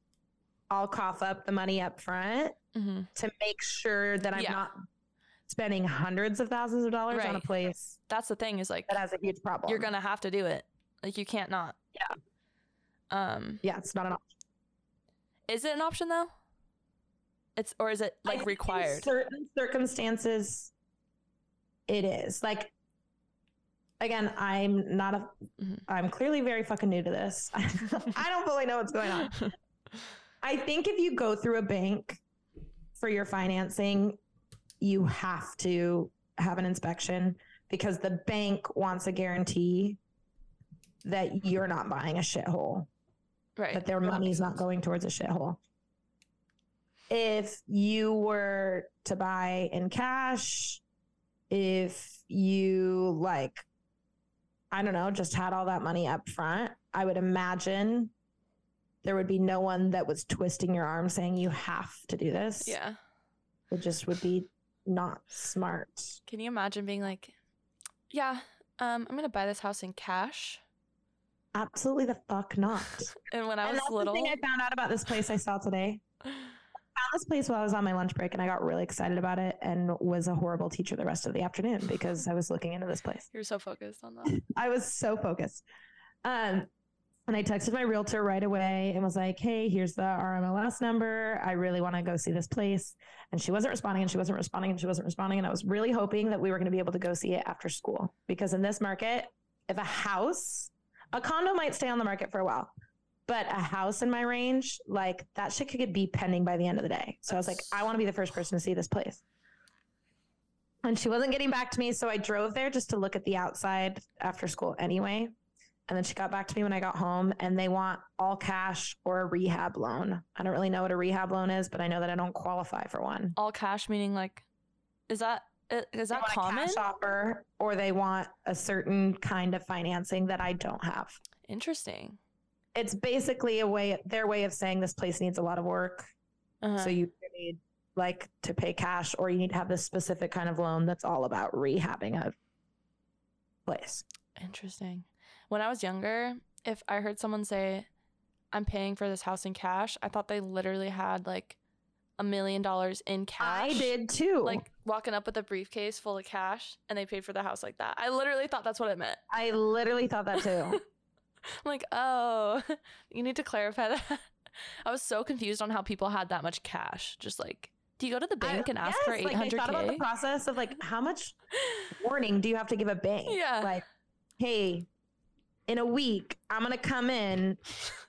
I'll 0.71 0.87
cough 0.87 1.21
up 1.23 1.45
the 1.45 1.51
money 1.51 1.81
up 1.81 1.99
front 1.99 2.53
hmm 2.75 3.01
to 3.15 3.31
make 3.41 3.61
sure 3.61 4.17
that 4.19 4.33
I'm 4.33 4.41
Yeah. 4.43 4.51
not 4.51 4.71
spending 5.47 5.83
hundreds 5.83 6.39
of 6.39 6.47
thousands 6.49 6.85
of 6.85 6.91
dollars 6.91 7.25
on 7.25 7.35
a 7.35 7.41
place 7.41 7.97
That's 8.07 8.27
the 8.27 8.35
thing 8.35 8.59
is 8.59 8.69
like 8.69 8.85
that 8.89 8.99
has 8.99 9.11
a 9.13 9.17
huge 9.19 9.41
problem. 9.41 9.71
you're 9.71 9.79
gonna 9.79 9.99
have 9.99 10.21
to 10.21 10.29
do 10.31 10.45
it. 10.45 10.63
Like 11.01 11.17
you 11.17 11.25
can't 11.25 11.49
not. 11.49 11.75
Yeah. 11.95 12.15
Um, 13.11 13.59
Yeah, 13.63 13.77
it's 13.79 13.95
not 13.95 14.05
an 14.05 14.13
option. 14.13 14.25
Is 15.49 15.65
it 15.65 15.73
an 15.73 15.81
option 15.81 16.07
though? 16.07 16.27
It's 17.57 17.75
or 17.79 17.89
is 17.89 18.01
it 18.01 18.15
like 18.23 18.45
required? 18.45 19.03
certain 19.03 19.49
circumstances, 19.57 20.71
it 21.87 22.05
is. 22.05 22.41
Like, 22.41 22.71
again, 23.99 24.31
I'm 24.37 24.95
not 24.95 25.15
a. 25.15 25.17
Mm-hmm. 25.61 25.73
Am 25.89 26.09
clearly 26.09 26.41
very 26.41 26.63
fucking 26.63 26.89
new 26.89 27.03
to 27.03 27.09
this. 27.09 27.49
I 27.53 28.29
don't 28.29 28.45
fully 28.45 28.65
know 28.65 28.77
what's 28.77 28.93
going 28.93 29.11
on. 29.11 29.29
I 30.43 30.55
think 30.55 30.87
if 30.87 30.97
you 30.97 31.15
go 31.15 31.35
through 31.35 31.57
a 31.57 31.61
bank 31.61 32.17
for 32.93 33.09
your 33.09 33.25
financing, 33.25 34.17
you 34.79 35.05
have 35.05 35.57
to 35.57 36.09
have 36.37 36.57
an 36.57 36.65
inspection 36.65 37.35
because 37.69 37.97
the 37.97 38.21
bank 38.25 38.73
wants 38.77 39.07
a 39.07 39.11
guarantee 39.11 39.97
that 41.03 41.45
you're 41.45 41.67
not 41.67 41.89
buying 41.89 42.17
a 42.17 42.21
shithole 42.21 42.87
right. 43.59 43.73
that 43.73 43.85
their 43.85 43.99
money's 43.99 44.39
not 44.39 44.57
going 44.57 44.81
towards 44.81 45.05
a 45.05 45.09
shithole. 45.09 45.57
If 47.09 47.61
you 47.67 48.13
were 48.13 48.85
to 49.05 49.15
buy 49.15 49.69
in 49.71 49.89
cash, 49.89 50.81
if 51.49 52.19
you 52.27 53.17
like, 53.19 53.57
I 54.71 54.83
don't 54.83 54.93
know, 54.93 55.09
just 55.09 55.35
had 55.35 55.53
all 55.53 55.65
that 55.65 55.81
money 55.81 56.07
up 56.07 56.29
front, 56.29 56.71
I 56.93 57.05
would 57.05 57.17
imagine 57.17 58.11
there 59.03 59.15
would 59.15 59.27
be 59.27 59.39
no 59.39 59.59
one 59.59 59.91
that 59.91 60.07
was 60.07 60.23
twisting 60.23 60.75
your 60.75 60.85
arm 60.85 61.09
saying 61.09 61.37
you 61.37 61.49
have 61.49 61.91
to 62.09 62.17
do 62.17 62.31
this. 62.31 62.63
Yeah. 62.67 62.93
It 63.71 63.81
just 63.81 64.07
would 64.07 64.21
be 64.21 64.47
not 64.85 65.21
smart. 65.27 65.89
Can 66.27 66.39
you 66.39 66.47
imagine 66.47 66.85
being 66.85 67.01
like, 67.01 67.33
yeah, 68.11 68.39
um, 68.79 69.07
I'm 69.09 69.15
gonna 69.15 69.29
buy 69.29 69.45
this 69.45 69.59
house 69.59 69.83
in 69.83 69.93
cash. 69.93 70.59
Absolutely 71.55 72.05
the 72.05 72.17
fuck 72.27 72.57
not. 72.57 72.81
And 73.33 73.47
when 73.47 73.59
I 73.59 73.63
and 73.63 73.73
was 73.73 73.81
that's 73.81 73.91
little, 73.91 74.13
the 74.13 74.19
thing 74.19 74.27
I 74.27 74.35
found 74.45 74.61
out 74.61 74.73
about 74.73 74.89
this 74.89 75.03
place 75.03 75.29
I 75.29 75.35
saw 75.35 75.57
today. 75.57 75.99
I 76.23 76.27
found 76.29 77.09
this 77.13 77.25
place 77.25 77.49
while 77.49 77.59
I 77.59 77.63
was 77.63 77.73
on 77.73 77.83
my 77.83 77.93
lunch 77.93 78.15
break 78.15 78.33
and 78.33 78.41
I 78.41 78.47
got 78.47 78.63
really 78.63 78.83
excited 78.83 79.17
about 79.17 79.37
it 79.37 79.55
and 79.61 79.91
was 79.99 80.27
a 80.27 80.35
horrible 80.35 80.69
teacher 80.69 80.95
the 80.95 81.05
rest 81.05 81.27
of 81.27 81.33
the 81.33 81.41
afternoon 81.41 81.85
because 81.87 82.27
I 82.27 82.33
was 82.33 82.49
looking 82.49 82.73
into 82.73 82.87
this 82.87 83.01
place. 83.01 83.29
you're 83.33 83.43
so 83.43 83.59
focused 83.59 84.03
on 84.03 84.15
that. 84.15 84.41
I 84.57 84.69
was 84.69 84.85
so 84.91 85.15
focused. 85.15 85.63
Um, 86.23 86.65
and 87.29 87.37
I 87.37 87.43
texted 87.43 87.73
my 87.73 87.81
realtor 87.81 88.23
right 88.23 88.43
away 88.43 88.91
and 88.95 89.03
was 89.03 89.15
like, 89.15 89.37
hey, 89.37 89.69
here's 89.69 89.93
the 89.93 90.01
RMLS 90.01 90.81
number. 90.81 91.39
I 91.45 91.51
really 91.51 91.79
want 91.79 91.93
to 91.93 92.01
go 92.01 92.17
see 92.17 92.31
this 92.31 92.47
place. 92.47 92.95
And 93.31 93.39
she 93.39 93.51
wasn't 93.51 93.69
responding 93.69 94.01
and 94.01 94.09
she 94.09 94.17
wasn't 94.17 94.39
responding 94.39 94.71
and 94.71 94.79
she 94.79 94.87
wasn't 94.87 95.05
responding. 95.05 95.37
And 95.37 95.45
I 95.45 95.51
was 95.51 95.63
really 95.63 95.91
hoping 95.91 96.31
that 96.31 96.41
we 96.41 96.49
were 96.49 96.57
going 96.57 96.65
to 96.65 96.71
be 96.71 96.79
able 96.79 96.93
to 96.93 96.99
go 96.99 97.13
see 97.13 97.35
it 97.35 97.43
after 97.45 97.69
school 97.69 98.15
because 98.27 98.55
in 98.55 98.63
this 98.63 98.81
market, 98.81 99.25
if 99.67 99.77
a 99.77 99.83
house, 99.83 100.71
a 101.13 101.21
condo 101.21 101.53
might 101.53 101.75
stay 101.75 101.89
on 101.89 101.97
the 101.97 102.05
market 102.05 102.31
for 102.31 102.39
a 102.39 102.45
while, 102.45 102.69
but 103.27 103.45
a 103.47 103.53
house 103.53 104.01
in 104.01 104.09
my 104.09 104.21
range, 104.21 104.79
like 104.87 105.25
that 105.35 105.53
shit 105.53 105.69
could 105.69 105.93
be 105.93 106.07
pending 106.07 106.43
by 106.43 106.57
the 106.57 106.67
end 106.67 106.77
of 106.77 106.83
the 106.83 106.89
day. 106.89 107.17
So 107.21 107.35
I 107.35 107.37
was 107.37 107.47
like, 107.47 107.59
I 107.73 107.83
want 107.83 107.95
to 107.95 107.99
be 107.99 108.05
the 108.05 108.13
first 108.13 108.33
person 108.33 108.57
to 108.57 108.59
see 108.59 108.73
this 108.73 108.87
place. 108.87 109.21
And 110.83 110.97
she 110.97 111.09
wasn't 111.09 111.31
getting 111.31 111.49
back 111.49 111.71
to 111.71 111.79
me. 111.79 111.91
So 111.91 112.07
I 112.07 112.17
drove 112.17 112.53
there 112.53 112.69
just 112.69 112.91
to 112.91 112.97
look 112.97 113.15
at 113.15 113.25
the 113.25 113.35
outside 113.35 114.01
after 114.21 114.47
school 114.47 114.75
anyway. 114.79 115.27
And 115.89 115.97
then 115.97 116.03
she 116.03 116.13
got 116.13 116.31
back 116.31 116.47
to 116.47 116.55
me 116.55 116.63
when 116.63 116.71
I 116.71 116.79
got 116.79 116.95
home 116.95 117.33
and 117.39 117.57
they 117.57 117.67
want 117.67 117.99
all 118.19 118.35
cash 118.35 118.95
or 119.03 119.21
a 119.21 119.25
rehab 119.25 119.75
loan. 119.75 120.21
I 120.35 120.43
don't 120.43 120.53
really 120.53 120.69
know 120.69 120.83
what 120.83 120.91
a 120.91 120.95
rehab 120.95 121.31
loan 121.31 121.49
is, 121.49 121.67
but 121.67 121.81
I 121.81 121.87
know 121.87 121.99
that 121.99 122.11
I 122.11 122.15
don't 122.15 122.33
qualify 122.33 122.85
for 122.87 123.01
one. 123.01 123.33
All 123.35 123.51
cash 123.51 123.89
meaning 123.89 124.13
like, 124.13 124.43
is 125.09 125.19
that 125.19 125.41
is 125.71 126.09
They 126.09 126.15
that 126.15 126.25
common? 126.27 126.65
cash 126.65 126.77
offer 126.77 127.45
or 127.59 127.75
they 127.75 127.91
want 127.91 128.27
a 128.45 128.55
certain 128.55 129.13
kind 129.15 129.53
of 129.53 129.65
financing 129.65 130.25
that 130.27 130.41
I 130.41 130.53
don't 130.53 130.83
have. 130.83 131.11
Interesting. 131.47 132.17
It's 132.75 132.93
basically 132.93 133.59
a 133.59 133.67
way 133.67 133.97
their 134.05 134.27
way 134.27 134.43
of 134.43 134.53
saying 134.53 134.79
this 134.79 134.93
place 134.93 135.21
needs 135.21 135.37
a 135.37 135.41
lot 135.41 135.57
of 135.59 135.65
work. 135.65 136.05
Uh-huh. 136.61 136.77
So 136.77 136.89
you 136.89 137.09
need 137.37 137.57
like 137.95 138.29
to 138.43 138.53
pay 138.53 138.73
cash 138.73 139.15
or 139.19 139.29
you 139.29 139.37
need 139.37 139.49
to 139.49 139.55
have 139.55 139.67
this 139.67 139.83
specific 139.85 140.31
kind 140.31 140.49
of 140.49 140.59
loan 140.59 140.85
that's 140.85 141.03
all 141.03 141.25
about 141.25 141.51
rehabbing 141.53 142.15
a 142.15 142.33
place. 143.65 144.03
Interesting. 144.41 145.03
When 145.49 145.61
I 145.61 145.69
was 145.69 145.83
younger, 145.83 146.35
if 146.65 146.81
I 146.87 146.97
heard 146.97 147.19
someone 147.19 147.43
say, 147.43 147.87
I'm 148.53 148.65
paying 148.65 148.95
for 148.95 149.09
this 149.09 149.21
house 149.21 149.45
in 149.45 149.53
cash, 149.53 149.97
I 150.01 150.07
thought 150.07 150.27
they 150.27 150.39
literally 150.39 150.89
had 150.89 151.27
like 151.27 151.57
a 152.17 152.23
million 152.23 152.61
dollars 152.61 153.01
in 153.05 153.25
cash. 153.25 153.71
I 153.71 153.73
did 153.73 154.09
too. 154.09 154.41
Like 154.43 154.71
walking 154.89 155.13
up 155.13 155.25
with 155.25 155.37
a 155.37 155.43
briefcase 155.43 155.97
full 155.99 156.17
of 156.17 156.25
cash 156.25 156.75
and 156.89 156.97
they 156.97 157.05
paid 157.05 157.23
for 157.23 157.31
the 157.31 157.43
house 157.43 157.63
like 157.63 157.77
that. 157.77 157.93
I 157.97 158.09
literally 158.09 158.47
thought 158.47 158.63
that's 158.65 158.79
what 158.79 158.89
it 158.89 158.97
meant. 158.97 159.17
I 159.31 159.51
literally 159.51 160.07
thought 160.07 160.25
that 160.25 160.41
too. 160.41 160.49
I'm 160.73 160.79
like, 161.63 161.85
oh, 161.93 162.61
you 163.11 163.23
need 163.23 163.37
to 163.37 163.43
clarify 163.43 163.89
that. 163.89 164.03
I 164.85 164.91
was 164.91 165.01
so 165.01 165.23
confused 165.23 165.61
on 165.61 165.69
how 165.69 165.81
people 165.81 166.09
had 166.09 166.29
that 166.29 166.43
much 166.43 166.63
cash. 166.63 167.15
Just 167.19 167.39
like, 167.39 167.69
do 167.97 168.07
you 168.07 168.13
go 168.13 168.19
to 168.19 168.27
the 168.27 168.35
bank 168.35 168.65
I- 168.67 168.71
and 168.71 168.77
ask 168.79 168.97
yes, 169.07 169.17
for 169.21 169.23
like, 169.23 169.35
I 169.37 169.49
thought 169.49 169.69
about 169.69 169.87
the 169.87 169.93
process 169.93 170.47
of 170.47 170.57
like 170.57 170.73
how 170.81 170.99
much 170.99 171.33
warning 172.03 172.41
do 172.41 172.49
you 172.49 172.57
have 172.57 172.67
to 172.67 172.75
give 172.75 172.87
a 172.89 172.95
bank? 172.95 173.27
Yeah. 173.31 173.61
Like, 173.63 173.83
hey, 174.37 174.87
in 175.67 175.77
a 175.77 175.85
week, 175.85 176.37
I'm 176.49 176.63
gonna 176.63 176.77
come 176.77 177.09
in 177.09 177.57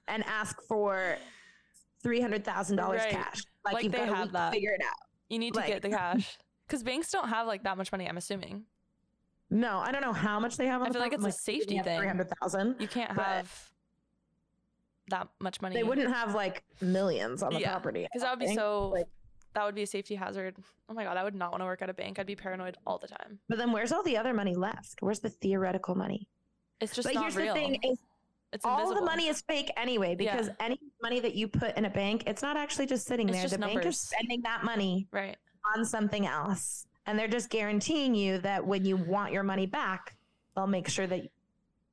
and 0.09 0.25
ask 0.27 0.57
for 0.67 1.17
three 2.03 2.21
hundred 2.21 2.45
thousand 2.45 2.77
dollars 2.79 3.03
Right. 3.03 3.13
cash. 3.13 3.43
Like, 3.65 3.75
Like 3.75 3.85
you've 3.85 3.93
they 3.93 4.07
got 4.07 4.25
to 4.27 4.33
that. 4.33 4.53
figure 4.53 4.73
it 4.73 4.81
out. 4.83 4.97
you 5.29 5.39
need 5.39 5.53
to 5.55 5.61
like- 5.61 5.69
get 5.69 5.83
the 5.83 5.91
cash. 5.91 6.39
Because 6.71 6.85
banks 6.85 7.11
don't 7.11 7.29
have 7.29 7.49
like 7.49 7.65
that 7.65 7.77
much 7.77 7.91
money, 7.91 8.09
I'm 8.09 8.17
assuming. 8.17 8.63
No, 9.51 9.79
I 9.79 9.91
don't 9.91 10.03
know 10.03 10.13
how 10.13 10.39
much 10.39 10.57
they 10.57 10.67
have 10.67 10.81
on 10.81 10.87
I 10.87 10.91
feel 10.93 11.01
like 11.03 11.13
it's 11.13 11.25
a 11.25 11.33
safety 11.33 11.81
thing. 11.81 11.99
Three 11.99 12.07
hundred 12.07 12.31
thousand. 12.41 12.77
You 12.79 12.87
can't 12.87 13.11
have 13.11 13.71
that 15.09 15.27
much 15.41 15.61
money. 15.61 15.75
They 15.75 15.83
wouldn't 15.83 16.15
have 16.15 16.37
like 16.37 16.63
millions 16.81 17.43
on 17.43 17.53
the 17.53 17.59
Yeah, 17.61 17.73
property. 17.73 18.03
Because 18.05 18.23
that 18.23 18.31
would 18.31 18.47
be 18.47 18.55
so, 18.55 18.91
like- 18.91 19.09
that 19.55 19.65
would 19.65 19.75
be 19.75 19.83
a 19.83 19.87
safety 19.87 20.15
hazard. 20.15 20.55
Oh 20.89 20.95
my 20.95 21.03
God, 21.03 21.17
I 21.17 21.25
would 21.25 21.35
not 21.35 21.51
want 21.51 21.61
to 21.63 21.65
work 21.65 21.83
at 21.83 21.91
a 21.91 21.95
bank. 21.95 22.21
I'd 22.21 22.27
be 22.27 22.37
paranoid 22.37 22.77
all 22.87 22.99
the 22.99 23.09
time. 23.09 23.41
But 23.49 23.59
then 23.59 23.73
where's 23.73 23.91
all 23.91 24.05
the 24.05 24.17
other 24.17 24.33
money 24.33 24.55
left? 24.55 24.99
Where's 25.01 25.19
the 25.19 25.31
theoretical 25.31 25.97
money? 25.97 26.29
It's 26.81 26.95
just 26.95 27.09
but 27.13 27.21
here's 27.21 27.35
real. 27.35 27.53
the 27.53 27.61
thing: 27.61 27.75
is 27.83 27.99
it's 28.53 28.65
all 28.65 28.79
invisible. 28.79 29.01
the 29.01 29.07
money 29.07 29.27
is 29.27 29.41
fake 29.43 29.73
anyway 29.77 30.15
because 30.15 30.47
Yeah. 30.47 30.55
any 30.61 30.79
money 31.03 31.19
that 31.19 31.35
you 31.35 31.49
put 31.49 31.77
in 31.77 31.85
a 31.87 31.91
bank, 31.91 32.23
it's 32.29 32.43
not 32.43 32.57
actually 32.57 32.87
just 32.87 33.07
sitting 33.09 33.29
It's 33.29 33.39
there. 33.39 33.43
just 33.49 33.55
the 33.55 33.67
bank 33.67 33.85
is 33.85 33.99
spending 33.99 34.43
that 34.43 34.63
money 34.63 35.09
Right. 35.11 35.37
On 35.77 35.85
something 35.85 36.27
else. 36.27 36.87
And 37.07 37.19
they're 37.19 37.29
just 37.29 37.51
guaranteeing 37.51 38.15
you 38.15 38.39
that 38.39 38.67
when 38.67 38.85
you 38.85 38.97
want 38.97 39.33
your 39.33 39.43
money 39.43 39.67
back, 39.67 40.17
they'll 40.55 40.67
make 40.67 40.89
sure 40.89 41.07
that 41.07 41.23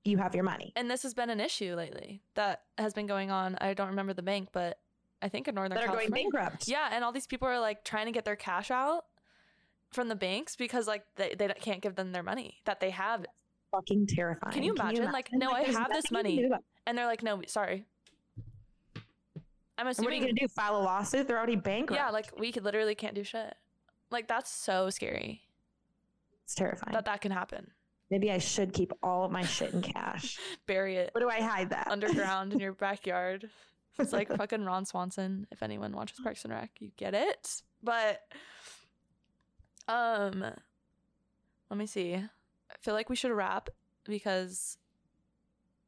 you 0.03 0.18
have 0.18 0.36
your 0.36 0.43
money. 0.43 0.74
And 0.76 0.89
this 0.89 1.03
has 1.03 1.13
been 1.13 1.30
an 1.30 1.39
issue 1.39 1.76
lately 1.76 2.22
that 2.36 2.63
has 2.78 2.93
been 2.93 3.07
going 3.07 3.32
on. 3.32 3.57
I 3.59 3.74
don't 3.74 3.89
remember 3.89 4.13
the 4.13 4.22
bank, 4.22 4.49
but 4.51 4.80
I 5.22 5.30
think 5.30 5.47
in 5.47 5.55
Northern 5.55 5.78
That 5.78 5.88
are 5.88 5.93
going 5.93 6.11
bankrupt. 6.11 6.68
Yeah, 6.68 6.89
and 6.91 7.03
all 7.03 7.11
these 7.11 7.28
people 7.28 7.47
are 7.47 7.59
like 7.59 7.84
trying 7.84 8.05
to 8.05 8.11
get 8.11 8.26
their 8.26 8.36
cash 8.36 8.70
out 8.72 9.05
from 9.91 10.07
the 10.07 10.15
banks 10.15 10.55
because 10.55 10.88
like 10.88 11.03
they, 11.15 11.36
they 11.38 11.47
can't 11.61 11.82
give 11.82 11.95
them 11.95 12.11
their 12.11 12.24
money 12.24 12.57
that 12.65 12.80
they 12.80 12.91
have 12.91 13.26
Fucking 13.72 14.07
terrifying. 14.07 14.53
Can 14.53 14.63
you 14.63 14.74
imagine? 14.74 15.11
Like, 15.11 15.30
no, 15.34 15.51
I 15.51 15.63
have 15.63 15.91
this 15.91 16.05
you 16.05 16.09
can 16.09 16.13
money. 16.13 16.38
do 16.38 16.45
about 16.47 16.59
it. 16.59 16.65
and 16.86 16.97
they're 16.97 17.05
like 17.05 17.22
no 17.22 17.41
sorry 17.47 17.86
i'm 19.78 19.88
And 19.88 19.98
what 19.98 20.08
are 20.08 20.16
you 20.16 20.28
to 20.28 20.34
do? 20.34 20.48
File 20.48 20.78
a 20.78 20.82
lawsuit? 20.84 21.28
They're 21.28 21.38
already 21.38 21.56
bankrupt. 21.56 22.00
yeah 22.00 22.10
like 22.10 22.38
we 22.40 22.52
could 22.52 22.64
literally 22.64 22.96
can't 22.96 23.14
do 23.16 23.24
shit 23.24 23.56
like 24.12 24.28
that's 24.28 24.50
so 24.52 24.90
scary 24.90 25.42
it's 26.44 26.56
terrifying. 26.56 26.94
that 26.94 27.06
that 27.06 27.22
can 27.22 27.32
happen 27.32 27.72
Maybe 28.10 28.32
I 28.32 28.38
should 28.38 28.72
keep 28.72 28.94
all 29.04 29.26
of 29.26 29.32
my 29.34 29.44
shit 29.44 29.74
in 29.74 29.82
cash. 29.82 30.40
bury 30.66 30.96
it 30.96 31.10
Where 31.14 31.22
do 31.22 31.30
I 31.30 31.42
hide 31.42 31.72
that? 31.72 31.90
underground 31.92 32.54
in 32.54 32.60
your 32.60 32.72
backyard 32.88 33.50
it's 34.00 34.14
like 34.14 34.30
fucking 34.36 34.64
ron 34.64 34.86
swanson 34.86 35.48
if 35.52 35.62
anyone 35.64 35.92
watches 35.92 36.20
parks 36.22 36.44
and 36.46 36.54
rec 36.54 36.70
you 36.80 36.92
get 36.98 37.14
it 37.16 37.62
but 37.84 38.22
um 39.88 40.42
let 41.70 41.78
me 41.78 41.86
see 41.88 42.14
i 42.14 42.76
feel 42.80 42.94
like 42.94 43.10
we 43.10 43.16
should 43.16 43.32
wrap 43.32 43.70
because 44.06 44.78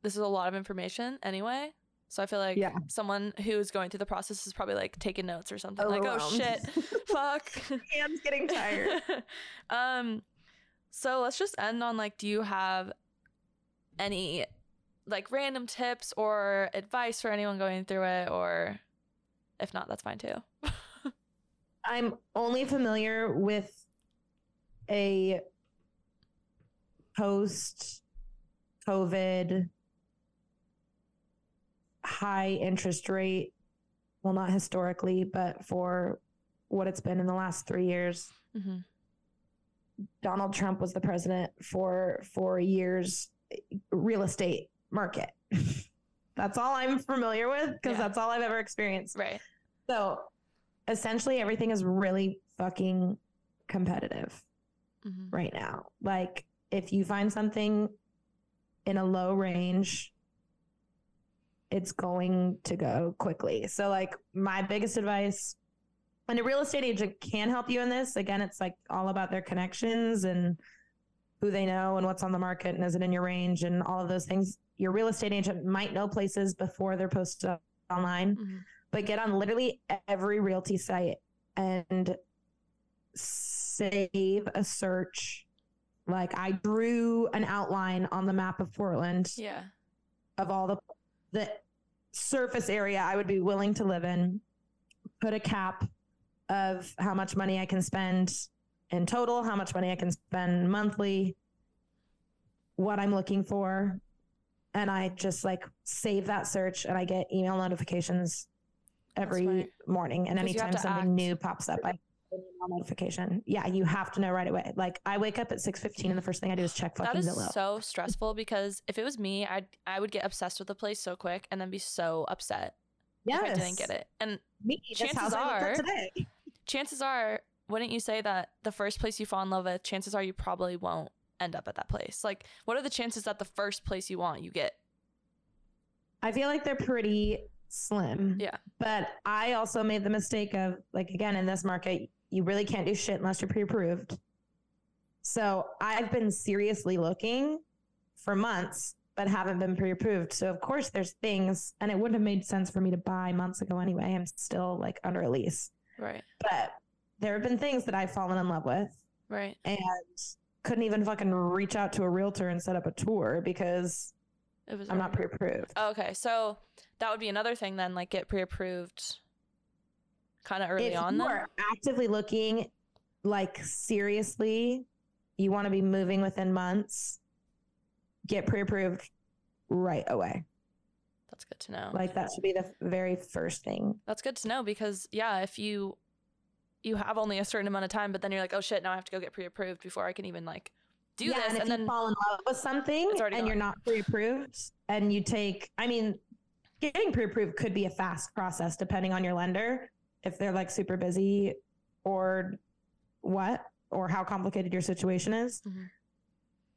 this 0.02 0.14
is 0.14 0.20
a 0.22 0.28
lot 0.28 0.48
of 0.48 0.56
information 0.56 1.20
anyway 1.24 1.72
so 2.10 2.22
i 2.22 2.26
feel 2.26 2.39
like 2.39 2.57
Yeah. 2.57 2.74
someone 2.88 3.34
who's 3.43 3.72
going 3.72 3.89
through 3.89 3.99
the 3.99 4.05
process 4.05 4.45
is 4.45 4.51
probably 4.53 4.76
like 4.76 4.99
taking 4.99 5.26
notes 5.26 5.51
or 5.51 5.57
something 5.57 5.88
like 5.88 6.03
oh 6.05 6.30
shit 6.36 6.60
fuck 7.07 7.49
Hands 7.91 8.20
getting 8.24 8.47
tired. 8.47 9.01
um 9.70 10.22
so 10.91 11.22
let's 11.22 11.38
just 11.38 11.55
end 11.60 11.82
on 11.84 11.95
like 11.97 12.18
do 12.18 12.28
you 12.28 12.41
have 12.41 12.91
any 13.97 14.45
like 15.07 15.32
random 15.32 15.66
tips 15.68 16.14
or 16.18 16.70
advice 16.74 17.22
for 17.22 17.32
anyone 17.32 17.57
going 17.57 17.86
through 17.86 18.03
it 18.03 18.30
or 18.30 18.80
if 19.60 19.74
not 19.74 19.88
that's 19.88 20.01
fine 20.03 20.18
too 20.18 20.34
I'm 21.86 22.16
only 22.36 22.66
familiar 22.66 23.34
with 23.34 23.72
a 24.89 25.39
post 27.18 28.01
COVID 28.88 29.70
high 32.10 32.49
interest 32.49 33.07
rate. 33.10 33.53
Well, 34.24 34.34
not 34.34 34.49
historically, 34.49 35.24
but 35.24 35.66
for 35.66 36.20
what 36.68 36.88
it's 36.88 36.99
been 36.99 37.20
in 37.20 37.28
the 37.28 37.34
last 37.34 37.68
three 37.68 37.86
years. 37.86 38.30
hmm 38.53 38.78
Donald 40.22 40.53
Trump 40.53 40.80
was 40.80 40.93
the 40.93 41.01
president 41.01 41.51
for 41.62 42.24
four 42.34 42.57
years, 42.60 43.30
real 43.91 44.24
estate 44.24 44.70
market. 44.91 45.30
that's 46.36 46.57
all 46.57 46.74
I'm 46.74 46.99
familiar 46.99 47.49
with 47.49 47.72
because 47.82 47.97
Yeah. 47.97 48.07
that's 48.07 48.18
all 48.18 48.30
I've 48.30 48.41
ever 48.41 48.60
experienced. 48.60 49.18
right 49.18 49.41
So 49.89 50.20
essentially, 50.88 51.39
everything 51.41 51.72
is 51.72 51.84
really 51.84 52.39
fucking 52.57 53.18
competitive 53.68 54.41
hmm 55.03 55.28
right 55.32 55.53
now. 55.53 55.86
Like, 56.01 56.45
if 56.72 56.93
you 56.93 57.03
find 57.03 57.32
something 57.32 57.89
in 58.86 58.97
a 58.97 59.03
low 59.03 59.34
range, 59.34 60.14
it's 61.72 61.91
going 61.91 62.57
to 62.63 62.76
go 62.76 63.15
quickly. 63.17 63.67
So, 63.67 63.89
like, 63.89 64.15
my 64.34 64.61
biggest 64.61 64.97
advice, 64.97 65.55
and 66.28 66.39
a 66.39 66.43
real 66.43 66.61
estate 66.61 66.84
agent 66.84 67.20
can 67.22 67.49
help 67.49 67.70
you 67.70 67.82
in 67.82 67.89
this. 67.89 68.15
Again, 68.15 68.41
it's 68.41 68.61
like 68.61 68.76
all 68.89 69.09
about 69.09 69.32
their 69.32 69.41
connections 69.41 70.24
and 70.26 70.57
who 71.41 71.51
they 71.51 71.65
know 71.65 71.97
and 71.97 72.05
what's 72.05 72.24
on 72.24 72.32
the 72.32 72.39
market 72.39 72.76
and 72.76 72.84
is 72.84 72.95
it 72.95 73.01
in 73.01 73.11
your 73.11 73.24
range 73.24 73.63
and 73.63 73.82
all 73.82 74.01
of 74.01 74.09
those 74.09 74.26
things. 74.26 74.57
Your 74.78 74.91
real 74.91 75.07
estate 75.07 75.34
agent 75.34 75.65
might 75.65 75.93
know 75.93 76.07
places 76.07 76.53
before 76.53 76.97
they're 76.97 77.09
posted 77.09 77.57
online 77.89 78.36
hmm 78.36 78.57
but 78.91 79.05
get 79.05 79.20
on 79.20 79.34
literally 79.34 79.80
every 80.07 80.39
realty 80.39 80.78
site 80.78 81.17
and 81.55 82.15
save 83.15 84.47
a 84.55 84.63
search. 84.63 85.45
Like 86.07 86.38
I 86.38 86.51
drew 86.51 87.28
an 87.28 87.43
outline 87.43 88.07
on 88.11 88.26
the 88.26 88.34
map 88.34 88.59
of 88.59 88.74
Portland 88.74 89.32
yeah 89.38 89.61
of 90.38 90.49
all 90.49 90.67
the 90.67 90.78
the 91.32 91.49
surface 92.11 92.69
area 92.69 92.99
I 92.99 93.15
would 93.15 93.27
be 93.27 93.39
willing 93.39 93.73
to 93.75 93.84
live 93.84 94.03
in. 94.03 94.41
Put 95.21 95.34
a 95.34 95.39
cap 95.39 95.88
of 96.49 96.93
how 96.97 97.13
much 97.13 97.36
money 97.36 97.59
I 97.59 97.65
can 97.65 97.82
spend 97.82 98.34
in 98.91 99.05
total, 99.05 99.43
how 99.43 99.55
much 99.55 99.73
money 99.75 99.91
I 99.91 99.95
can 99.95 100.11
spend 100.11 100.71
monthly, 100.71 101.36
what 102.75 102.99
I'm 102.99 103.13
looking 103.13 103.43
for. 103.43 103.99
And 104.73 104.89
I 104.89 105.09
just 105.09 105.43
like 105.43 105.63
save 105.84 106.25
that 106.27 106.47
search 106.47 106.86
and 106.86 106.97
I 106.97 107.05
get 107.05 107.27
email 107.34 107.57
notifications 107.57 108.47
every 109.17 109.69
morning. 109.88 110.30
And 110.30 110.39
anytime 110.39 110.73
something 110.73 111.03
act. 111.03 111.07
new 111.07 111.36
pops 111.36 111.69
up, 111.69 111.80
I 111.84 111.91
get 111.91 111.91
an 111.91 111.97
email 111.97 112.09
notification. 112.67 113.41
Yeah, 113.45 113.65
you 113.67 113.84
have 113.86 114.11
to 114.13 114.21
know 114.21 114.32
right 114.32 114.47
away. 114.47 114.71
Like 114.75 114.99
I 115.05 115.17
wake 115.17 115.39
up 115.39 115.51
at 115.51 115.59
6:15 115.59 116.09
and 116.09 116.17
the 116.17 116.21
first 116.21 116.41
thing 116.41 116.51
I 116.51 116.55
do 116.55 116.63
is 116.63 116.73
check 116.73 116.95
that 116.95 117.07
fucking 117.07 117.19
is 117.21 117.27
Zillow. 117.27 117.51
so 117.51 117.80
stressful 117.80 118.34
because 118.34 118.82
if 118.88 118.97
it 118.97 119.03
was 119.03 119.17
me 119.17 119.45
i'd 119.47 119.65
i 119.88 119.99
would 119.99 120.11
get 120.11 120.25
obsessed 120.25 120.59
with 120.59 120.67
the 120.67 120.75
place 120.75 120.99
so 120.99 121.15
quick 121.15 121.47
and 121.51 121.59
then 121.59 121.69
be 121.69 121.77
so 121.80 122.25
upset 122.27 122.75
Yeah, 123.25 123.39
i 123.43 123.53
didn't 123.53 123.77
get 123.77 123.89
it 123.89 124.07
and 124.19 124.39
Me, 124.63 124.82
Chances 124.93 125.34
I 125.34 125.41
are- 125.41 125.75
chances 126.65 127.01
are 127.01 127.41
wouldn't 127.67 127.91
you 127.91 127.99
say 127.99 128.21
that 128.21 128.49
the 128.63 128.71
first 128.71 128.99
place 128.99 129.19
you 129.19 129.25
fall 129.25 129.41
in 129.43 129.49
love 129.49 129.65
with 129.65 129.84
chances 129.84 130.13
are 130.15 130.23
you 130.23 130.34
probably 130.34 130.75
won't 130.75 131.09
end 131.39 131.55
up 131.55 131.67
at 131.67 131.75
that 131.75 131.89
place 131.89 132.21
like 132.23 132.45
what 132.65 132.77
are 132.77 132.82
the 132.84 132.89
chances 132.89 133.23
that 133.23 133.39
the 133.39 133.45
first 133.45 133.86
place 133.86 134.09
you 134.09 134.17
want 134.19 134.43
you 134.43 134.51
get 134.51 134.73
I 136.21 136.32
feel 136.34 136.47
like 136.49 136.65
they're 136.65 136.75
pretty 136.75 137.38
slim. 137.69 138.36
Yeah. 138.41 138.57
But 138.77 139.07
I 139.25 139.53
also 139.53 139.84
made 139.84 140.03
the 140.03 140.09
mistake 140.09 140.53
of 140.53 140.75
like 140.91 141.11
again 141.11 141.38
in 141.38 141.45
this 141.45 141.63
market, 141.63 142.09
you 142.32 142.43
really 142.43 142.65
can't 142.65 142.86
do 142.86 142.93
shit 142.95 143.19
unless 143.19 143.41
you're 143.41 143.49
pre-approved. 143.49 144.17
So 145.21 145.65
I've 145.82 146.11
been 146.11 146.32
seriously 146.32 146.97
looking 146.97 147.59
for 148.15 148.36
months 148.36 148.95
but 149.15 149.27
haven't 149.27 149.59
been 149.59 149.75
pre-approved. 149.75 150.32
So 150.32 150.49
of 150.49 150.61
course 150.61 150.89
there's 150.89 151.11
things 151.21 151.73
and 151.82 151.91
it 151.91 151.97
wouldn't 151.99 152.13
have 152.15 152.21
made 152.23 152.45
sense 152.45 152.69
for 152.69 152.80
me 152.80 152.89
to 152.91 152.97
buy 152.97 153.34
months 153.34 153.61
ago 153.61 153.80
anyway. 153.80 154.13
I'm 154.15 154.25
still 154.25 154.80
like 154.80 154.99
under 155.03 155.21
a 155.23 155.30
lease. 155.30 155.71
Right. 155.97 156.23
But 156.39 156.71
there 157.19 157.34
have 157.34 157.43
been 157.43 157.57
things 157.57 157.84
that 157.86 157.93
I've 157.95 158.11
fallen 158.11 158.38
in 158.38 158.47
love 158.47 158.65
with 158.65 158.88
Right. 159.27 159.57
and 159.65 159.77
couldn't 160.63 160.84
even 160.84 161.03
fucking 161.03 161.32
reach 161.34 161.75
out 161.75 161.91
to 161.93 162.03
a 162.03 162.09
realtor 162.09 162.47
and 162.49 162.61
set 162.61 162.75
up 162.77 162.86
a 162.88 162.91
tour 162.91 163.41
because 163.43 164.13
It 164.67 164.77
was 164.77 164.89
I'm 164.89 164.97
not 164.97 165.13
already- 165.15 165.27
pre-approved. 165.36 165.73
Oh, 165.75 165.89
okay, 165.89 166.13
so 166.13 166.57
that 166.99 167.11
would 167.11 167.19
be 167.19 167.27
another 167.30 167.55
thing 167.55 167.75
then, 167.75 167.93
like 167.95 168.09
get 168.09 168.30
pre-approved 168.30 169.17
kind 170.44 170.64
of 170.64 170.70
early 170.70 170.88
if 170.88 171.00
on 171.00 171.16
If 171.16 171.20
you 171.20 171.26
are 171.28 171.50
actively 171.72 172.08
looking 172.08 172.70
like 173.24 173.64
seriously 173.64 174.86
you 175.38 175.52
want 175.52 175.66
to 175.66 175.72
be 175.72 175.82
moving 175.82 176.22
within 176.22 176.52
months 176.52 177.20
get 178.28 178.46
pre-approved 178.46 179.10
right 179.70 180.04
away. 180.08 180.44
That's 181.32 181.46
good 181.46 181.60
to 181.62 181.72
know. 181.72 181.90
like 181.94 182.14
that 182.16 182.30
should 182.34 182.44
be 182.44 182.54
the 182.54 182.74
very 182.82 183.16
first 183.16 183.64
thing. 183.64 183.96
That's 184.06 184.22
good 184.22 184.36
to 184.38 184.48
know 184.48 184.64
because 184.64 185.08
yeah, 185.12 185.40
if 185.40 185.58
you 185.58 185.98
you 186.84 186.96
have 186.96 187.18
only 187.18 187.40
a 187.40 187.46
certain 187.46 187.68
amount 187.68 187.86
of 187.86 187.92
time, 187.92 188.12
but 188.12 188.22
then 188.22 188.32
you're 188.32 188.42
like, 188.42 188.54
oh 188.54 188.62
shit, 188.62 188.84
now 188.84 188.92
I 188.92 188.96
have 188.96 189.06
to 189.06 189.12
go 189.12 189.20
get 189.20 189.34
pre-approved 189.34 189.82
before 189.82 190.06
I 190.06 190.14
can 190.14 190.26
even 190.26 190.46
like 190.46 190.72
do 191.20 191.26
yeah 191.26 191.36
this, 191.36 191.48
and 191.50 191.58
and 191.60 191.70
you 191.70 191.78
then 191.78 191.88
fall 191.88 192.08
in 192.08 192.14
love 192.30 192.40
with 192.48 192.58
something 192.58 193.10
and 193.12 193.20
already 193.20 193.38
you're 193.46 193.56
not 193.56 193.76
pre-approved 193.86 194.72
and 194.88 195.12
you 195.12 195.22
take 195.22 195.70
i 195.78 195.86
mean 195.86 196.18
getting 196.80 197.12
pre-approved 197.12 197.58
could 197.58 197.74
be 197.74 197.86
a 197.86 197.90
fast 197.90 198.34
process 198.34 198.78
depending 198.78 199.12
on 199.12 199.22
your 199.22 199.34
lender 199.34 199.92
if 200.24 200.38
they're 200.38 200.51
like 200.51 200.70
super 200.70 200.97
busy 200.97 201.53
or 202.03 202.59
what 203.22 203.61
or 203.91 204.07
how 204.07 204.24
complicated 204.24 204.72
your 204.74 204.82
situation 204.82 205.34
is. 205.34 205.61
Mhm. 205.61 205.89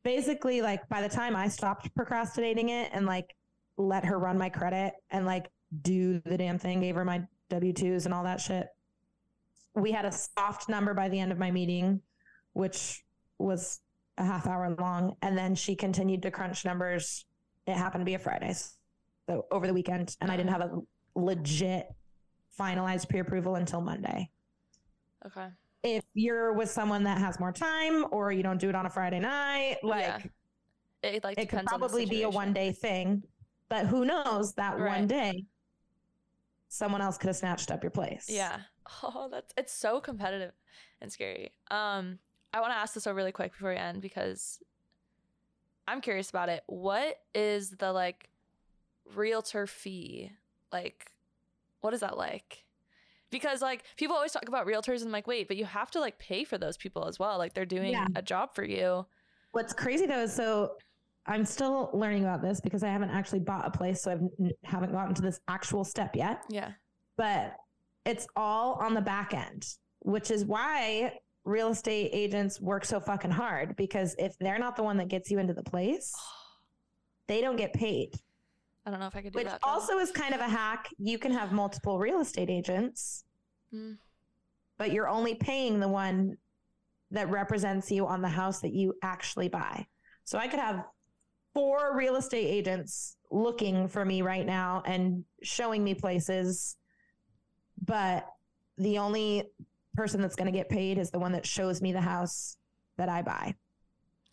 basically 0.05 0.61
like 0.63 0.89
by 0.89 1.01
the 1.01 1.09
time 1.09 1.37
i 1.37 1.47
stopped 1.47 1.95
procrastinating 1.95 2.71
it 2.71 2.91
and 2.93 3.07
like 3.07 3.37
let 3.77 4.05
her 4.05 4.19
run 4.19 4.37
my 4.37 4.49
credit 4.49 4.95
and 5.11 5.25
like 5.27 5.49
do 5.83 6.19
the 6.25 6.37
damn 6.37 6.59
thing 6.59 6.81
gave 6.81 6.97
her 6.97 7.05
my 7.05 7.23
w2s 7.51 8.05
and 8.07 8.13
all 8.13 8.25
that 8.25 8.41
shit 8.41 8.67
we 9.77 9.93
had 9.93 10.05
a 10.05 10.11
soft 10.11 10.69
number 10.69 10.93
by 10.93 11.09
the 11.09 11.19
end 11.21 11.31
of 11.31 11.39
my 11.39 11.51
meeting 11.53 12.01
which 12.55 13.05
was 13.39 13.81
a 14.19 14.25
half 14.25 14.47
hour 14.47 14.75
long. 14.79 15.17
And 15.23 15.39
then 15.39 15.55
she 15.55 15.75
continued 15.75 16.21
to 16.23 16.31
crunch 16.31 16.67
numbers. 16.67 17.25
It 17.67 17.75
happened 17.75 18.03
to 18.03 18.05
be 18.05 18.13
a 18.15 18.19
friday 18.19 18.53
so 19.27 19.47
over 19.53 19.67
the 19.69 19.73
weekend 19.73 20.17
and 20.21 20.31
i 20.33 20.37
didn't 20.37 20.51
have 20.51 20.61
a 20.63 20.81
legit 21.15 21.87
finalized 22.59 23.09
pre-approval 23.09 23.57
until 23.57 23.81
monday 23.81 24.29
okay, 25.27 25.49
if 25.83 26.05
you're 26.15 26.53
with 26.53 26.71
someone 26.71 27.05
that 27.05 27.19
has 27.19 27.39
more 27.41 27.53
time 27.53 28.05
or 28.11 28.31
you 28.33 28.43
don't 28.43 28.59
do 28.59 28.69
it 28.69 28.75
on 28.75 28.87
a 28.87 28.91
friday 28.91 29.19
night 29.21 29.77
like 29.83 30.01
Yeah. 30.03 30.19
it 31.03 31.25
like 31.25 31.39
it 31.39 31.49
could 31.49 31.51
depends 31.51 31.73
on 31.73 31.81
the 31.81 31.87
probably 31.87 32.07
be 32.07 32.23
a 32.23 32.31
one 32.31 32.53
day 32.53 32.73
thing 32.73 33.23
but 33.69 33.87
who 33.87 34.05
knows 34.05 34.53
that 34.55 34.79
one 34.79 35.07
day 35.07 35.45
someone 36.69 37.01
else 37.01 37.19
could 37.19 37.29
have 37.29 37.37
snatched 37.37 37.71
up 37.71 37.83
your 37.83 37.91
place 37.91 38.27
Yeah. 38.29 38.59
Oh, 39.05 39.29
that's 39.31 39.55
it's 39.57 39.73
so 39.73 40.01
competitive 40.01 40.51
and 41.01 41.11
scary. 41.13 41.53
Um, 41.71 42.19
I 42.53 42.61
want 42.61 42.73
to 42.73 42.77
ask 42.77 42.95
this 42.95 43.07
over 43.07 43.15
really 43.15 43.31
quick 43.31 43.53
before 43.53 43.71
we 43.71 43.77
end 43.77 44.03
because 44.03 44.59
I'm 45.87 46.01
curious 46.01 46.31
about 46.31 46.49
it. 46.49 46.65
What 46.67 47.21
is 47.33 47.71
the 47.71 47.93
like 47.93 48.29
realtor 49.15 49.69
fee? 49.69 50.33
Like, 50.73 51.12
what 51.83 51.93
is 51.95 52.01
that 52.01 52.17
like? 52.17 52.65
Because 53.31 53.61
like 53.63 53.85
people 53.97 54.17
always 54.17 54.33
talk 54.33 54.49
about 54.49 54.67
realtors 54.67 54.97
and 54.99 55.07
I'm 55.07 55.13
like, 55.13 55.27
wait, 55.27 55.49
but 55.49 55.57
you 55.57 55.65
have 55.67 55.91
to 55.93 56.01
like 56.01 56.19
pay 56.19 56.45
for 56.45 56.59
those 56.59 56.77
people 56.77 57.07
as 57.07 57.19
well. 57.19 57.39
Like 57.39 57.55
they're 57.55 57.65
doing 57.67 57.93
Yeah. 57.93 58.07
a 58.17 58.23
job 58.23 58.55
for 58.55 58.65
you. 58.65 59.07
What's 59.53 59.73
crazy 59.73 60.07
though 60.07 60.23
is 60.23 60.33
so 60.33 60.77
I'm 61.27 61.45
still 61.45 61.91
learning 61.95 62.25
about 62.25 62.43
this 62.43 62.61
because 62.61 62.83
I 62.83 62.89
haven't 62.89 63.11
actually 63.11 63.39
bought 63.41 63.65
a 63.67 63.71
place, 63.71 64.03
so 64.03 64.11
I 64.11 64.15
haven't- 64.15 64.53
haven't 64.65 64.93
gotten 64.93 65.15
to 65.15 65.23
this 65.23 65.39
actual 65.47 65.85
step 65.85 66.17
yet. 66.17 66.43
Yeah. 66.49 66.73
But 67.17 67.57
it's 68.05 68.27
all 68.35 68.75
on 68.75 68.93
the 68.95 69.01
back 69.01 69.33
end, 69.33 69.65
which 70.01 70.31
is 70.33 70.45
why 70.45 71.19
real 71.45 71.69
estate 71.69 72.11
agents 72.13 72.61
work 72.61 72.85
so 72.85 72.99
fucking 73.01 73.31
hard 73.31 73.77
because 73.77 74.15
if 74.19 74.37
they're 74.39 74.59
not 74.59 74.75
the 74.77 74.83
one 74.83 74.97
that 74.97 75.09
gets 75.09 75.31
you 75.31 75.39
into 75.39 75.55
the 75.55 75.63
place, 75.63 76.13
they 77.29 77.41
don't 77.41 77.57
get 77.57 77.73
paid. 77.73 78.15
I 78.85 78.91
don't 78.91 78.99
know 79.01 79.07
if 79.07 79.15
I 79.17 79.23
could 79.23 79.33
do 79.33 79.39
Which 79.39 79.47
that. 79.47 79.61
though. 79.63 79.71
also 79.71 79.99
is 79.99 80.11
kind 80.11 80.35
of 80.35 80.41
a 80.41 80.49
hack. 80.49 80.89
You 80.99 81.19
can 81.19 81.33
have 81.33 81.53
multiple 81.53 81.99
real 81.99 82.21
estate 82.21 82.51
agents, 82.51 83.25
Mm. 83.73 83.99
but 84.77 84.93
you're 84.93 85.09
only 85.09 85.35
paying 85.35 85.81
the 85.81 85.89
one 85.89 86.37
that 87.11 87.31
represents 87.31 87.91
you 87.91 88.07
on 88.07 88.23
the 88.23 88.29
house 88.29 88.61
that 88.61 88.73
you 88.73 88.95
actually 89.03 89.49
buy. 89.49 89.87
So 90.25 90.39
I 90.39 90.49
could 90.49 90.59
have 90.61 90.85
four 91.55 91.97
real 91.97 92.17
estate 92.17 92.47
agents 92.47 93.17
looking 93.31 93.87
for 93.89 94.05
me 94.05 94.23
right 94.23 94.45
now 94.47 94.83
and 94.87 95.25
showing 95.43 95.85
me 95.85 95.95
places, 95.95 96.77
but 97.83 98.27
the 98.79 98.99
only 98.99 99.45
person 99.95 100.21
that's 100.21 100.37
going 100.37 100.51
to 100.51 100.57
get 100.59 100.69
paid 100.69 100.99
is 100.99 101.11
the 101.11 101.19
one 101.19 101.33
that 101.33 101.47
shows 101.47 101.81
me 101.83 101.93
the 101.93 102.01
house 102.01 102.57
that 102.97 103.09
I 103.09 103.23
buy. 103.23 103.55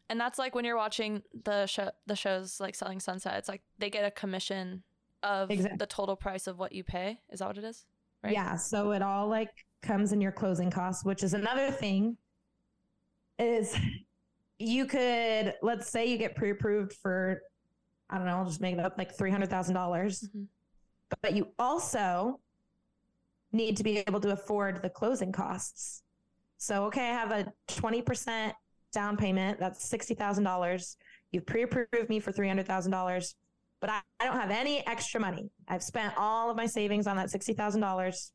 And 0.10 0.20
that's 0.20 0.39
like 0.39 0.55
when 0.55 0.66
you're 0.66 0.76
watching 0.78 1.22
the 1.45 1.66
show, 1.68 1.91
the 2.07 2.16
shows 2.16 2.60
like 2.60 2.74
Selling 2.76 2.99
Sunset. 2.99 3.36
It's 3.38 3.47
like 3.49 3.62
they 3.78 3.89
get 3.89 4.03
a 4.05 4.12
commission 4.12 4.84
of 5.22 5.51
Exact- 5.51 5.78
the 5.78 5.86
total 5.86 6.16
price 6.16 6.47
of 6.47 6.57
what 6.57 6.72
you 6.72 6.84
pay. 6.84 7.20
Is 7.30 7.39
that 7.39 7.47
what 7.47 7.57
it 7.57 7.64
is? 7.64 7.86
Right. 8.24 8.34
Yeah. 8.34 8.55
So 8.55 8.91
it 8.91 9.01
all 9.01 9.28
like 9.28 9.51
comes 9.82 10.12
in 10.12 10.20
your 10.20 10.32
closing 10.32 10.72
costs, 10.72 11.05
which 11.05 11.24
is 11.24 11.34
another 11.34 11.70
thing 11.72 12.18
is 13.38 13.78
you 14.57 14.86
could, 14.86 15.53
let's 15.62 15.89
say 15.89 16.05
you 16.07 16.18
get 16.18 16.36
pre-approved 16.36 16.93
for, 16.93 17.41
I 18.10 18.18
don't 18.18 18.26
know, 18.26 18.38
I'll 18.38 18.45
just 18.45 18.60
make 18.62 18.74
it 18.74 18.80
up 18.84 18.97
like 18.97 19.16
$300,000, 19.16 19.74
dollars 19.74 20.28
Mhm. 20.36 20.47
but 21.22 21.34
you 21.34 21.47
also 21.57 22.39
need 23.51 23.78
to 23.78 23.84
be 23.84 23.99
able 23.99 24.20
to 24.22 24.32
afford 24.32 24.82
the 24.82 24.89
closing 24.89 25.32
costs. 25.32 26.03
So, 26.57 26.86
okay, 26.86 27.10
I 27.10 27.14
have 27.14 27.32
a 27.32 27.53
20% 27.68 28.53
down 28.92 29.18
payment. 29.18 29.60
That's 29.60 29.90
$60,000. 29.92 30.96
You've 31.32 31.46
pre-approved 31.46 32.10
me 32.10 32.20
for 32.20 32.32
$300,000, 32.32 33.34
but 33.80 33.90
I, 33.90 34.00
I 34.20 34.26
don't 34.26 34.40
have 34.40 34.52
any 34.52 34.86
extra 34.88 35.20
money. 35.20 35.50
I've 35.68 35.84
spent 35.84 36.14
all 36.18 36.50
of 36.50 36.58
my 36.58 36.66
savings 36.66 37.08
on 37.08 37.16
that 37.18 37.30
$60,000 37.30 38.32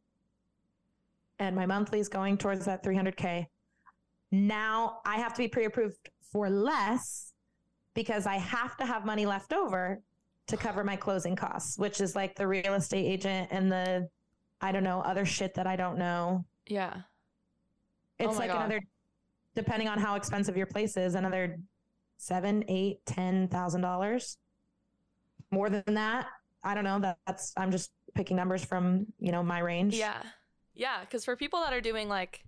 and 1.40 1.56
my 1.56 1.66
monthly 1.66 1.98
is 1.98 2.08
going 2.08 2.38
towards 2.38 2.64
that 2.66 2.84
300K. 2.84 3.46
Now 4.30 4.98
I 5.04 5.16
have 5.16 5.34
to 5.34 5.38
be 5.38 5.48
pre-approved 5.48 5.96
for 6.32 6.48
less 6.48 7.32
because 7.94 8.26
I 8.26 8.36
have 8.36 8.76
to 8.78 8.86
have 8.86 9.04
money 9.04 9.26
left 9.26 9.52
over 9.52 10.00
to 10.46 10.56
cover 10.56 10.84
my 10.84 10.96
closing 10.96 11.36
costs, 11.36 11.78
which 11.78 12.00
is 12.00 12.14
like 12.14 12.34
the 12.36 12.46
real 12.46 12.74
estate 12.74 13.06
agent 13.06 13.48
and 13.50 13.70
the, 13.70 14.08
I 14.60 14.72
don't 14.72 14.84
know, 14.84 15.00
other 15.00 15.24
shit 15.24 15.54
that 15.54 15.66
I 15.66 15.76
don't 15.76 15.98
know. 15.98 16.44
Yeah. 16.66 16.94
It's 18.18 18.34
Oh 18.34 18.38
like 18.38 18.50
God. 18.50 18.58
another, 18.58 18.80
depending 19.54 19.88
on 19.88 19.98
how 19.98 20.16
expensive 20.16 20.56
your 20.56 20.66
place 20.66 20.96
is, 20.96 21.14
another 21.14 21.58
seven, 22.16 22.64
eight, 22.68 23.04
ten 23.06 23.48
thousand 23.48 23.80
dollars. 23.80 24.38
More 25.50 25.70
than 25.70 25.94
that, 25.94 26.26
I 26.62 26.74
don't 26.74 26.84
know. 26.84 26.98
That, 27.00 27.18
that's 27.26 27.52
I'm 27.56 27.70
just 27.70 27.90
picking 28.14 28.36
numbers 28.36 28.64
from 28.64 29.06
you 29.18 29.32
know 29.32 29.42
my 29.42 29.60
range. 29.60 29.94
Yeah. 29.94 30.22
Yeah. 30.74 31.00
Because 31.00 31.24
for 31.24 31.36
people 31.36 31.60
that 31.60 31.72
are 31.72 31.80
doing 31.80 32.08
like, 32.08 32.44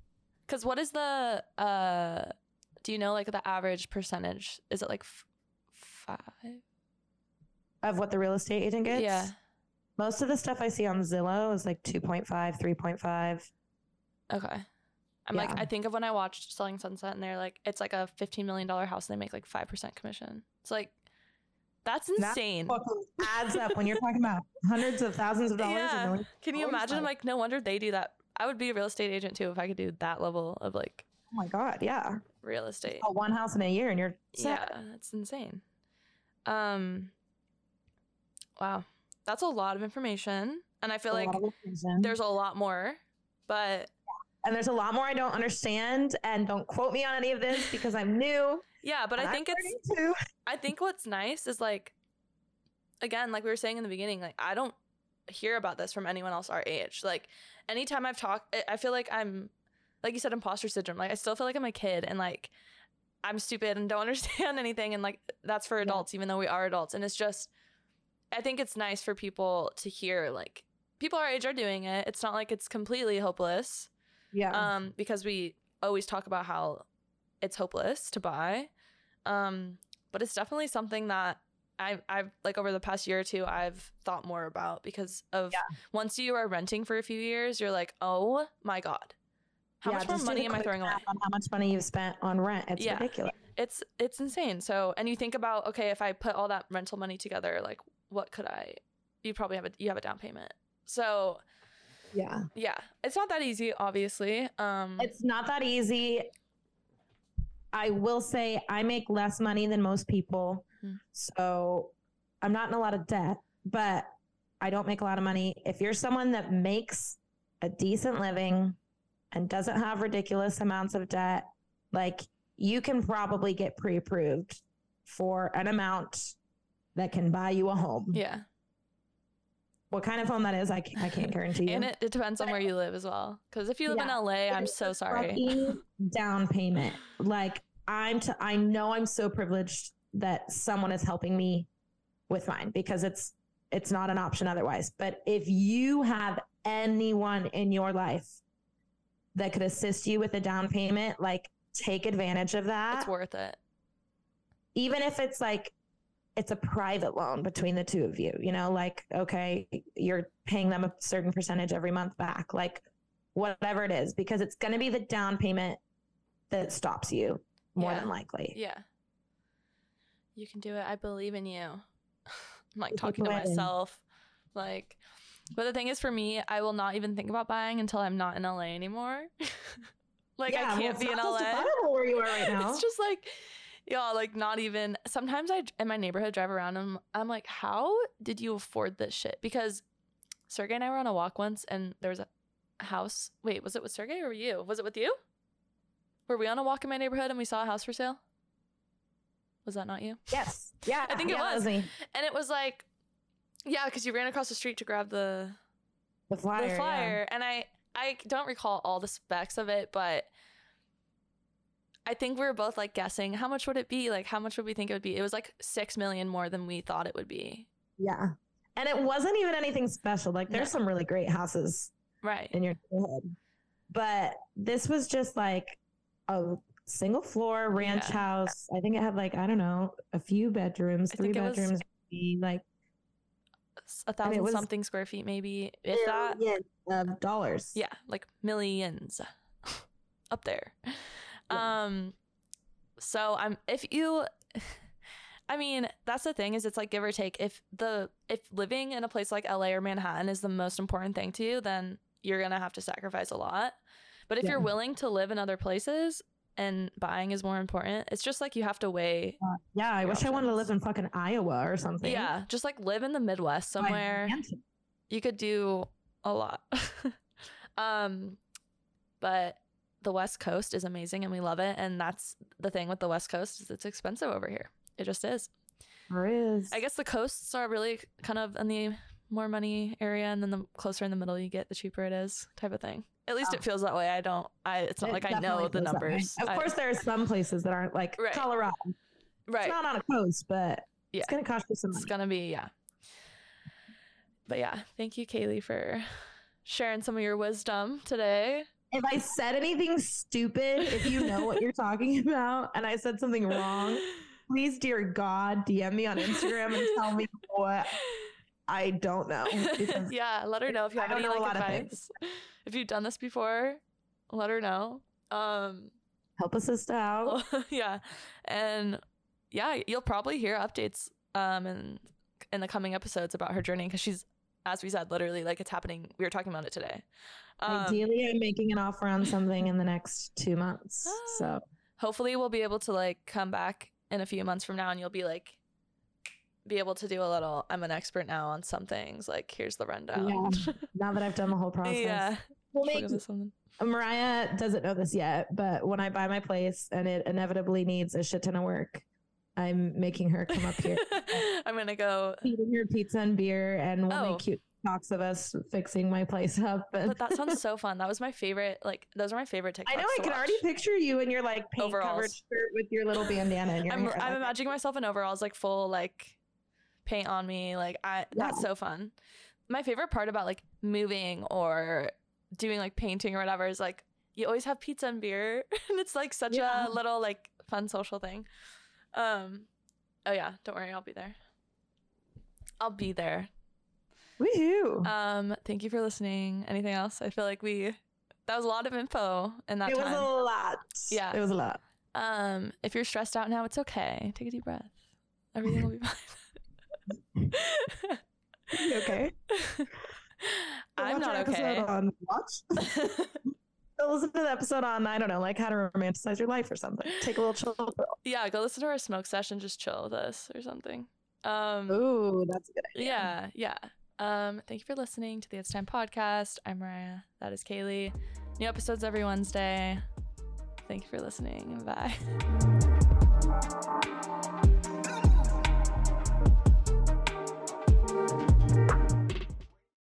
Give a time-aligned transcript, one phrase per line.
[0.46, 2.24] because what is the, uh,
[2.82, 4.60] do you know like the average percentage?
[4.70, 5.26] Is it like f-
[5.74, 6.16] five?
[7.82, 9.02] Of what the real estate agent gets.
[9.02, 9.26] Yeah.
[9.98, 13.50] Most of the stuff I see on Zillow is like 2.5, 3.5.
[14.34, 14.56] Okay.
[15.28, 17.92] I'm like, I think of when I watched Selling Sunset and they're like, it's like
[17.92, 20.42] a $15 million house and they make like 5% commission.
[20.62, 20.90] It's like,
[21.84, 22.66] that's insane.
[22.66, 23.02] Fucking
[23.38, 25.74] adds up when you're talking about hundreds of thousands of dollars.
[25.76, 26.16] Yeah.
[26.42, 27.02] Can you imagine?
[27.02, 28.12] like- no wonder they do that.
[28.36, 30.74] I would be a real estate agent too if I could do that level of
[30.74, 31.78] like Oh my God.
[31.80, 32.18] Yeah.
[32.42, 33.00] real estate.
[33.12, 34.70] One house in a year and you're set.
[34.72, 35.60] Yeah, that's insane.
[36.46, 37.10] Um,
[38.60, 38.84] wow,
[39.24, 42.02] that's a lot of information, and I feel A like lot of information.
[42.02, 42.94] there's a lot more,
[43.48, 43.90] but
[44.46, 46.16] and there's a lot more I don't understand.
[46.24, 48.62] And don't quote me on any of this because I'm new.
[48.82, 50.14] yeah, but I I'm think it's too.
[50.46, 51.92] I think what's nice is like,
[53.02, 54.74] again, like we were saying in the beginning, like I don't
[55.28, 57.00] hear about this from anyone else our age.
[57.04, 57.28] Like
[57.68, 59.50] anytime I've talked, I- I feel like I'm,
[60.02, 60.98] like you said, imposter syndrome.
[60.98, 62.50] Like I still feel like I'm a kid, and like
[63.24, 66.66] I'm stupid and don't understand anything and like that's for adults even though we are
[66.66, 67.48] adults and it's just
[68.30, 70.62] I think it's nice for people to hear like
[71.00, 72.06] people our age are doing it.
[72.06, 73.88] It's not like it's completely hopeless.
[74.36, 74.50] Yeah.
[74.74, 76.84] Um because we always talk about how
[77.40, 78.68] it's hopeless to buy.
[79.24, 79.78] Um
[80.12, 81.38] but it's definitely something that
[81.78, 85.52] I I've like over the past year or two I've thought more about because of
[85.52, 85.60] Yeah.
[85.92, 89.14] once you are renting for a few years you're like, "Oh my god.
[89.80, 92.40] How Yeah, much more money am I throwing away?" How much money you've spent on
[92.40, 92.66] rent?
[92.68, 92.98] It's Yeah.
[92.98, 93.32] ridiculous.
[93.56, 94.60] it's it's insane.
[94.60, 97.80] So and you think about okay, if I put all that rental money together, like
[98.10, 98.74] what could I?
[99.24, 100.52] You probably have a you have a down payment.
[100.84, 101.38] So
[102.16, 102.44] Yeah.
[102.54, 104.48] yeah, it's not that easy, obviously.
[104.58, 106.22] Um, It's not that easy.
[107.72, 110.64] I will say I make less money than most people.
[110.80, 110.94] Hmm.
[111.12, 111.90] So
[112.42, 114.06] I'm not in a lot of debt, but
[114.60, 115.54] I don't make a lot of money.
[115.66, 117.18] If you're someone that makes
[117.60, 118.74] a decent living
[119.32, 121.44] and doesn't have ridiculous amounts of debt,
[121.92, 122.20] like
[122.56, 124.58] you can probably get pre approved
[125.04, 126.34] for an amount
[126.94, 128.06] that can buy you a home.
[128.14, 128.38] yeah,
[129.90, 131.76] What kind of home that is, I, ca- I can't guarantee you.
[131.76, 133.38] and it, it depends on where you live as well.
[133.50, 134.18] Because if you live Yeah.
[134.18, 135.36] in LA, I'm so sorry.
[136.10, 136.94] down payment.
[137.20, 141.68] Like I'm t- I know I'm so privileged that someone is helping me
[142.28, 143.34] with mine because it's
[143.70, 144.90] it's not an option otherwise.
[144.98, 148.26] But if you have anyone in your life
[149.36, 152.98] that could assist you with a down payment, like take advantage of that.
[152.98, 153.56] It's worth it.
[154.74, 155.72] Even if it's like
[156.36, 160.68] it's a private loan between the two of you, you know, like okay, you're paying
[160.70, 162.52] them a certain percentage every month back.
[162.54, 162.82] Like
[163.34, 165.78] whatever it is, because it's going to be the down payment
[166.50, 167.40] that stops you
[167.74, 168.00] more Yeah.
[168.00, 168.52] than likely.
[168.56, 168.76] Yeah,
[170.34, 170.84] you can do it.
[170.86, 171.60] I believe in you.
[172.26, 173.98] I'm like talking to myself,
[174.54, 174.96] like.
[175.54, 178.16] But the thing is, for me, I will not even think about buying until I'm
[178.16, 179.22] not in LA anymore.
[180.38, 181.62] like I can't it's be in LA.
[181.88, 182.68] where you are right now.
[182.68, 183.24] it's just like
[183.86, 187.94] yeah like not even sometimes i in my neighborhood drive around and i'm like how
[188.22, 189.82] did you afford this shit because
[190.48, 192.26] sergey and i were on a walk once and there was a
[192.80, 195.14] house wait was it with sergey or were you was it with you
[196.28, 198.18] were we on a walk in my neighborhood and we saw a house for sale
[199.64, 200.72] was that not you yes.
[200.86, 201.04] Yeah.
[201.10, 201.66] I think it yeah, was.
[201.66, 201.82] and
[202.14, 202.84] it was like
[203.64, 205.50] yeah because you ran across the street to grab the
[206.30, 206.62] The flyer.
[206.62, 206.76] the yeah.
[206.76, 207.64] flyer and i
[207.94, 210.24] i don't recall all the specs of it but
[212.06, 214.56] i think we were both like guessing how much would it be like how much
[214.56, 217.06] would we think it would be it was like six million more than we thought
[217.06, 217.66] it would be
[217.98, 218.30] Yeah.
[218.78, 220.32] And it wasn't even anything special.
[220.32, 220.80] Like there's No.
[220.80, 221.90] some really great houses
[222.22, 223.34] right in your neighborhood.
[223.90, 225.78] But this was just like
[226.28, 228.16] a single floor ranch Yeah.
[228.18, 228.68] house.
[228.76, 231.80] I think it had like, I don't know, a few bedrooms, I three was- bedrooms,
[232.12, 232.60] maybe, like
[234.06, 236.36] a thousand was- something square feet maybe if that
[236.90, 237.72] of dollars.
[237.74, 239.20] yeah like millions
[240.30, 240.72] up there
[241.50, 241.84] Yeah.
[241.84, 242.12] um
[242.98, 244.24] so i'm if you
[245.48, 248.92] i mean that's the thing is it's like give or take if the if living
[248.92, 251.98] in a place like la or manhattan is the most important thing to you then
[252.22, 253.72] you're gonna have to sacrifice a lot
[254.28, 254.50] but if Yeah.
[254.52, 256.20] you're willing to live in other places
[256.56, 259.38] and buying is more important it's just like you have to weigh
[259.74, 259.92] Yeah.
[259.92, 262.10] I wish I wanted to live in fucking Iowa or something.
[262.10, 264.28] yeah just like live in the midwest somewhere
[265.10, 265.84] you could do
[266.24, 266.60] a lot.
[267.78, 268.36] um,
[269.20, 269.56] but
[270.06, 271.74] the West Coast is amazing and we love it.
[271.78, 274.70] And that's the thing with the West Coast is it's expensive over here.
[274.96, 275.50] It just is.
[276.08, 276.72] There is.
[276.72, 278.92] I guess the coasts are really kind of in the
[279.30, 282.12] more money area, and then the closer in the middle you get, the cheaper it
[282.12, 283.02] is, type of thing.
[283.26, 283.56] At least Oh.
[283.56, 284.08] it feels that way.
[284.08, 284.46] I don't.
[284.64, 284.78] I.
[284.82, 286.08] It's not It like I know the feels that way.
[286.10, 286.36] numbers.
[286.40, 288.32] Of I- course, there are some places that aren't like Right.
[288.32, 288.72] Colorado.
[289.48, 289.66] right?
[289.66, 291.22] It's not on a coast, but Yeah.
[291.22, 292.68] it's going to cost you some It's gonna be yeah.
[294.46, 296.04] But yeah, thank you, Cailey, for
[296.62, 298.62] sharing some of your wisdom today.
[298.92, 303.18] If I said anything stupid, if you know what you're talking about, and I said
[303.20, 303.98] something wrong,
[304.48, 307.86] please, dear God, DM me on Instagram and tell me what
[308.68, 309.46] I don't know.
[310.10, 311.74] Yeah, let her know if you I have don't any know a like lot of
[311.74, 312.10] advice.
[312.64, 313.76] If you've done this before,
[314.32, 315.00] let her know.
[315.30, 315.90] Um,
[316.38, 317.44] help a sister out.
[317.70, 317.98] yeah,
[318.44, 318.98] and
[319.50, 321.98] yeah, you'll probably hear updates um in
[322.52, 324.24] in the coming episodes about her journey because she's,
[324.66, 326.06] as we said, literally like it's happening.
[326.18, 327.02] We were talking about it today.
[327.60, 331.08] Um, Ideally, I'm making an offer on something in the next two months.
[331.38, 331.60] So
[331.96, 335.00] hopefully, we'll be able to like come back in a few months from now, and
[335.00, 335.50] you'll be like.
[336.68, 337.64] Be able to do a little.
[337.70, 339.28] I'm an expert now on some things.
[339.28, 340.50] Like here's the rundown.
[340.66, 340.72] Yeah.
[340.96, 342.36] now that I've done the whole process, yeah.
[342.72, 343.52] we'll make one.
[343.80, 348.16] Mariah doesn't know this yet, but when I buy my place and it inevitably needs
[348.16, 349.02] a shit ton of work,
[349.56, 350.96] I'm making her come up here,
[351.66, 352.34] I'm gonna go.
[352.44, 354.30] eating her pizza and beer, and we'll Oh.
[354.30, 356.86] make cute TikToks of us fixing my place up.
[356.92, 357.98] And But that sounds so fun.
[357.98, 358.78] That was my favorite.
[358.84, 359.92] Like those are my favorite TikToks.
[359.92, 360.36] I know I can watch.
[360.36, 363.94] already picture you in your like paint covered shirt with your little bandana and your
[363.94, 364.12] I'm, hair.
[364.22, 366.36] I'm Like, imagining myself in overalls, like full like
[367.04, 367.76] paint on me.
[367.76, 369.10] Like I, that's so fun.
[369.68, 372.10] My favorite part about like moving or
[372.56, 374.04] doing like painting or whatever is like
[374.36, 376.86] you always have pizza and beer, and it's like such Yeah.
[376.86, 378.46] a little like fun social thing.
[379.16, 379.62] Um,
[380.26, 381.34] oh yeah, don't worry, I'll be there.
[382.80, 383.48] I'll be there.
[384.38, 385.06] Woohoo.
[385.06, 386.64] Um, thank you for listening.
[386.68, 387.22] Anything else?
[387.22, 387.94] I feel like we
[388.46, 390.78] that was a lot of info in that it was a lot.
[391.10, 391.34] Yeah.
[391.34, 391.80] It was a lot.
[392.14, 394.32] Um, if you're stressed out now, it's okay.
[394.34, 394.90] Take a deep breath.
[395.54, 395.98] Everything will be
[397.34, 397.52] fine.
[398.74, 399.30] Okay?
[400.98, 401.78] I'm not okay.
[401.78, 402.62] On watch.
[403.98, 406.70] Go listen to the episode on I don't know, like how to romanticize your life
[406.70, 407.10] or something.
[407.22, 408.06] Take a little chill pill.
[408.24, 409.58] yeah, go listen to our smoke session.
[409.58, 411.06] Just chill with us or something.
[411.44, 413.06] Um, Ooh, that's a good idea.
[413.08, 413.76] yeah, yeah.
[414.18, 416.58] Um, thank you for listening to the It's Time podcast.
[416.66, 417.18] I'm Mariah.
[417.40, 418.12] That is Cailey.
[418.58, 419.98] New episodes every Wednesday.
[420.88, 421.82] Thank you for listening.
[421.84, 422.14] Bye.